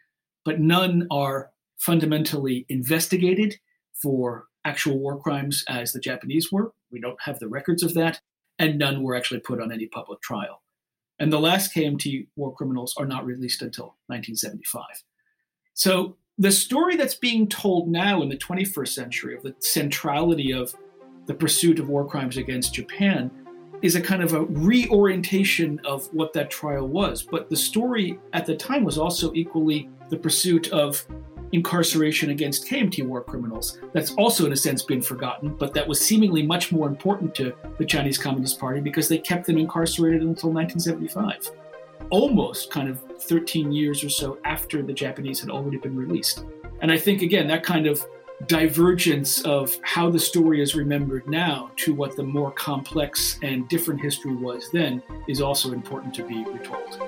but 0.45 0.59
none 0.59 1.07
are 1.09 1.51
fundamentally 1.77 2.65
investigated 2.69 3.55
for 4.01 4.45
actual 4.63 4.99
war 4.99 5.19
crimes 5.19 5.63
as 5.67 5.91
the 5.91 5.99
Japanese 5.99 6.51
were. 6.51 6.73
We 6.91 6.99
don't 6.99 7.21
have 7.21 7.39
the 7.39 7.47
records 7.47 7.83
of 7.83 7.93
that, 7.95 8.19
and 8.59 8.77
none 8.77 9.01
were 9.01 9.15
actually 9.15 9.39
put 9.39 9.61
on 9.61 9.71
any 9.71 9.87
public 9.87 10.21
trial. 10.21 10.61
And 11.19 11.33
the 11.33 11.39
last 11.39 11.73
KMT 11.73 12.27
war 12.35 12.53
criminals 12.53 12.93
are 12.97 13.05
not 13.05 13.25
released 13.25 13.61
until 13.61 13.97
1975. 14.07 14.83
So 15.73 16.17
the 16.39 16.51
story 16.51 16.95
that's 16.95 17.15
being 17.15 17.47
told 17.47 17.87
now 17.87 18.21
in 18.21 18.29
the 18.29 18.37
21st 18.37 18.89
century 18.89 19.35
of 19.35 19.41
the 19.41 19.55
centrality 19.59 20.51
of 20.51 20.75
the 21.25 21.33
pursuit 21.33 21.79
of 21.79 21.89
war 21.89 22.05
crimes 22.05 22.37
against 22.37 22.73
Japan 22.73 23.31
is 23.81 23.95
a 23.95 24.01
kind 24.01 24.23
of 24.23 24.33
a 24.33 24.45
reorientation 24.45 25.79
of 25.83 26.11
what 26.13 26.33
that 26.33 26.49
trial 26.49 26.87
was. 26.87 27.21
But 27.21 27.49
the 27.49 27.55
story 27.55 28.19
at 28.33 28.45
the 28.45 28.55
time 28.55 28.83
was 28.83 28.97
also 28.97 29.33
equally 29.33 29.89
the 30.09 30.17
pursuit 30.17 30.69
of 30.69 31.05
incarceration 31.53 32.29
against 32.29 32.67
KMT 32.67 33.05
war 33.05 33.23
criminals. 33.23 33.79
That's 33.93 34.13
also, 34.15 34.45
in 34.45 34.51
a 34.51 34.57
sense, 34.57 34.83
been 34.83 35.01
forgotten, 35.01 35.55
but 35.55 35.73
that 35.73 35.87
was 35.87 35.99
seemingly 35.99 36.43
much 36.43 36.71
more 36.71 36.87
important 36.87 37.33
to 37.35 37.53
the 37.77 37.85
Chinese 37.85 38.17
Communist 38.17 38.59
Party 38.59 38.81
because 38.81 39.07
they 39.07 39.17
kept 39.17 39.47
them 39.47 39.57
incarcerated 39.57 40.21
until 40.21 40.51
1975, 40.51 41.51
almost 42.09 42.71
kind 42.71 42.89
of 42.89 43.01
13 43.21 43.71
years 43.71 44.03
or 44.03 44.09
so 44.09 44.37
after 44.45 44.81
the 44.81 44.93
Japanese 44.93 45.39
had 45.39 45.49
already 45.49 45.77
been 45.77 45.95
released. 45.95 46.45
And 46.81 46.91
I 46.91 46.97
think, 46.97 47.21
again, 47.21 47.47
that 47.47 47.63
kind 47.63 47.87
of 47.87 48.05
divergence 48.45 49.41
of 49.41 49.77
how 49.81 50.09
the 50.11 50.19
story 50.19 50.61
is 50.61 50.75
remembered 50.75 51.27
now 51.27 51.71
to 51.77 51.93
what 51.93 52.15
the 52.15 52.23
more 52.23 52.51
complex 52.51 53.39
and 53.41 53.67
different 53.67 53.99
history 53.99 54.35
was 54.35 54.69
then 54.71 55.01
is 55.27 55.41
also 55.41 55.73
important 55.73 56.13
to 56.13 56.23
be 56.23 56.43
retold. 56.45 57.01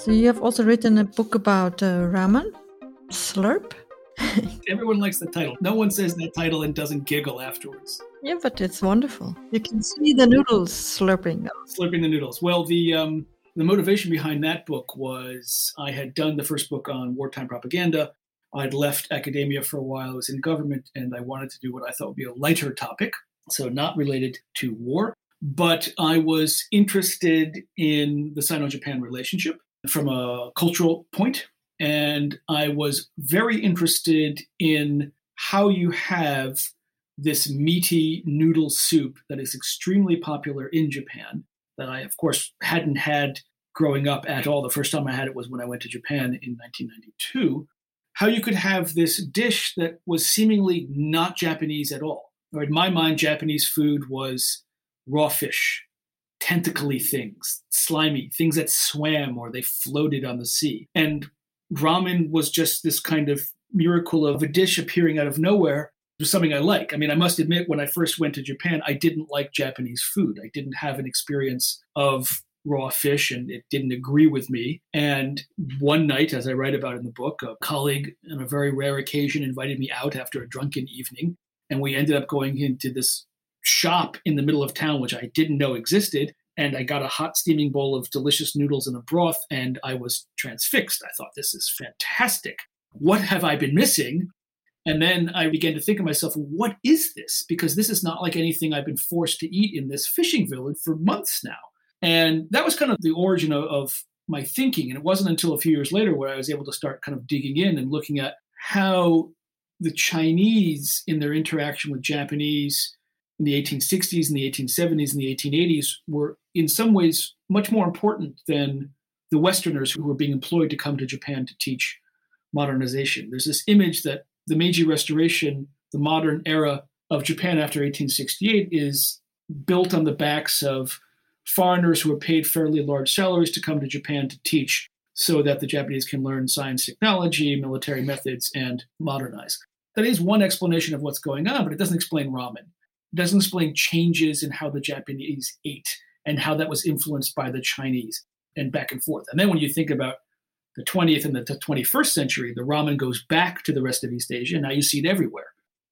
So 0.00 0.12
you 0.12 0.26
have 0.28 0.40
also 0.40 0.64
written 0.64 0.96
a 0.96 1.04
book 1.04 1.34
about 1.34 1.82
uh, 1.82 2.08
ramen, 2.08 2.54
Slurp. 3.10 3.72
Everyone 4.68 4.98
likes 4.98 5.18
the 5.18 5.26
title. 5.26 5.56
No 5.60 5.74
one 5.74 5.90
says 5.90 6.14
that 6.16 6.34
title 6.34 6.62
and 6.62 6.74
doesn't 6.74 7.04
giggle 7.04 7.40
afterwards. 7.40 8.00
Yeah, 8.22 8.36
but 8.42 8.60
it's 8.60 8.82
wonderful. 8.82 9.36
You 9.50 9.60
can 9.60 9.82
see 9.82 10.12
the 10.12 10.26
noodles 10.26 10.72
slurping. 10.72 11.48
Slurping 11.66 12.02
the 12.02 12.08
noodles. 12.08 12.42
Well, 12.42 12.64
the 12.64 12.94
um, 12.94 13.26
the 13.56 13.64
motivation 13.64 14.10
behind 14.10 14.44
that 14.44 14.66
book 14.66 14.96
was 14.96 15.72
I 15.78 15.90
had 15.90 16.14
done 16.14 16.36
the 16.36 16.44
first 16.44 16.70
book 16.70 16.88
on 16.88 17.14
wartime 17.14 17.48
propaganda. 17.48 18.12
I'd 18.54 18.74
left 18.74 19.08
academia 19.10 19.62
for 19.62 19.78
a 19.78 19.82
while. 19.82 20.10
I 20.10 20.14
was 20.14 20.28
in 20.28 20.40
government, 20.40 20.90
and 20.94 21.14
I 21.14 21.20
wanted 21.20 21.50
to 21.50 21.60
do 21.60 21.72
what 21.72 21.88
I 21.88 21.92
thought 21.92 22.08
would 22.08 22.16
be 22.16 22.24
a 22.24 22.34
lighter 22.34 22.72
topic, 22.72 23.12
so 23.48 23.68
not 23.68 23.96
related 23.96 24.38
to 24.58 24.74
war. 24.74 25.14
But 25.42 25.88
I 25.98 26.18
was 26.18 26.66
interested 26.70 27.62
in 27.78 28.32
the 28.34 28.42
Sino-Japan 28.42 29.00
relationship 29.00 29.58
from 29.88 30.08
a 30.08 30.50
cultural 30.56 31.06
point, 31.12 31.46
and 31.80 32.38
I 32.48 32.68
was 32.68 33.08
very 33.18 33.58
interested 33.58 34.40
in 34.58 35.12
how 35.36 35.70
you 35.70 35.90
have 35.90 36.60
this 37.16 37.50
meaty 37.50 38.22
noodle 38.26 38.70
soup 38.70 39.18
that 39.30 39.40
is 39.40 39.54
extremely 39.54 40.16
popular 40.16 40.66
in 40.68 40.90
Japan 40.90 41.44
that 41.78 41.88
I, 41.88 42.00
of 42.00 42.16
course, 42.18 42.52
hadn't 42.62 42.96
had 42.96 43.40
growing 43.74 44.06
up 44.06 44.26
at 44.28 44.46
all. 44.46 44.62
The 44.62 44.68
first 44.68 44.92
time 44.92 45.06
I 45.06 45.12
had 45.12 45.26
it 45.26 45.34
was 45.34 45.48
when 45.48 45.62
I 45.62 45.64
went 45.64 45.80
to 45.82 45.88
Japan 45.88 46.38
in 46.42 46.56
1992. 46.58 47.66
How 48.14 48.26
you 48.26 48.42
could 48.42 48.54
have 48.54 48.94
this 48.94 49.24
dish 49.24 49.72
that 49.78 50.00
was 50.04 50.26
seemingly 50.26 50.86
not 50.90 51.36
Japanese 51.36 51.90
at 51.92 52.02
all. 52.02 52.32
In 52.52 52.70
my 52.70 52.90
mind, 52.90 53.18
Japanese 53.18 53.66
food 53.66 54.10
was 54.10 54.64
raw 55.06 55.28
fish, 55.28 55.84
tentacly 56.40 56.98
things, 56.98 57.62
slimy, 57.70 58.30
things 58.36 58.56
that 58.56 58.68
swam 58.68 59.38
or 59.38 59.50
they 59.50 59.62
floated 59.62 60.24
on 60.24 60.38
the 60.38 60.46
sea. 60.46 60.88
And 60.94 61.30
ramen 61.72 62.30
was 62.30 62.50
just 62.50 62.82
this 62.82 63.00
kind 63.00 63.28
of 63.28 63.42
miracle 63.72 64.26
of 64.26 64.42
a 64.42 64.48
dish 64.48 64.78
appearing 64.78 65.18
out 65.18 65.26
of 65.26 65.38
nowhere 65.38 65.92
it 66.20 66.24
was 66.24 66.30
something 66.30 66.52
I 66.52 66.58
like. 66.58 66.92
I 66.92 66.98
mean, 66.98 67.10
I 67.10 67.14
must 67.14 67.38
admit, 67.38 67.66
when 67.66 67.80
I 67.80 67.86
first 67.86 68.18
went 68.18 68.34
to 68.34 68.42
Japan, 68.42 68.82
I 68.86 68.92
didn't 68.92 69.30
like 69.30 69.52
Japanese 69.52 70.02
food. 70.02 70.38
I 70.44 70.50
didn't 70.52 70.74
have 70.74 70.98
an 70.98 71.06
experience 71.06 71.82
of 71.96 72.42
raw 72.66 72.90
fish 72.90 73.30
and 73.30 73.50
it 73.50 73.64
didn't 73.70 73.92
agree 73.92 74.26
with 74.26 74.50
me. 74.50 74.82
And 74.92 75.42
one 75.78 76.06
night, 76.06 76.34
as 76.34 76.46
I 76.46 76.52
write 76.52 76.74
about 76.74 76.96
in 76.96 77.04
the 77.04 77.12
book, 77.16 77.40
a 77.42 77.56
colleague 77.62 78.12
on 78.30 78.42
a 78.42 78.46
very 78.46 78.70
rare 78.70 78.98
occasion 78.98 79.42
invited 79.42 79.78
me 79.78 79.90
out 79.90 80.14
after 80.14 80.42
a 80.42 80.48
drunken 80.48 80.86
evening. 80.90 81.38
And 81.70 81.80
we 81.80 81.96
ended 81.96 82.16
up 82.16 82.28
going 82.28 82.58
into 82.58 82.92
this 82.92 83.24
shop 83.62 84.18
in 84.26 84.36
the 84.36 84.42
middle 84.42 84.62
of 84.62 84.74
town, 84.74 85.00
which 85.00 85.14
I 85.14 85.30
didn't 85.32 85.56
know 85.56 85.72
existed. 85.72 86.34
And 86.56 86.76
I 86.76 86.82
got 86.82 87.02
a 87.02 87.08
hot 87.08 87.36
steaming 87.36 87.70
bowl 87.70 87.94
of 87.94 88.10
delicious 88.10 88.54
noodles 88.54 88.86
and 88.86 88.96
a 88.96 89.00
broth, 89.00 89.38
and 89.50 89.78
I 89.84 89.94
was 89.94 90.26
transfixed. 90.36 91.02
I 91.04 91.10
thought, 91.16 91.30
this 91.36 91.54
is 91.54 91.72
fantastic. 91.78 92.58
What 92.92 93.20
have 93.20 93.44
I 93.44 93.56
been 93.56 93.74
missing? 93.74 94.28
And 94.86 95.00
then 95.00 95.30
I 95.34 95.48
began 95.48 95.74
to 95.74 95.80
think 95.80 95.98
of 95.98 96.06
myself, 96.06 96.34
what 96.34 96.76
is 96.84 97.12
this? 97.14 97.44
Because 97.48 97.76
this 97.76 97.90
is 97.90 98.02
not 98.02 98.22
like 98.22 98.36
anything 98.36 98.72
I've 98.72 98.86
been 98.86 98.96
forced 98.96 99.38
to 99.40 99.54
eat 99.54 99.78
in 99.78 99.88
this 99.88 100.06
fishing 100.06 100.48
village 100.48 100.78
for 100.82 100.96
months 100.96 101.42
now. 101.44 101.58
And 102.02 102.46
that 102.50 102.64
was 102.64 102.76
kind 102.76 102.90
of 102.90 102.98
the 103.00 103.10
origin 103.10 103.52
of, 103.52 103.64
of 103.64 104.02
my 104.26 104.42
thinking. 104.42 104.90
And 104.90 104.96
it 104.96 105.04
wasn't 105.04 105.30
until 105.30 105.52
a 105.52 105.58
few 105.58 105.72
years 105.72 105.92
later 105.92 106.16
where 106.16 106.30
I 106.30 106.36
was 106.36 106.50
able 106.50 106.64
to 106.64 106.72
start 106.72 107.02
kind 107.02 107.16
of 107.16 107.26
digging 107.26 107.58
in 107.58 107.78
and 107.78 107.90
looking 107.90 108.18
at 108.18 108.34
how 108.58 109.30
the 109.80 109.90
Chinese, 109.90 111.02
in 111.06 111.18
their 111.20 111.32
interaction 111.32 111.90
with 111.90 112.02
Japanese 112.02 112.96
in 113.40 113.44
the 113.46 113.60
1860s 113.60 114.28
and 114.28 114.36
the 114.36 114.48
1870s 114.50 115.12
and 115.12 115.20
the 115.20 115.34
1880s, 115.34 115.86
were 116.06 116.36
in 116.54 116.68
some 116.68 116.92
ways 116.92 117.34
much 117.48 117.72
more 117.72 117.86
important 117.86 118.38
than 118.46 118.90
the 119.30 119.38
Westerners 119.38 119.92
who 119.92 120.04
were 120.04 120.14
being 120.14 120.32
employed 120.32 120.68
to 120.70 120.76
come 120.76 120.98
to 120.98 121.06
Japan 121.06 121.46
to 121.46 121.54
teach 121.58 121.98
modernization. 122.52 123.30
There's 123.30 123.46
this 123.46 123.64
image 123.66 124.02
that 124.02 124.24
the 124.46 124.56
Meiji 124.56 124.84
Restoration, 124.84 125.68
the 125.92 125.98
modern 125.98 126.42
era 126.44 126.84
of 127.10 127.24
Japan 127.24 127.58
after 127.58 127.80
1868, 127.80 128.68
is 128.72 129.20
built 129.64 129.94
on 129.94 130.04
the 130.04 130.12
backs 130.12 130.62
of 130.62 131.00
foreigners 131.46 132.02
who 132.02 132.12
are 132.12 132.18
paid 132.18 132.46
fairly 132.46 132.82
large 132.82 133.12
salaries 133.14 133.50
to 133.52 133.60
come 133.60 133.80
to 133.80 133.86
Japan 133.86 134.28
to 134.28 134.38
teach 134.44 134.90
so 135.14 135.42
that 135.42 135.60
the 135.60 135.66
Japanese 135.66 136.04
can 136.04 136.22
learn 136.22 136.46
science, 136.46 136.84
technology, 136.84 137.56
military 137.56 138.02
methods, 138.02 138.50
and 138.54 138.84
modernize. 138.98 139.58
That 139.96 140.04
is 140.04 140.20
one 140.20 140.42
explanation 140.42 140.94
of 140.94 141.00
what's 141.00 141.18
going 141.18 141.48
on, 141.48 141.64
but 141.64 141.72
it 141.72 141.78
doesn't 141.78 141.96
explain 141.96 142.30
ramen. 142.30 142.66
Doesn't 143.14 143.40
explain 143.40 143.74
changes 143.74 144.42
in 144.42 144.50
how 144.50 144.70
the 144.70 144.80
Japanese 144.80 145.58
ate 145.64 145.96
and 146.24 146.38
how 146.38 146.54
that 146.54 146.68
was 146.68 146.86
influenced 146.86 147.34
by 147.34 147.50
the 147.50 147.60
Chinese 147.60 148.24
and 148.56 148.72
back 148.72 148.92
and 148.92 149.02
forth. 149.02 149.24
And 149.30 149.40
then 149.40 149.48
when 149.48 149.58
you 149.58 149.68
think 149.68 149.90
about 149.90 150.16
the 150.76 150.84
20th 150.84 151.24
and 151.24 151.34
the 151.34 151.42
21st 151.42 152.06
century, 152.06 152.52
the 152.54 152.62
ramen 152.62 152.96
goes 152.96 153.24
back 153.28 153.64
to 153.64 153.72
the 153.72 153.82
rest 153.82 154.04
of 154.04 154.12
East 154.12 154.30
Asia. 154.30 154.60
Now 154.60 154.70
you 154.70 154.82
see 154.82 155.00
it 155.00 155.06
everywhere. 155.06 155.48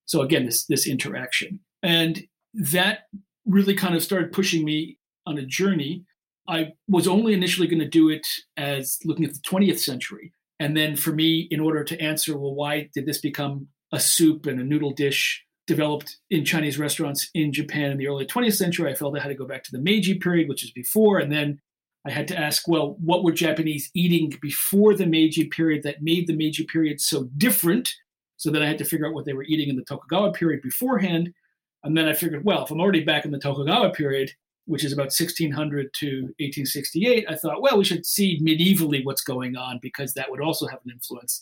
So 0.07 0.23
again, 0.23 0.47
this 0.47 0.65
this 0.67 0.87
interaction, 0.87 1.61
and 1.83 2.27
that 2.55 3.01
really 3.45 3.75
kind 3.75 3.95
of 3.95 4.03
started 4.03 4.33
pushing 4.33 4.65
me 4.65 4.99
on 5.27 5.37
a 5.37 5.45
journey. 5.45 6.05
I 6.49 6.73
was 6.89 7.07
only 7.07 7.35
initially 7.35 7.69
going 7.69 7.81
to 7.81 7.89
do 7.89 8.09
it 8.09 8.27
as 8.57 8.99
looking 9.05 9.27
at 9.27 9.35
the 9.35 9.41
20th 9.41 9.81
century, 9.81 10.33
and 10.59 10.75
then 10.75 10.97
for 10.97 11.13
me, 11.13 11.47
in 11.51 11.61
order 11.61 11.85
to 11.85 12.01
answer, 12.01 12.39
well, 12.39 12.55
why 12.55 12.89
did 12.95 13.05
this 13.05 13.21
become 13.21 13.69
a 13.93 14.01
soup 14.01 14.47
and 14.47 14.59
a 14.59 14.65
noodle 14.65 14.93
dish 14.93 15.45
developed 15.69 16.17
in 16.31 16.45
Chinese 16.45 16.79
restaurants 16.79 17.31
in 17.35 17.53
Japan 17.53 17.93
in 17.93 17.99
the 17.99 18.09
early 18.09 18.27
20th 18.27 18.57
century? 18.57 18.91
I 18.91 18.95
felt 18.95 19.17
I 19.17 19.23
had 19.23 19.29
to 19.29 19.35
go 19.35 19.47
back 19.47 19.63
to 19.65 19.73
the 19.73 19.79
Meiji 19.79 20.15
period, 20.15 20.49
which 20.49 20.65
is 20.65 20.73
before, 20.73 21.19
and 21.19 21.31
then 21.31 21.61
I 22.05 22.11
had 22.11 22.27
to 22.29 22.39
ask, 22.39 22.67
well, 22.67 22.97
what 22.99 23.23
were 23.23 23.33
Japanese 23.33 23.91
eating 23.95 24.37
before 24.41 24.95
the 24.95 25.07
Meiji 25.07 25.45
period 25.45 25.83
that 25.85 26.03
made 26.03 26.27
the 26.27 26.35
Meiji 26.35 26.65
period 26.65 27.01
so 27.01 27.25
different? 27.37 27.95
So 28.37 28.51
then 28.51 28.63
I 28.63 28.67
had 28.67 28.79
to 28.79 28.85
figure 28.85 29.07
out 29.07 29.15
what 29.15 29.25
they 29.27 29.35
were 29.35 29.45
eating 29.45 29.69
in 29.69 29.77
the 29.77 29.85
Tokugawa 29.85 30.33
period 30.33 30.63
beforehand. 30.63 31.33
And 31.85 31.97
then 31.97 32.09
I 32.09 32.13
figured, 32.13 32.45
well, 32.45 32.65
if 32.65 32.71
I'm 32.71 32.81
already 32.81 33.05
back 33.05 33.25
in 33.25 33.31
the 33.31 33.39
Tokugawa 33.39 33.91
period, 33.91 34.33
which 34.65 34.85
is 34.85 34.93
about 34.93 35.05
1600 35.05 35.93
to 35.95 36.07
1868, 36.39 37.27
I 37.29 37.35
thought, 37.35 37.63
well, 37.63 37.77
we 37.79 37.85
should 37.85 38.07
see 38.07 38.41
medievally 38.41 39.05
what's 39.05 39.23
going 39.23 39.57
on 39.57 39.79
because 39.83 40.15
that 40.15 40.31
would 40.31 40.41
also 40.41 40.67
have 40.67 40.81
an 40.85 40.93
influence, 40.93 41.41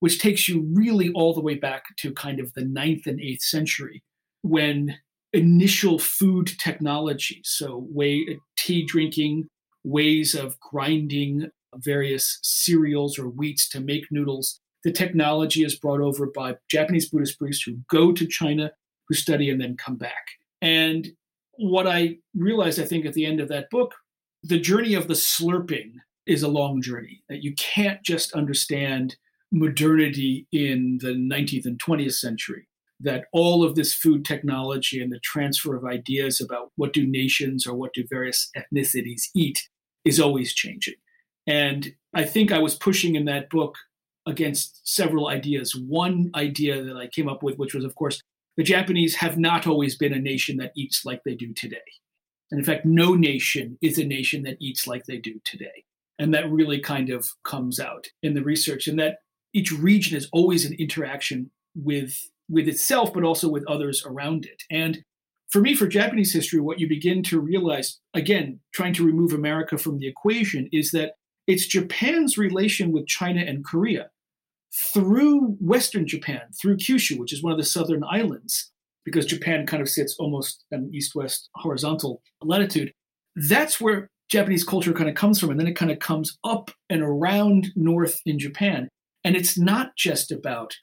which 0.00 0.20
takes 0.20 0.48
you 0.48 0.66
really 0.72 1.10
all 1.12 1.34
the 1.34 1.40
way 1.40 1.54
back 1.54 1.84
to 1.98 2.12
kind 2.12 2.40
of 2.40 2.52
the 2.54 2.64
ninth 2.64 3.06
and 3.06 3.20
eighth 3.20 3.42
century 3.42 4.02
when 4.42 4.96
initial 5.32 5.98
food 5.98 6.50
technology, 6.58 7.40
so 7.44 7.86
way 7.90 8.38
tea 8.56 8.84
drinking, 8.84 9.48
ways 9.84 10.34
of 10.34 10.58
grinding 10.60 11.50
various 11.74 12.38
cereals 12.42 13.18
or 13.18 13.24
wheats 13.24 13.68
to 13.68 13.80
make 13.80 14.06
noodles. 14.10 14.60
The 14.84 14.92
technology 14.92 15.64
is 15.64 15.76
brought 15.76 16.00
over 16.00 16.26
by 16.26 16.56
Japanese 16.70 17.08
Buddhist 17.08 17.38
priests 17.38 17.64
who 17.64 17.78
go 17.90 18.12
to 18.12 18.26
China, 18.26 18.70
who 19.08 19.14
study, 19.14 19.50
and 19.50 19.60
then 19.60 19.76
come 19.76 19.96
back. 19.96 20.26
And 20.62 21.08
what 21.56 21.86
I 21.86 22.16
realized, 22.34 22.80
I 22.80 22.84
think, 22.84 23.04
at 23.04 23.14
the 23.14 23.26
end 23.26 23.40
of 23.40 23.48
that 23.48 23.70
book, 23.70 23.94
the 24.42 24.58
journey 24.58 24.94
of 24.94 25.08
the 25.08 25.14
slurping 25.14 25.94
is 26.26 26.42
a 26.42 26.48
long 26.48 26.80
journey. 26.80 27.22
That 27.28 27.42
you 27.42 27.54
can't 27.56 28.02
just 28.04 28.32
understand 28.32 29.16
modernity 29.50 30.46
in 30.52 30.98
the 31.00 31.14
19th 31.14 31.66
and 31.66 31.78
20th 31.78 32.14
century 32.14 32.68
that 33.00 33.26
all 33.32 33.62
of 33.62 33.76
this 33.76 33.94
food 33.94 34.24
technology 34.24 35.00
and 35.00 35.12
the 35.12 35.20
transfer 35.20 35.76
of 35.76 35.84
ideas 35.84 36.40
about 36.40 36.72
what 36.76 36.92
do 36.92 37.06
nations 37.06 37.66
or 37.66 37.74
what 37.74 37.94
do 37.94 38.04
various 38.10 38.50
ethnicities 38.56 39.28
eat 39.34 39.68
is 40.04 40.18
always 40.18 40.52
changing. 40.52 40.94
And 41.46 41.94
I 42.12 42.24
think 42.24 42.50
I 42.50 42.58
was 42.58 42.74
pushing 42.74 43.14
in 43.14 43.24
that 43.26 43.50
book 43.50 43.76
against 44.26 44.80
several 44.84 45.28
ideas. 45.28 45.74
One 45.74 46.30
idea 46.34 46.82
that 46.82 46.96
I 46.96 47.06
came 47.06 47.28
up 47.28 47.42
with, 47.42 47.56
which 47.56 47.74
was, 47.74 47.84
of 47.84 47.94
course, 47.94 48.20
the 48.56 48.64
Japanese 48.64 49.14
have 49.16 49.38
not 49.38 49.66
always 49.66 49.96
been 49.96 50.12
a 50.12 50.18
nation 50.18 50.56
that 50.58 50.72
eats 50.76 51.04
like 51.04 51.22
they 51.24 51.34
do 51.34 51.54
today. 51.54 51.78
And 52.50 52.58
in 52.58 52.64
fact, 52.64 52.84
no 52.84 53.14
nation 53.14 53.78
is 53.80 53.98
a 53.98 54.04
nation 54.04 54.42
that 54.42 54.56
eats 54.60 54.86
like 54.86 55.04
they 55.04 55.18
do 55.18 55.40
today. 55.44 55.84
And 56.18 56.34
that 56.34 56.50
really 56.50 56.80
kind 56.80 57.10
of 57.10 57.28
comes 57.44 57.78
out 57.78 58.08
in 58.22 58.34
the 58.34 58.42
research, 58.42 58.88
and 58.88 58.98
that 58.98 59.18
each 59.52 59.72
region 59.72 60.16
is 60.16 60.28
always 60.32 60.64
an 60.64 60.74
interaction 60.74 61.50
with 61.74 62.28
with 62.48 62.68
itself, 62.68 63.12
but 63.12 63.24
also 63.24 63.48
with 63.48 63.66
others 63.68 64.04
around 64.06 64.46
it. 64.46 64.62
And 64.70 65.04
for 65.50 65.60
me, 65.60 65.74
for 65.74 65.86
Japanese 65.86 66.32
history, 66.32 66.60
what 66.60 66.78
you 66.80 66.88
begin 66.88 67.22
to 67.24 67.40
realize, 67.40 67.98
again, 68.14 68.60
trying 68.72 68.94
to 68.94 69.04
remove 69.04 69.32
America 69.32 69.78
from 69.78 69.98
the 69.98 70.08
equation, 70.08 70.68
is 70.72 70.90
that 70.92 71.12
it's 71.46 71.66
Japan's 71.66 72.36
relation 72.36 72.92
with 72.92 73.06
China 73.06 73.40
and 73.40 73.64
Korea 73.64 74.10
through 74.92 75.56
Western 75.60 76.06
Japan, 76.06 76.42
through 76.60 76.76
Kyushu, 76.76 77.18
which 77.18 77.32
is 77.32 77.42
one 77.42 77.52
of 77.52 77.58
the 77.58 77.64
southern 77.64 78.04
islands, 78.04 78.70
because 79.04 79.24
Japan 79.24 79.66
kind 79.66 79.82
of 79.82 79.88
sits 79.88 80.16
almost 80.18 80.64
an 80.70 80.90
east 80.92 81.14
west 81.14 81.48
horizontal 81.54 82.22
latitude. 82.42 82.92
That's 83.34 83.80
where 83.80 84.08
Japanese 84.30 84.64
culture 84.64 84.92
kind 84.92 85.08
of 85.08 85.14
comes 85.14 85.40
from. 85.40 85.50
And 85.50 85.58
then 85.58 85.66
it 85.66 85.76
kind 85.76 85.90
of 85.90 85.98
comes 85.98 86.38
up 86.44 86.70
and 86.90 87.02
around 87.02 87.68
north 87.74 88.20
in 88.26 88.38
Japan. 88.38 88.88
And 89.28 89.36
it's 89.36 89.58
not 89.58 89.94
just 89.94 90.32
about 90.32 90.74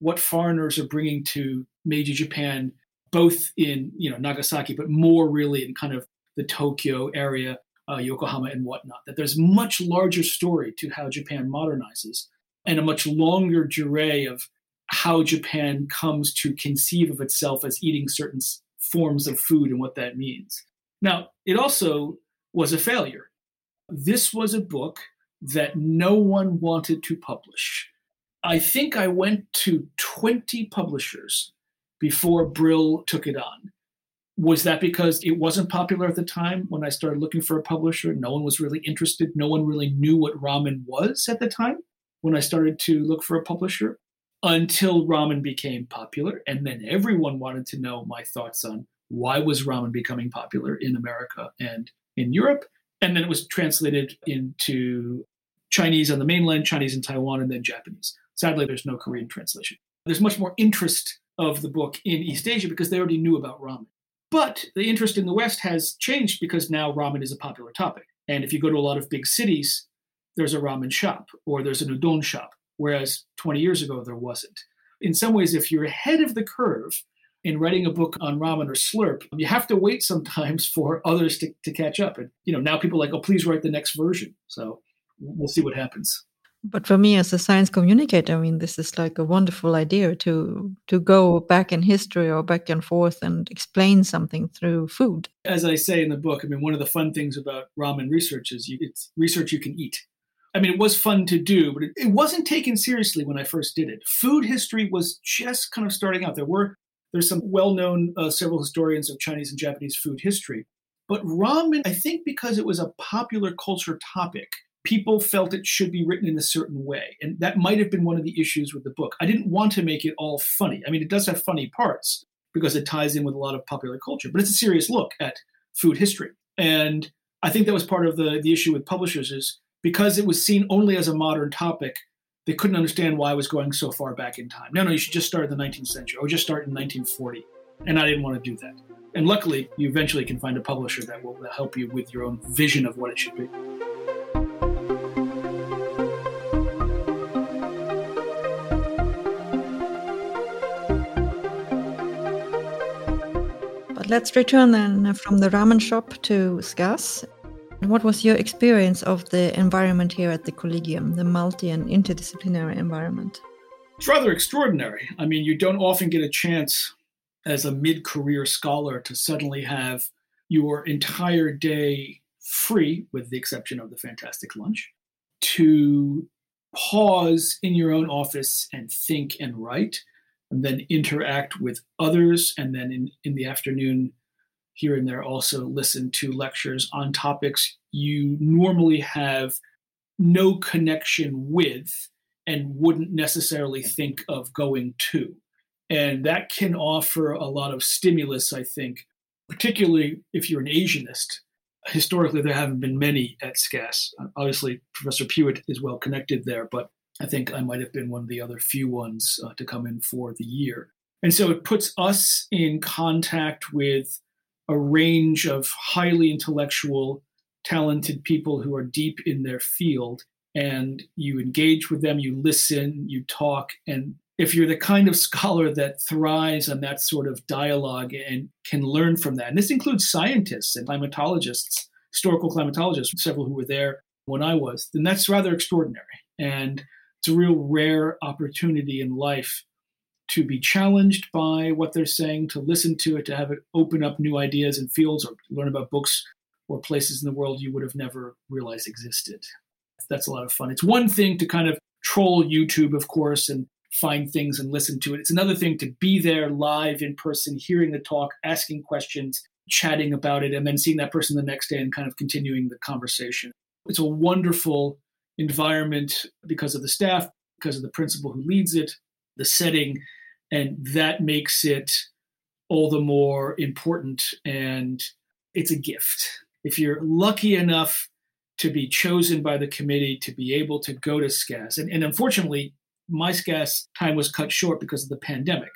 what 0.00 0.20
foreigners 0.20 0.78
are 0.78 0.86
bringing 0.86 1.24
to 1.24 1.66
Meiji 1.86 2.12
Japan, 2.12 2.72
both 3.10 3.50
in 3.56 3.90
you 3.96 4.10
know 4.10 4.18
Nagasaki, 4.18 4.74
but 4.74 4.90
more 4.90 5.30
really 5.30 5.64
in 5.64 5.74
kind 5.74 5.94
of 5.94 6.06
the 6.36 6.44
Tokyo 6.44 7.08
area, 7.14 7.58
uh, 7.90 7.96
Yokohama, 7.96 8.50
and 8.50 8.66
whatnot. 8.66 8.98
That 9.06 9.16
there's 9.16 9.38
much 9.38 9.80
larger 9.80 10.22
story 10.22 10.74
to 10.76 10.90
how 10.90 11.08
Japan 11.08 11.48
modernizes, 11.48 12.26
and 12.66 12.78
a 12.78 12.82
much 12.82 13.06
longer 13.06 13.64
durée 13.64 14.30
of 14.30 14.46
how 14.88 15.22
Japan 15.22 15.88
comes 15.88 16.34
to 16.34 16.52
conceive 16.52 17.10
of 17.10 17.22
itself 17.22 17.64
as 17.64 17.82
eating 17.82 18.10
certain 18.10 18.40
forms 18.78 19.26
of 19.26 19.40
food 19.40 19.70
and 19.70 19.80
what 19.80 19.94
that 19.94 20.18
means. 20.18 20.62
Now, 21.00 21.28
it 21.46 21.58
also 21.58 22.18
was 22.52 22.74
a 22.74 22.78
failure. 22.78 23.30
This 23.88 24.34
was 24.34 24.52
a 24.52 24.60
book 24.60 25.00
that 25.42 25.76
no 25.76 26.14
one 26.14 26.60
wanted 26.60 27.02
to 27.04 27.16
publish. 27.16 27.90
I 28.42 28.58
think 28.58 28.96
I 28.96 29.08
went 29.08 29.52
to 29.54 29.88
20 29.96 30.66
publishers 30.66 31.52
before 31.98 32.46
Brill 32.46 33.02
took 33.06 33.26
it 33.26 33.36
on. 33.36 33.72
Was 34.38 34.62
that 34.64 34.80
because 34.80 35.22
it 35.24 35.38
wasn't 35.38 35.70
popular 35.70 36.06
at 36.06 36.14
the 36.14 36.22
time 36.22 36.66
when 36.68 36.84
I 36.84 36.90
started 36.90 37.20
looking 37.20 37.40
for 37.40 37.58
a 37.58 37.62
publisher? 37.62 38.14
No 38.14 38.32
one 38.32 38.44
was 38.44 38.60
really 38.60 38.80
interested. 38.80 39.30
No 39.34 39.48
one 39.48 39.64
really 39.64 39.90
knew 39.90 40.16
what 40.16 40.40
ramen 40.40 40.82
was 40.86 41.26
at 41.28 41.40
the 41.40 41.48
time 41.48 41.78
when 42.20 42.36
I 42.36 42.40
started 42.40 42.78
to 42.80 43.02
look 43.02 43.24
for 43.24 43.36
a 43.36 43.42
publisher 43.42 43.98
until 44.42 45.06
ramen 45.06 45.42
became 45.42 45.86
popular. 45.86 46.42
And 46.46 46.66
then 46.66 46.84
everyone 46.86 47.38
wanted 47.38 47.66
to 47.68 47.80
know 47.80 48.04
my 48.04 48.22
thoughts 48.22 48.64
on 48.64 48.86
why 49.08 49.38
was 49.38 49.66
ramen 49.66 49.92
becoming 49.92 50.30
popular 50.30 50.76
in 50.76 50.96
America 50.96 51.50
and 51.58 51.90
in 52.16 52.32
Europe. 52.32 52.66
And 53.00 53.14
then 53.14 53.22
it 53.22 53.28
was 53.28 53.46
translated 53.48 54.16
into 54.26 55.24
Chinese 55.70 56.10
on 56.10 56.18
the 56.18 56.24
mainland, 56.24 56.64
Chinese 56.64 56.94
in 56.94 57.02
Taiwan, 57.02 57.40
and 57.40 57.50
then 57.50 57.62
Japanese. 57.62 58.16
Sadly, 58.34 58.64
there's 58.64 58.86
no 58.86 58.96
Korean 58.96 59.28
translation. 59.28 59.76
There's 60.04 60.20
much 60.20 60.38
more 60.38 60.54
interest 60.56 61.20
of 61.38 61.62
the 61.62 61.68
book 61.68 61.98
in 62.04 62.22
East 62.22 62.48
Asia 62.48 62.68
because 62.68 62.90
they 62.90 62.98
already 62.98 63.18
knew 63.18 63.36
about 63.36 63.60
ramen. 63.60 63.86
But 64.30 64.64
the 64.74 64.88
interest 64.88 65.18
in 65.18 65.26
the 65.26 65.34
West 65.34 65.60
has 65.60 65.94
changed 65.94 66.40
because 66.40 66.70
now 66.70 66.92
ramen 66.92 67.22
is 67.22 67.32
a 67.32 67.36
popular 67.36 67.72
topic. 67.72 68.04
And 68.28 68.42
if 68.42 68.52
you 68.52 68.60
go 68.60 68.70
to 68.70 68.76
a 68.76 68.80
lot 68.80 68.98
of 68.98 69.08
big 69.08 69.26
cities, 69.26 69.86
there's 70.36 70.54
a 70.54 70.60
ramen 70.60 70.92
shop 70.92 71.28
or 71.44 71.62
there's 71.62 71.82
an 71.82 71.96
udon 71.96 72.22
shop, 72.22 72.50
whereas 72.76 73.24
20 73.36 73.60
years 73.60 73.82
ago 73.82 74.02
there 74.02 74.16
wasn't. 74.16 74.58
In 75.00 75.14
some 75.14 75.32
ways, 75.32 75.54
if 75.54 75.70
you're 75.70 75.84
ahead 75.84 76.20
of 76.20 76.34
the 76.34 76.42
curve 76.42 77.02
in 77.46 77.60
writing 77.60 77.86
a 77.86 77.92
book 77.92 78.16
on 78.20 78.40
ramen 78.40 78.68
or 78.68 78.72
slurp, 78.72 79.24
you 79.36 79.46
have 79.46 79.68
to 79.68 79.76
wait 79.76 80.02
sometimes 80.02 80.66
for 80.74 81.00
others 81.04 81.38
to, 81.38 81.52
to 81.64 81.72
catch 81.72 82.00
up. 82.00 82.18
And 82.18 82.30
you 82.44 82.52
know, 82.52 82.60
now 82.60 82.76
people 82.76 83.00
are 83.00 83.06
like, 83.06 83.14
oh, 83.14 83.20
please 83.20 83.46
write 83.46 83.62
the 83.62 83.70
next 83.70 83.96
version. 83.96 84.34
So 84.48 84.80
we'll 85.20 85.48
see 85.48 85.62
what 85.62 85.74
happens. 85.74 86.24
But 86.64 86.84
for 86.84 86.98
me 86.98 87.16
as 87.16 87.32
a 87.32 87.38
science 87.38 87.70
communicator, 87.70 88.34
I 88.34 88.40
mean, 88.40 88.58
this 88.58 88.76
is 88.76 88.98
like 88.98 89.18
a 89.18 89.24
wonderful 89.24 89.76
idea 89.76 90.16
to 90.16 90.74
to 90.88 90.98
go 90.98 91.38
back 91.38 91.72
in 91.72 91.82
history 91.82 92.28
or 92.28 92.42
back 92.42 92.68
and 92.68 92.84
forth 92.84 93.22
and 93.22 93.48
explain 93.50 94.02
something 94.02 94.48
through 94.48 94.88
food. 94.88 95.28
As 95.44 95.64
I 95.64 95.76
say 95.76 96.02
in 96.02 96.08
the 96.08 96.16
book, 96.16 96.40
I 96.42 96.48
mean, 96.48 96.60
one 96.60 96.72
of 96.72 96.80
the 96.80 96.86
fun 96.86 97.12
things 97.12 97.36
about 97.36 97.66
ramen 97.78 98.10
research 98.10 98.50
is 98.50 98.66
you, 98.66 98.78
it's 98.80 99.12
research 99.16 99.52
you 99.52 99.60
can 99.60 99.78
eat. 99.78 99.96
I 100.54 100.58
mean, 100.58 100.72
it 100.72 100.80
was 100.80 100.98
fun 100.98 101.26
to 101.26 101.38
do, 101.38 101.72
but 101.72 101.82
it, 101.84 101.92
it 101.96 102.12
wasn't 102.12 102.46
taken 102.46 102.76
seriously 102.76 103.24
when 103.24 103.38
I 103.38 103.44
first 103.44 103.76
did 103.76 103.88
it. 103.88 104.00
Food 104.06 104.44
history 104.44 104.88
was 104.90 105.20
just 105.22 105.70
kind 105.70 105.86
of 105.86 105.92
starting 105.92 106.24
out. 106.24 106.34
There 106.34 106.46
were 106.46 106.78
there's 107.12 107.28
some 107.28 107.42
well-known 107.44 108.12
uh, 108.16 108.30
several 108.30 108.58
historians 108.58 109.10
of 109.10 109.18
Chinese 109.18 109.50
and 109.50 109.58
Japanese 109.58 109.96
food 109.96 110.20
history, 110.22 110.66
but 111.08 111.24
ramen, 111.24 111.82
I 111.84 111.92
think, 111.92 112.24
because 112.24 112.58
it 112.58 112.66
was 112.66 112.78
a 112.78 112.92
popular 112.98 113.52
culture 113.52 113.98
topic 114.14 114.48
people 114.86 115.18
felt 115.18 115.52
it 115.52 115.66
should 115.66 115.90
be 115.90 116.06
written 116.06 116.28
in 116.28 116.38
a 116.38 116.42
certain 116.42 116.84
way. 116.84 117.16
And 117.20 117.38
that 117.40 117.58
might 117.58 117.78
have 117.80 117.90
been 117.90 118.04
one 118.04 118.16
of 118.16 118.22
the 118.22 118.40
issues 118.40 118.72
with 118.72 118.84
the 118.84 118.94
book. 118.96 119.16
I 119.20 119.26
didn't 119.26 119.50
want 119.50 119.72
to 119.72 119.82
make 119.82 120.04
it 120.04 120.14
all 120.16 120.38
funny. 120.38 120.80
I 120.86 120.90
mean, 120.90 121.02
it 121.02 121.10
does 121.10 121.26
have 121.26 121.42
funny 121.42 121.70
parts 121.76 122.24
because 122.54 122.76
it 122.76 122.86
ties 122.86 123.16
in 123.16 123.24
with 123.24 123.34
a 123.34 123.38
lot 123.38 123.56
of 123.56 123.66
popular 123.66 123.98
culture, 123.98 124.28
but 124.32 124.40
it's 124.40 124.50
a 124.50 124.54
serious 124.54 124.88
look 124.88 125.12
at 125.20 125.36
food 125.74 125.98
history. 125.98 126.30
And 126.56 127.10
I 127.42 127.50
think 127.50 127.66
that 127.66 127.72
was 127.72 127.84
part 127.84 128.06
of 128.06 128.16
the, 128.16 128.40
the 128.40 128.52
issue 128.52 128.72
with 128.72 128.86
publishers 128.86 129.32
is 129.32 129.60
because 129.82 130.18
it 130.18 130.26
was 130.26 130.46
seen 130.46 130.66
only 130.70 130.96
as 130.96 131.08
a 131.08 131.14
modern 131.14 131.50
topic, 131.50 131.96
they 132.46 132.54
couldn't 132.54 132.76
understand 132.76 133.18
why 133.18 133.32
I 133.32 133.34
was 133.34 133.48
going 133.48 133.72
so 133.72 133.90
far 133.90 134.14
back 134.14 134.38
in 134.38 134.48
time. 134.48 134.70
No, 134.72 134.84
no, 134.84 134.92
you 134.92 134.98
should 134.98 135.12
just 135.12 135.26
start 135.26 135.50
in 135.50 135.58
the 135.58 135.62
19th 135.62 135.88
century 135.88 136.18
or 136.18 136.28
just 136.28 136.44
start 136.44 136.66
in 136.66 136.72
1940. 136.72 137.44
And 137.86 137.98
I 137.98 138.06
didn't 138.06 138.22
want 138.22 138.42
to 138.42 138.50
do 138.50 138.56
that. 138.58 138.72
And 139.14 139.26
luckily, 139.26 139.68
you 139.76 139.88
eventually 139.88 140.24
can 140.24 140.38
find 140.38 140.56
a 140.56 140.60
publisher 140.60 141.04
that 141.06 141.22
will 141.22 141.36
help 141.54 141.76
you 141.76 141.90
with 141.90 142.14
your 142.14 142.22
own 142.22 142.38
vision 142.50 142.86
of 142.86 142.96
what 142.98 143.10
it 143.10 143.18
should 143.18 143.34
be. 143.34 143.48
But 153.92 154.08
let's 154.08 154.36
return 154.36 154.70
then 154.70 155.14
from 155.14 155.38
the 155.38 155.50
ramen 155.50 155.80
shop 155.80 156.14
to 156.22 156.62
SCAS. 156.62 157.24
What 157.86 158.02
was 158.02 158.24
your 158.24 158.34
experience 158.34 159.04
of 159.04 159.28
the 159.30 159.56
environment 159.58 160.12
here 160.12 160.32
at 160.32 160.44
the 160.44 160.50
Collegium, 160.50 161.14
the 161.14 161.22
multi 161.22 161.70
and 161.70 161.86
interdisciplinary 161.88 162.76
environment? 162.76 163.40
It's 163.96 164.08
rather 164.08 164.32
extraordinary. 164.32 165.08
I 165.20 165.24
mean, 165.24 165.44
you 165.44 165.56
don't 165.56 165.78
often 165.78 166.10
get 166.10 166.22
a 166.22 166.28
chance 166.28 166.92
as 167.44 167.64
a 167.64 167.70
mid 167.70 168.04
career 168.04 168.44
scholar 168.44 168.98
to 169.02 169.14
suddenly 169.14 169.62
have 169.62 170.02
your 170.48 170.84
entire 170.86 171.52
day 171.52 172.20
free, 172.40 173.06
with 173.12 173.30
the 173.30 173.38
exception 173.38 173.78
of 173.78 173.90
the 173.90 173.96
fantastic 173.96 174.56
lunch, 174.56 174.92
to 175.42 176.28
pause 176.74 177.56
in 177.62 177.76
your 177.76 177.92
own 177.92 178.10
office 178.10 178.66
and 178.72 178.90
think 178.90 179.36
and 179.38 179.56
write 179.56 180.00
and 180.50 180.64
then 180.64 180.84
interact 180.88 181.60
with 181.60 181.80
others. 182.00 182.52
And 182.58 182.74
then 182.74 182.90
in, 182.90 183.10
in 183.22 183.36
the 183.36 183.46
afternoon, 183.46 184.12
here 184.76 184.96
and 184.96 185.08
there, 185.08 185.22
also 185.22 185.64
listen 185.64 186.10
to 186.12 186.32
lectures 186.32 186.88
on 186.92 187.12
topics 187.12 187.76
you 187.92 188.36
normally 188.40 189.00
have 189.00 189.54
no 190.18 190.56
connection 190.56 191.32
with 191.50 192.08
and 192.46 192.76
wouldn't 192.76 193.10
necessarily 193.10 193.82
think 193.82 194.22
of 194.28 194.52
going 194.52 194.94
to. 195.10 195.34
And 195.88 196.24
that 196.26 196.50
can 196.50 196.74
offer 196.74 197.32
a 197.32 197.44
lot 197.44 197.72
of 197.72 197.82
stimulus, 197.82 198.52
I 198.52 198.62
think, 198.62 199.06
particularly 199.48 200.22
if 200.32 200.50
you're 200.50 200.60
an 200.60 200.66
Asianist. 200.66 201.40
Historically, 201.86 202.42
there 202.42 202.52
haven't 202.52 202.80
been 202.80 202.98
many 202.98 203.36
at 203.42 203.56
SCAS. 203.56 204.10
Obviously, 204.36 204.80
Professor 204.92 205.24
Puett 205.24 205.62
is 205.68 205.80
well 205.80 205.98
connected 205.98 206.44
there, 206.44 206.68
but 206.70 206.90
I 207.20 207.26
think 207.26 207.54
I 207.54 207.60
might 207.60 207.80
have 207.80 207.92
been 207.92 208.10
one 208.10 208.22
of 208.22 208.28
the 208.28 208.40
other 208.40 208.58
few 208.58 208.88
ones 208.88 209.38
uh, 209.44 209.54
to 209.56 209.64
come 209.64 209.86
in 209.86 210.00
for 210.00 210.34
the 210.36 210.44
year. 210.44 210.90
And 211.22 211.32
so 211.32 211.50
it 211.50 211.64
puts 211.64 211.92
us 211.96 212.46
in 212.50 212.80
contact 212.80 213.72
with 213.72 214.20
a 214.68 214.78
range 214.78 215.46
of 215.46 215.68
highly 215.68 216.30
intellectual, 216.30 217.22
talented 217.64 218.24
people 218.24 218.62
who 218.62 218.74
are 218.74 218.84
deep 218.84 219.18
in 219.26 219.42
their 219.42 219.60
field. 219.60 220.22
And 220.54 221.02
you 221.16 221.38
engage 221.38 221.90
with 221.90 222.02
them, 222.02 222.18
you 222.18 222.40
listen, 222.40 223.04
you 223.08 223.24
talk. 223.24 223.72
And 223.86 224.14
if 224.38 224.54
you're 224.54 224.66
the 224.66 224.76
kind 224.76 225.08
of 225.08 225.16
scholar 225.16 225.72
that 225.74 226.00
thrives 226.02 226.68
on 226.68 226.80
that 226.80 227.00
sort 227.00 227.26
of 227.26 227.46
dialogue 227.46 228.14
and 228.14 228.48
can 228.66 228.82
learn 228.82 229.16
from 229.16 229.36
that, 229.36 229.48
and 229.48 229.58
this 229.58 229.70
includes 229.70 230.08
scientists 230.08 230.76
and 230.76 230.88
climatologists, 230.88 231.86
historical 232.12 232.50
climatologists, 232.50 233.18
several 233.18 233.46
who 233.46 233.54
were 233.54 233.64
there 233.64 234.02
when 234.26 234.42
I 234.42 234.54
was, 234.54 234.88
then 234.92 235.02
that's 235.02 235.28
rather 235.28 235.54
extraordinary. 235.54 236.06
And 236.38 236.84
it's 237.20 237.28
a 237.28 237.36
real 237.36 237.56
rare 237.56 238.16
opportunity 238.22 239.00
in 239.00 239.16
life 239.16 239.62
to 240.28 240.44
be 240.44 240.58
challenged 240.58 241.30
by 241.32 241.70
what 241.70 241.92
they're 241.92 242.06
saying, 242.06 242.48
to 242.48 242.60
listen 242.60 242.96
to 242.98 243.16
it, 243.16 243.24
to 243.26 243.36
have 243.36 243.50
it 243.50 243.60
open 243.74 244.02
up 244.02 244.18
new 244.18 244.38
ideas 244.38 244.78
and 244.78 244.90
fields, 244.92 245.24
or 245.24 245.34
learn 245.50 245.68
about 245.68 245.90
books 245.90 246.24
or 246.68 246.80
places 246.80 247.22
in 247.22 247.30
the 247.30 247.36
world 247.36 247.60
you 247.60 247.72
would 247.72 247.82
have 247.82 247.94
never 247.94 248.34
realized 248.50 248.88
existed. 248.88 249.44
That's 250.10 250.26
a 250.26 250.32
lot 250.32 250.44
of 250.44 250.52
fun. 250.52 250.70
It's 250.70 250.82
one 250.82 251.08
thing 251.08 251.38
to 251.38 251.46
kind 251.46 251.68
of 251.68 251.78
troll 252.02 252.44
YouTube, 252.44 252.94
of 252.94 253.08
course, 253.08 253.48
and 253.48 253.66
find 253.92 254.30
things 254.30 254.58
and 254.58 254.70
listen 254.70 255.00
to 255.00 255.14
it. 255.14 255.20
It's 255.20 255.30
another 255.30 255.54
thing 255.54 255.78
to 255.78 255.92
be 256.00 256.20
there 256.20 256.50
live 256.50 257.02
in 257.02 257.14
person, 257.16 257.56
hearing 257.58 257.92
the 257.92 257.98
talk, 257.98 258.32
asking 258.44 258.82
questions, 258.82 259.42
chatting 259.68 260.12
about 260.12 260.44
it, 260.44 260.52
and 260.52 260.66
then 260.66 260.78
seeing 260.78 260.96
that 260.98 261.12
person 261.12 261.36
the 261.36 261.42
next 261.42 261.68
day 261.68 261.78
and 261.78 261.94
kind 261.94 262.06
of 262.06 262.16
continuing 262.16 262.68
the 262.68 262.78
conversation. 262.78 263.52
It's 263.86 263.98
a 263.98 264.04
wonderful 264.04 264.98
environment 265.38 266.26
because 266.46 266.74
of 266.74 266.82
the 266.82 266.88
staff, 266.88 267.28
because 267.58 267.76
of 267.76 267.82
the 267.82 267.90
principal 267.90 268.32
who 268.32 268.42
leads 268.42 268.74
it, 268.74 268.92
the 269.36 269.44
setting, 269.44 269.98
and 270.50 270.76
that 270.92 271.20
makes 271.20 271.64
it 271.64 271.92
all 272.68 272.90
the 272.90 273.00
more 273.00 273.54
important 273.58 274.22
and 274.44 275.02
it's 275.54 275.70
a 275.70 275.78
gift. 275.78 276.28
If 276.64 276.78
you're 276.78 277.00
lucky 277.02 277.56
enough 277.56 278.08
to 278.58 278.70
be 278.70 278.88
chosen 278.88 279.42
by 279.42 279.56
the 279.56 279.68
committee 279.68 280.18
to 280.22 280.32
be 280.32 280.54
able 280.54 280.80
to 280.80 280.92
go 280.92 281.20
to 281.20 281.28
SCAS, 281.28 281.78
and, 281.78 281.90
and 281.90 282.02
unfortunately, 282.02 282.74
my 283.08 283.30
SCAS 283.30 283.88
time 283.98 284.16
was 284.16 284.30
cut 284.30 284.50
short 284.50 284.80
because 284.80 285.02
of 285.02 285.08
the 285.08 285.16
pandemic. 285.16 285.72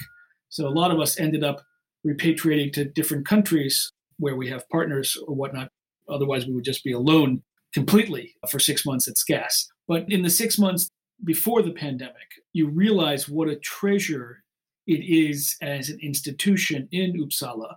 So 0.48 0.66
a 0.66 0.70
lot 0.70 0.90
of 0.90 1.00
us 1.00 1.18
ended 1.18 1.44
up 1.44 1.62
repatriating 2.06 2.72
to 2.74 2.84
different 2.84 3.26
countries 3.26 3.92
where 4.18 4.36
we 4.36 4.48
have 4.48 4.68
partners 4.68 5.16
or 5.26 5.34
whatnot. 5.34 5.70
Otherwise, 6.08 6.46
we 6.46 6.54
would 6.54 6.64
just 6.64 6.82
be 6.82 6.92
alone 6.92 7.42
completely 7.72 8.34
for 8.50 8.58
six 8.58 8.84
months 8.84 9.06
at 9.06 9.16
SCAS. 9.16 9.68
But 9.86 10.10
in 10.10 10.22
the 10.22 10.30
six 10.30 10.58
months 10.58 10.90
before 11.24 11.62
the 11.62 11.72
pandemic, 11.72 12.14
you 12.52 12.68
realize 12.68 13.28
what 13.28 13.48
a 13.48 13.56
treasure 13.56 14.42
it 14.86 15.04
is 15.04 15.56
as 15.62 15.88
an 15.88 15.98
institution 16.02 16.88
in 16.90 17.14
Uppsala, 17.14 17.76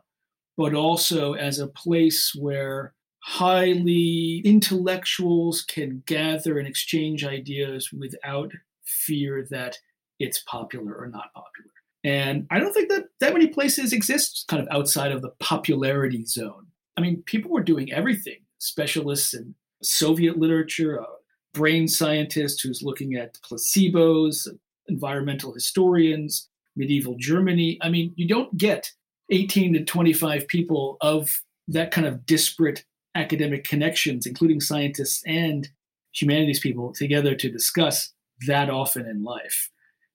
but 0.58 0.74
also 0.74 1.34
as 1.34 1.60
a 1.60 1.68
place 1.68 2.34
where 2.38 2.93
highly 3.24 4.41
intellectuals 4.43 5.62
can 5.62 6.04
gather 6.06 6.60
and 6.60 6.68
exchange 6.68 7.24
ideas 7.24 7.89
without 7.91 8.51
fear 8.84 9.47
that 9.49 9.78
it's 10.20 10.43
popular 10.43 10.93
or 10.93 11.08
not 11.08 11.34
popular. 11.34 11.70
And 12.04 12.45
I 12.51 12.60
don't 12.60 12.74
think 12.74 12.89
that 12.89 13.06
that 13.22 13.34
many 13.34 13.47
places 13.47 13.93
exist 13.93 14.45
kind 14.49 14.62
of 14.62 14.68
outside 14.72 15.12
of 15.12 15.22
the 15.22 15.32
popularity 15.39 16.26
zone. 16.26 16.68
I 16.97 17.01
mean, 17.01 17.24
people 17.26 17.51
were 17.51 17.64
doing 17.64 17.91
everything 17.93 18.39
specialists 18.60 19.34
in 19.34 19.56
Soviet 19.82 20.38
literature, 20.38 20.97
a 20.97 21.06
brain 21.54 21.88
scientist 21.88 22.62
who's 22.62 22.82
looking 22.84 23.16
at 23.16 23.38
placebos, 23.41 24.47
environmental 24.88 25.54
historians, 25.54 26.49
medieval 26.76 27.16
Germany. 27.18 27.78
I 27.82 27.90
mean, 27.90 28.14
you 28.16 28.28
don't 28.28 28.56
get 28.58 28.92
18 29.30 29.74
to 29.74 29.84
25 29.84 30.48
people 30.48 30.98
of 31.02 31.30
that 31.68 31.92
kind 31.92 32.08
of 32.08 32.26
disparate 32.26 32.86
academic 33.16 33.64
connections, 33.64 34.26
including 34.26 34.60
scientists 34.60 35.24
and 35.26 35.70
humanities 36.14 36.60
people, 36.60 36.94
together 36.94 37.36
to 37.36 37.52
discuss 37.52 38.12
that 38.48 38.70
often 38.70 39.06
in 39.06 39.24
life. 39.24 39.70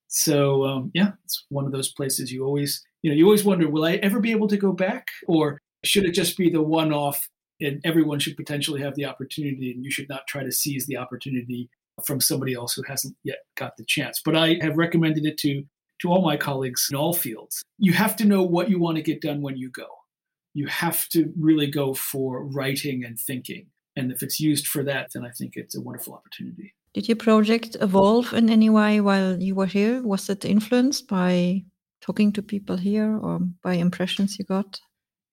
So 0.08 0.64
um, 0.64 0.90
yeah, 0.94 1.12
it's 1.24 1.44
one 1.50 1.66
of 1.66 1.72
those 1.72 1.92
places 1.92 2.32
you 2.32 2.44
always, 2.44 2.82
you 3.02 3.10
know, 3.10 3.16
you 3.16 3.24
always 3.24 3.44
wonder, 3.44 3.68
will 3.68 3.84
I 3.84 3.94
ever 3.96 4.20
be 4.20 4.30
able 4.30 4.48
to 4.48 4.56
go 4.56 4.72
back, 4.72 5.06
or 5.26 5.60
should 5.84 6.04
it 6.04 6.12
just 6.12 6.36
be 6.36 6.50
the 6.50 6.62
one-off? 6.62 7.28
And 7.60 7.80
everyone 7.84 8.20
should 8.20 8.36
potentially 8.36 8.80
have 8.82 8.94
the 8.94 9.04
opportunity, 9.04 9.72
and 9.72 9.84
you 9.84 9.90
should 9.90 10.08
not 10.08 10.26
try 10.28 10.44
to 10.44 10.52
seize 10.52 10.86
the 10.86 10.96
opportunity 10.96 11.68
from 12.06 12.20
somebody 12.20 12.54
else 12.54 12.74
who 12.74 12.82
hasn't 12.84 13.16
yet 13.24 13.38
got 13.56 13.76
the 13.76 13.84
chance. 13.84 14.20
But 14.24 14.36
I 14.36 14.58
have 14.62 14.76
recommended 14.76 15.26
it 15.26 15.36
to 15.38 15.64
to 16.00 16.08
all 16.08 16.22
my 16.22 16.36
colleagues 16.36 16.88
in 16.90 16.96
all 16.96 17.12
fields. 17.12 17.62
You 17.78 17.92
have 17.92 18.16
to 18.16 18.24
know 18.24 18.42
what 18.42 18.70
you 18.70 18.78
want 18.78 18.96
to 18.96 19.02
get 19.02 19.20
done 19.20 19.42
when 19.42 19.56
you 19.56 19.70
go. 19.70 19.86
You 20.54 20.66
have 20.66 21.08
to 21.10 21.32
really 21.38 21.66
go 21.66 21.94
for 21.94 22.44
writing 22.44 23.04
and 23.04 23.18
thinking. 23.18 23.66
And 23.96 24.12
if 24.12 24.22
it's 24.22 24.40
used 24.40 24.66
for 24.66 24.84
that, 24.84 25.10
then 25.12 25.24
I 25.24 25.30
think 25.30 25.54
it's 25.56 25.76
a 25.76 25.80
wonderful 25.80 26.14
opportunity. 26.14 26.74
Did 26.94 27.08
your 27.08 27.16
project 27.16 27.76
evolve 27.80 28.32
in 28.32 28.48
any 28.48 28.70
way 28.70 29.00
while 29.00 29.40
you 29.40 29.54
were 29.54 29.66
here? 29.66 30.02
Was 30.02 30.30
it 30.30 30.44
influenced 30.44 31.08
by 31.08 31.64
talking 32.00 32.32
to 32.32 32.42
people 32.42 32.76
here 32.76 33.16
or 33.16 33.40
by 33.62 33.74
impressions 33.74 34.38
you 34.38 34.44
got? 34.44 34.80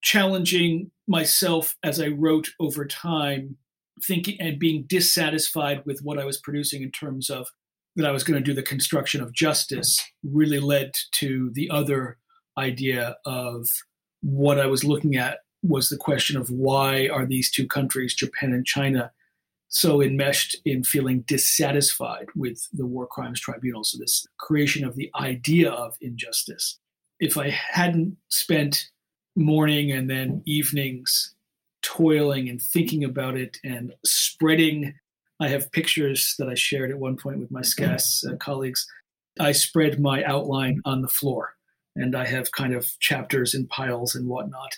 Challenging 0.02 0.92
myself 1.08 1.76
as 1.84 2.00
I 2.02 2.08
wrote 2.08 2.50
over 2.60 2.86
time, 2.86 3.58
thinking 4.04 4.40
and 4.40 4.60
being 4.60 4.86
dissatisfied 4.88 5.84
with 5.86 6.02
what 6.02 6.20
I 6.20 6.26
was 6.26 6.38
producing 6.38 6.84
in 6.84 6.92
terms 6.92 7.30
of 7.30 7.48
that 7.96 8.06
I 8.06 8.12
was 8.12 8.24
going 8.24 8.42
to 8.42 8.44
do 8.44 8.54
the 8.54 8.64
construction 8.64 9.22
of 9.22 9.34
justice 9.34 10.02
really 10.24 10.60
led 10.60 10.92
to 11.14 11.52
the 11.54 11.70
other 11.70 12.18
idea 12.58 13.16
of 13.26 13.68
what 14.22 14.60
I 14.60 14.66
was 14.66 14.84
looking 14.84 15.16
at 15.16 15.40
was 15.64 15.90
the 15.90 15.98
question 15.98 16.38
of 16.38 16.50
why 16.50 17.08
are 17.08 17.26
these 17.26 17.52
two 17.52 17.68
countries, 17.68 18.14
Japan 18.14 18.54
and 18.54 18.66
China, 18.66 19.12
so 19.68 20.02
enmeshed 20.02 20.56
in 20.66 20.84
feeling 20.84 21.22
dissatisfied 21.22 22.28
with 22.36 22.68
the 22.72 22.86
War 22.86 23.08
Crimes 23.08 23.40
Tribunal. 23.40 23.84
So, 23.84 23.98
this 23.98 24.26
creation 24.38 24.86
of 24.86 24.96
the 24.96 25.12
idea 25.20 25.72
of 25.72 25.98
injustice. 26.02 26.80
If 27.20 27.38
I 27.38 27.50
hadn't 27.50 28.18
spent 28.30 28.90
morning 29.36 29.92
and 29.92 30.10
then 30.10 30.42
evenings 30.46 31.34
toiling 31.82 32.50
and 32.50 32.62
thinking 32.62 33.04
about 33.04 33.38
it 33.38 33.58
and 33.64 33.94
spreading, 34.06 34.94
I 35.40 35.50
have 35.50 35.72
pictures 35.72 36.36
that 36.40 36.48
I 36.48 36.56
shared 36.56 36.92
at 36.92 37.00
one 37.00 37.18
point 37.18 37.40
with 37.40 37.52
my 37.52 37.62
SCAS 37.62 38.24
uh, 38.30 38.36
colleagues. 38.38 38.88
I 39.40 39.52
spread 39.52 40.00
my 40.00 40.24
outline 40.24 40.82
on 40.86 41.02
the 41.02 41.10
floor 41.10 41.56
and 41.96 42.16
I 42.16 42.26
have 42.26 42.52
kind 42.52 42.74
of 42.74 42.88
chapters 43.00 43.54
in 43.54 43.68
piles 43.68 44.16
and 44.16 44.28
whatnot. 44.28 44.78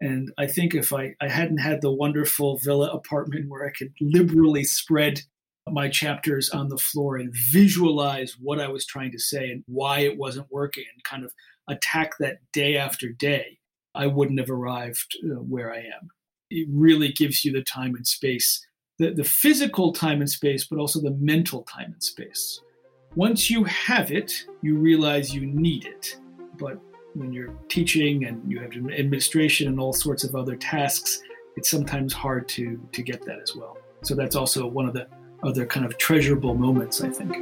And 0.00 0.30
I 0.38 0.46
think 0.46 0.74
if 0.74 0.92
I, 0.92 1.14
I 1.20 1.28
hadn't 1.28 1.58
had 1.58 1.80
the 1.82 1.92
wonderful 1.92 2.58
villa 2.58 2.90
apartment 2.90 3.48
where 3.48 3.66
I 3.66 3.72
could 3.72 3.92
liberally 4.00 4.64
spread 4.64 5.22
my 5.70 5.88
chapters 5.88 6.50
on 6.50 6.68
the 6.68 6.78
floor 6.78 7.16
and 7.16 7.34
visualize 7.52 8.36
what 8.40 8.60
I 8.60 8.68
was 8.68 8.86
trying 8.86 9.12
to 9.12 9.18
say 9.18 9.50
and 9.50 9.64
why 9.66 10.00
it 10.00 10.16
wasn't 10.16 10.50
working 10.50 10.84
and 10.92 11.04
kind 11.04 11.24
of 11.24 11.32
attack 11.68 12.12
that 12.18 12.38
day 12.52 12.76
after 12.76 13.08
day, 13.08 13.58
I 13.94 14.06
wouldn't 14.06 14.38
have 14.38 14.50
arrived 14.50 15.16
uh, 15.24 15.34
where 15.34 15.72
I 15.72 15.78
am. 15.78 16.08
It 16.50 16.66
really 16.70 17.12
gives 17.12 17.44
you 17.44 17.52
the 17.52 17.62
time 17.62 17.94
and 17.94 18.06
space, 18.06 18.66
the, 18.98 19.10
the 19.10 19.24
physical 19.24 19.92
time 19.92 20.20
and 20.20 20.28
space, 20.28 20.64
but 20.64 20.78
also 20.78 21.00
the 21.00 21.12
mental 21.12 21.62
time 21.62 21.92
and 21.92 22.02
space. 22.02 22.60
Once 23.14 23.48
you 23.48 23.64
have 23.64 24.10
it, 24.10 24.32
you 24.62 24.76
realize 24.76 25.34
you 25.34 25.46
need 25.46 25.86
it. 25.86 26.16
But 26.58 26.78
when 27.14 27.32
you're 27.32 27.54
teaching 27.68 28.26
and 28.26 28.42
you 28.50 28.60
have 28.60 28.72
administration 28.72 29.68
and 29.68 29.80
all 29.80 29.92
sorts 29.92 30.24
of 30.24 30.34
other 30.34 30.56
tasks, 30.56 31.20
it's 31.56 31.70
sometimes 31.70 32.12
hard 32.12 32.48
to 32.48 32.78
to 32.92 33.02
get 33.02 33.24
that 33.24 33.40
as 33.40 33.56
well. 33.56 33.78
So 34.02 34.14
that's 34.14 34.36
also 34.36 34.66
one 34.66 34.86
of 34.86 34.94
the 34.94 35.06
other 35.42 35.66
kind 35.66 35.86
of 35.86 35.96
treasurable 35.98 36.54
moments, 36.54 37.00
I 37.00 37.10
think. 37.10 37.32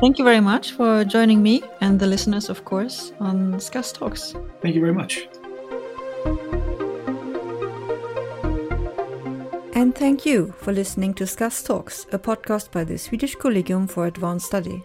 Thank 0.00 0.18
you 0.18 0.24
very 0.24 0.40
much 0.40 0.72
for 0.72 1.04
joining 1.04 1.42
me 1.42 1.62
and 1.80 1.98
the 1.98 2.06
listeners, 2.06 2.50
of 2.50 2.64
course, 2.64 3.12
on 3.20 3.58
SCAS 3.58 3.92
Talks. 3.92 4.34
Thank 4.60 4.74
you 4.74 4.80
very 4.82 4.92
much. 4.92 5.28
And 9.84 9.94
thank 9.94 10.24
you 10.24 10.54
for 10.60 10.72
listening 10.72 11.12
to 11.12 11.26
SCAS 11.26 11.62
Talks, 11.62 12.06
a 12.10 12.18
podcast 12.18 12.70
by 12.70 12.84
the 12.84 12.96
Swedish 12.96 13.34
Collegium 13.34 13.86
for 13.86 14.06
Advanced 14.06 14.46
Study. 14.46 14.82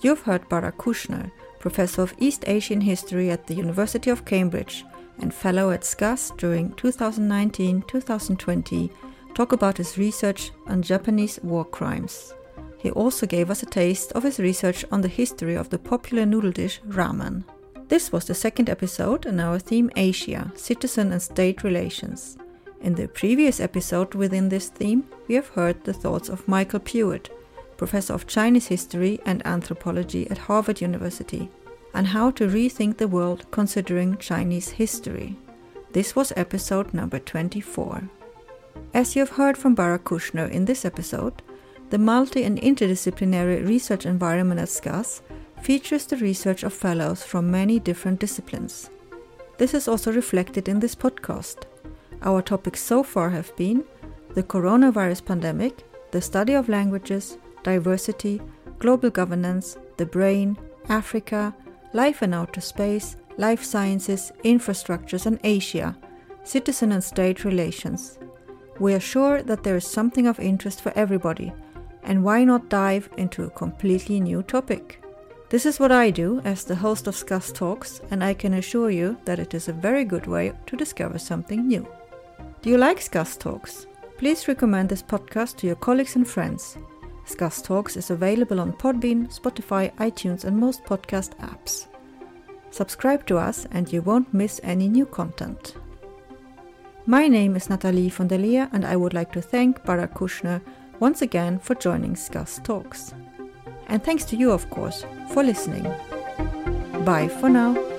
You've 0.00 0.22
heard 0.22 0.48
Barak 0.48 0.76
Kushner, 0.76 1.30
Professor 1.60 2.02
of 2.02 2.14
East 2.18 2.42
Asian 2.48 2.80
History 2.80 3.30
at 3.30 3.46
the 3.46 3.54
University 3.54 4.10
of 4.10 4.24
Cambridge 4.24 4.84
and 5.20 5.32
Fellow 5.32 5.70
at 5.70 5.84
SCAS 5.84 6.32
during 6.36 6.72
2019 6.72 7.82
2020, 7.82 8.90
talk 9.34 9.52
about 9.52 9.76
his 9.76 9.96
research 9.98 10.50
on 10.66 10.82
Japanese 10.82 11.38
war 11.44 11.64
crimes. 11.64 12.34
He 12.76 12.90
also 12.90 13.28
gave 13.28 13.50
us 13.52 13.62
a 13.62 13.66
taste 13.66 14.10
of 14.14 14.24
his 14.24 14.40
research 14.40 14.84
on 14.90 15.00
the 15.00 15.06
history 15.06 15.54
of 15.54 15.70
the 15.70 15.78
popular 15.78 16.26
noodle 16.26 16.50
dish 16.50 16.80
ramen. 16.88 17.44
This 17.86 18.10
was 18.10 18.24
the 18.24 18.34
second 18.34 18.68
episode 18.68 19.26
in 19.26 19.38
our 19.38 19.60
theme 19.60 19.92
Asia 19.94 20.50
Citizen 20.56 21.12
and 21.12 21.22
State 21.22 21.62
Relations. 21.62 22.36
In 22.84 22.94
the 22.94 23.08
previous 23.08 23.60
episode 23.60 24.14
within 24.14 24.50
this 24.50 24.68
theme, 24.68 25.04
we 25.26 25.36
have 25.36 25.48
heard 25.48 25.82
the 25.82 25.94
thoughts 25.94 26.28
of 26.28 26.46
Michael 26.46 26.80
Puett, 26.80 27.30
professor 27.78 28.12
of 28.12 28.26
Chinese 28.26 28.66
history 28.66 29.18
and 29.24 29.40
anthropology 29.46 30.30
at 30.30 30.36
Harvard 30.36 30.82
University, 30.82 31.48
on 31.94 32.04
how 32.04 32.30
to 32.32 32.46
rethink 32.46 32.98
the 32.98 33.08
world 33.08 33.50
considering 33.50 34.18
Chinese 34.18 34.68
history. 34.68 35.34
This 35.92 36.14
was 36.14 36.34
episode 36.36 36.92
number 36.92 37.18
24. 37.18 38.02
As 38.92 39.16
you 39.16 39.20
have 39.20 39.30
heard 39.30 39.56
from 39.56 39.74
Barak 39.74 40.04
Kushner 40.04 40.50
in 40.50 40.66
this 40.66 40.84
episode, 40.84 41.40
the 41.88 41.96
multi 41.96 42.44
and 42.44 42.60
interdisciplinary 42.60 43.66
research 43.66 44.04
environment 44.04 44.60
at 44.60 44.68
SCAS 44.68 45.22
features 45.62 46.04
the 46.04 46.18
research 46.18 46.62
of 46.62 46.74
fellows 46.74 47.22
from 47.22 47.50
many 47.50 47.80
different 47.80 48.20
disciplines. 48.20 48.90
This 49.56 49.72
is 49.72 49.88
also 49.88 50.12
reflected 50.12 50.68
in 50.68 50.80
this 50.80 50.94
podcast. 50.94 51.64
Our 52.22 52.42
topics 52.42 52.82
so 52.82 53.02
far 53.02 53.30
have 53.30 53.54
been 53.56 53.84
the 54.34 54.42
coronavirus 54.42 55.24
pandemic, 55.24 55.84
the 56.10 56.20
study 56.20 56.54
of 56.54 56.68
languages, 56.68 57.38
diversity, 57.62 58.40
global 58.78 59.10
governance, 59.10 59.76
the 59.96 60.06
brain, 60.06 60.56
Africa, 60.88 61.54
life 61.92 62.22
in 62.22 62.34
outer 62.34 62.60
space, 62.60 63.16
life 63.36 63.62
sciences, 63.62 64.32
infrastructures, 64.44 65.26
and 65.26 65.38
Asia, 65.44 65.96
citizen 66.42 66.92
and 66.92 67.02
state 67.02 67.44
relations. 67.44 68.18
We 68.80 68.94
are 68.94 69.00
sure 69.00 69.42
that 69.42 69.62
there 69.62 69.76
is 69.76 69.86
something 69.86 70.26
of 70.26 70.40
interest 70.40 70.82
for 70.82 70.92
everybody, 70.96 71.52
and 72.02 72.24
why 72.24 72.44
not 72.44 72.68
dive 72.68 73.08
into 73.16 73.44
a 73.44 73.50
completely 73.50 74.20
new 74.20 74.42
topic? 74.42 75.02
This 75.50 75.66
is 75.66 75.78
what 75.78 75.92
I 75.92 76.10
do 76.10 76.40
as 76.44 76.64
the 76.64 76.74
host 76.74 77.06
of 77.06 77.14
SCAS 77.14 77.52
Talks, 77.52 78.00
and 78.10 78.24
I 78.24 78.34
can 78.34 78.54
assure 78.54 78.90
you 78.90 79.16
that 79.24 79.38
it 79.38 79.54
is 79.54 79.68
a 79.68 79.72
very 79.72 80.04
good 80.04 80.26
way 80.26 80.52
to 80.66 80.76
discover 80.76 81.18
something 81.18 81.68
new. 81.68 81.86
Do 82.64 82.70
you 82.70 82.78
like 82.78 82.98
SCAS 82.98 83.36
Talks? 83.36 83.86
Please 84.16 84.48
recommend 84.48 84.88
this 84.88 85.02
podcast 85.02 85.58
to 85.58 85.66
your 85.66 85.76
colleagues 85.76 86.16
and 86.16 86.26
friends. 86.26 86.78
SCAS 87.26 87.60
Talks 87.60 87.94
is 87.94 88.08
available 88.08 88.58
on 88.58 88.72
Podbean, 88.72 89.28
Spotify, 89.28 89.92
iTunes, 89.96 90.46
and 90.46 90.56
most 90.56 90.82
podcast 90.84 91.36
apps. 91.40 91.88
Subscribe 92.70 93.26
to 93.26 93.36
us 93.36 93.66
and 93.72 93.92
you 93.92 94.00
won't 94.00 94.32
miss 94.32 94.62
any 94.62 94.88
new 94.88 95.04
content. 95.04 95.74
My 97.04 97.28
name 97.28 97.54
is 97.54 97.68
Nathalie 97.68 98.08
von 98.08 98.28
der 98.28 98.38
Leer, 98.38 98.70
and 98.72 98.86
I 98.86 98.96
would 98.96 99.12
like 99.12 99.32
to 99.32 99.42
thank 99.42 99.84
Barak 99.84 100.14
Kushner 100.14 100.62
once 101.00 101.20
again 101.20 101.58
for 101.58 101.74
joining 101.74 102.16
SCAS 102.16 102.62
Talks. 102.64 103.12
And 103.88 104.02
thanks 104.02 104.24
to 104.24 104.36
you, 104.36 104.50
of 104.50 104.70
course, 104.70 105.04
for 105.34 105.42
listening. 105.42 105.84
Bye 107.04 107.28
for 107.28 107.50
now. 107.50 107.93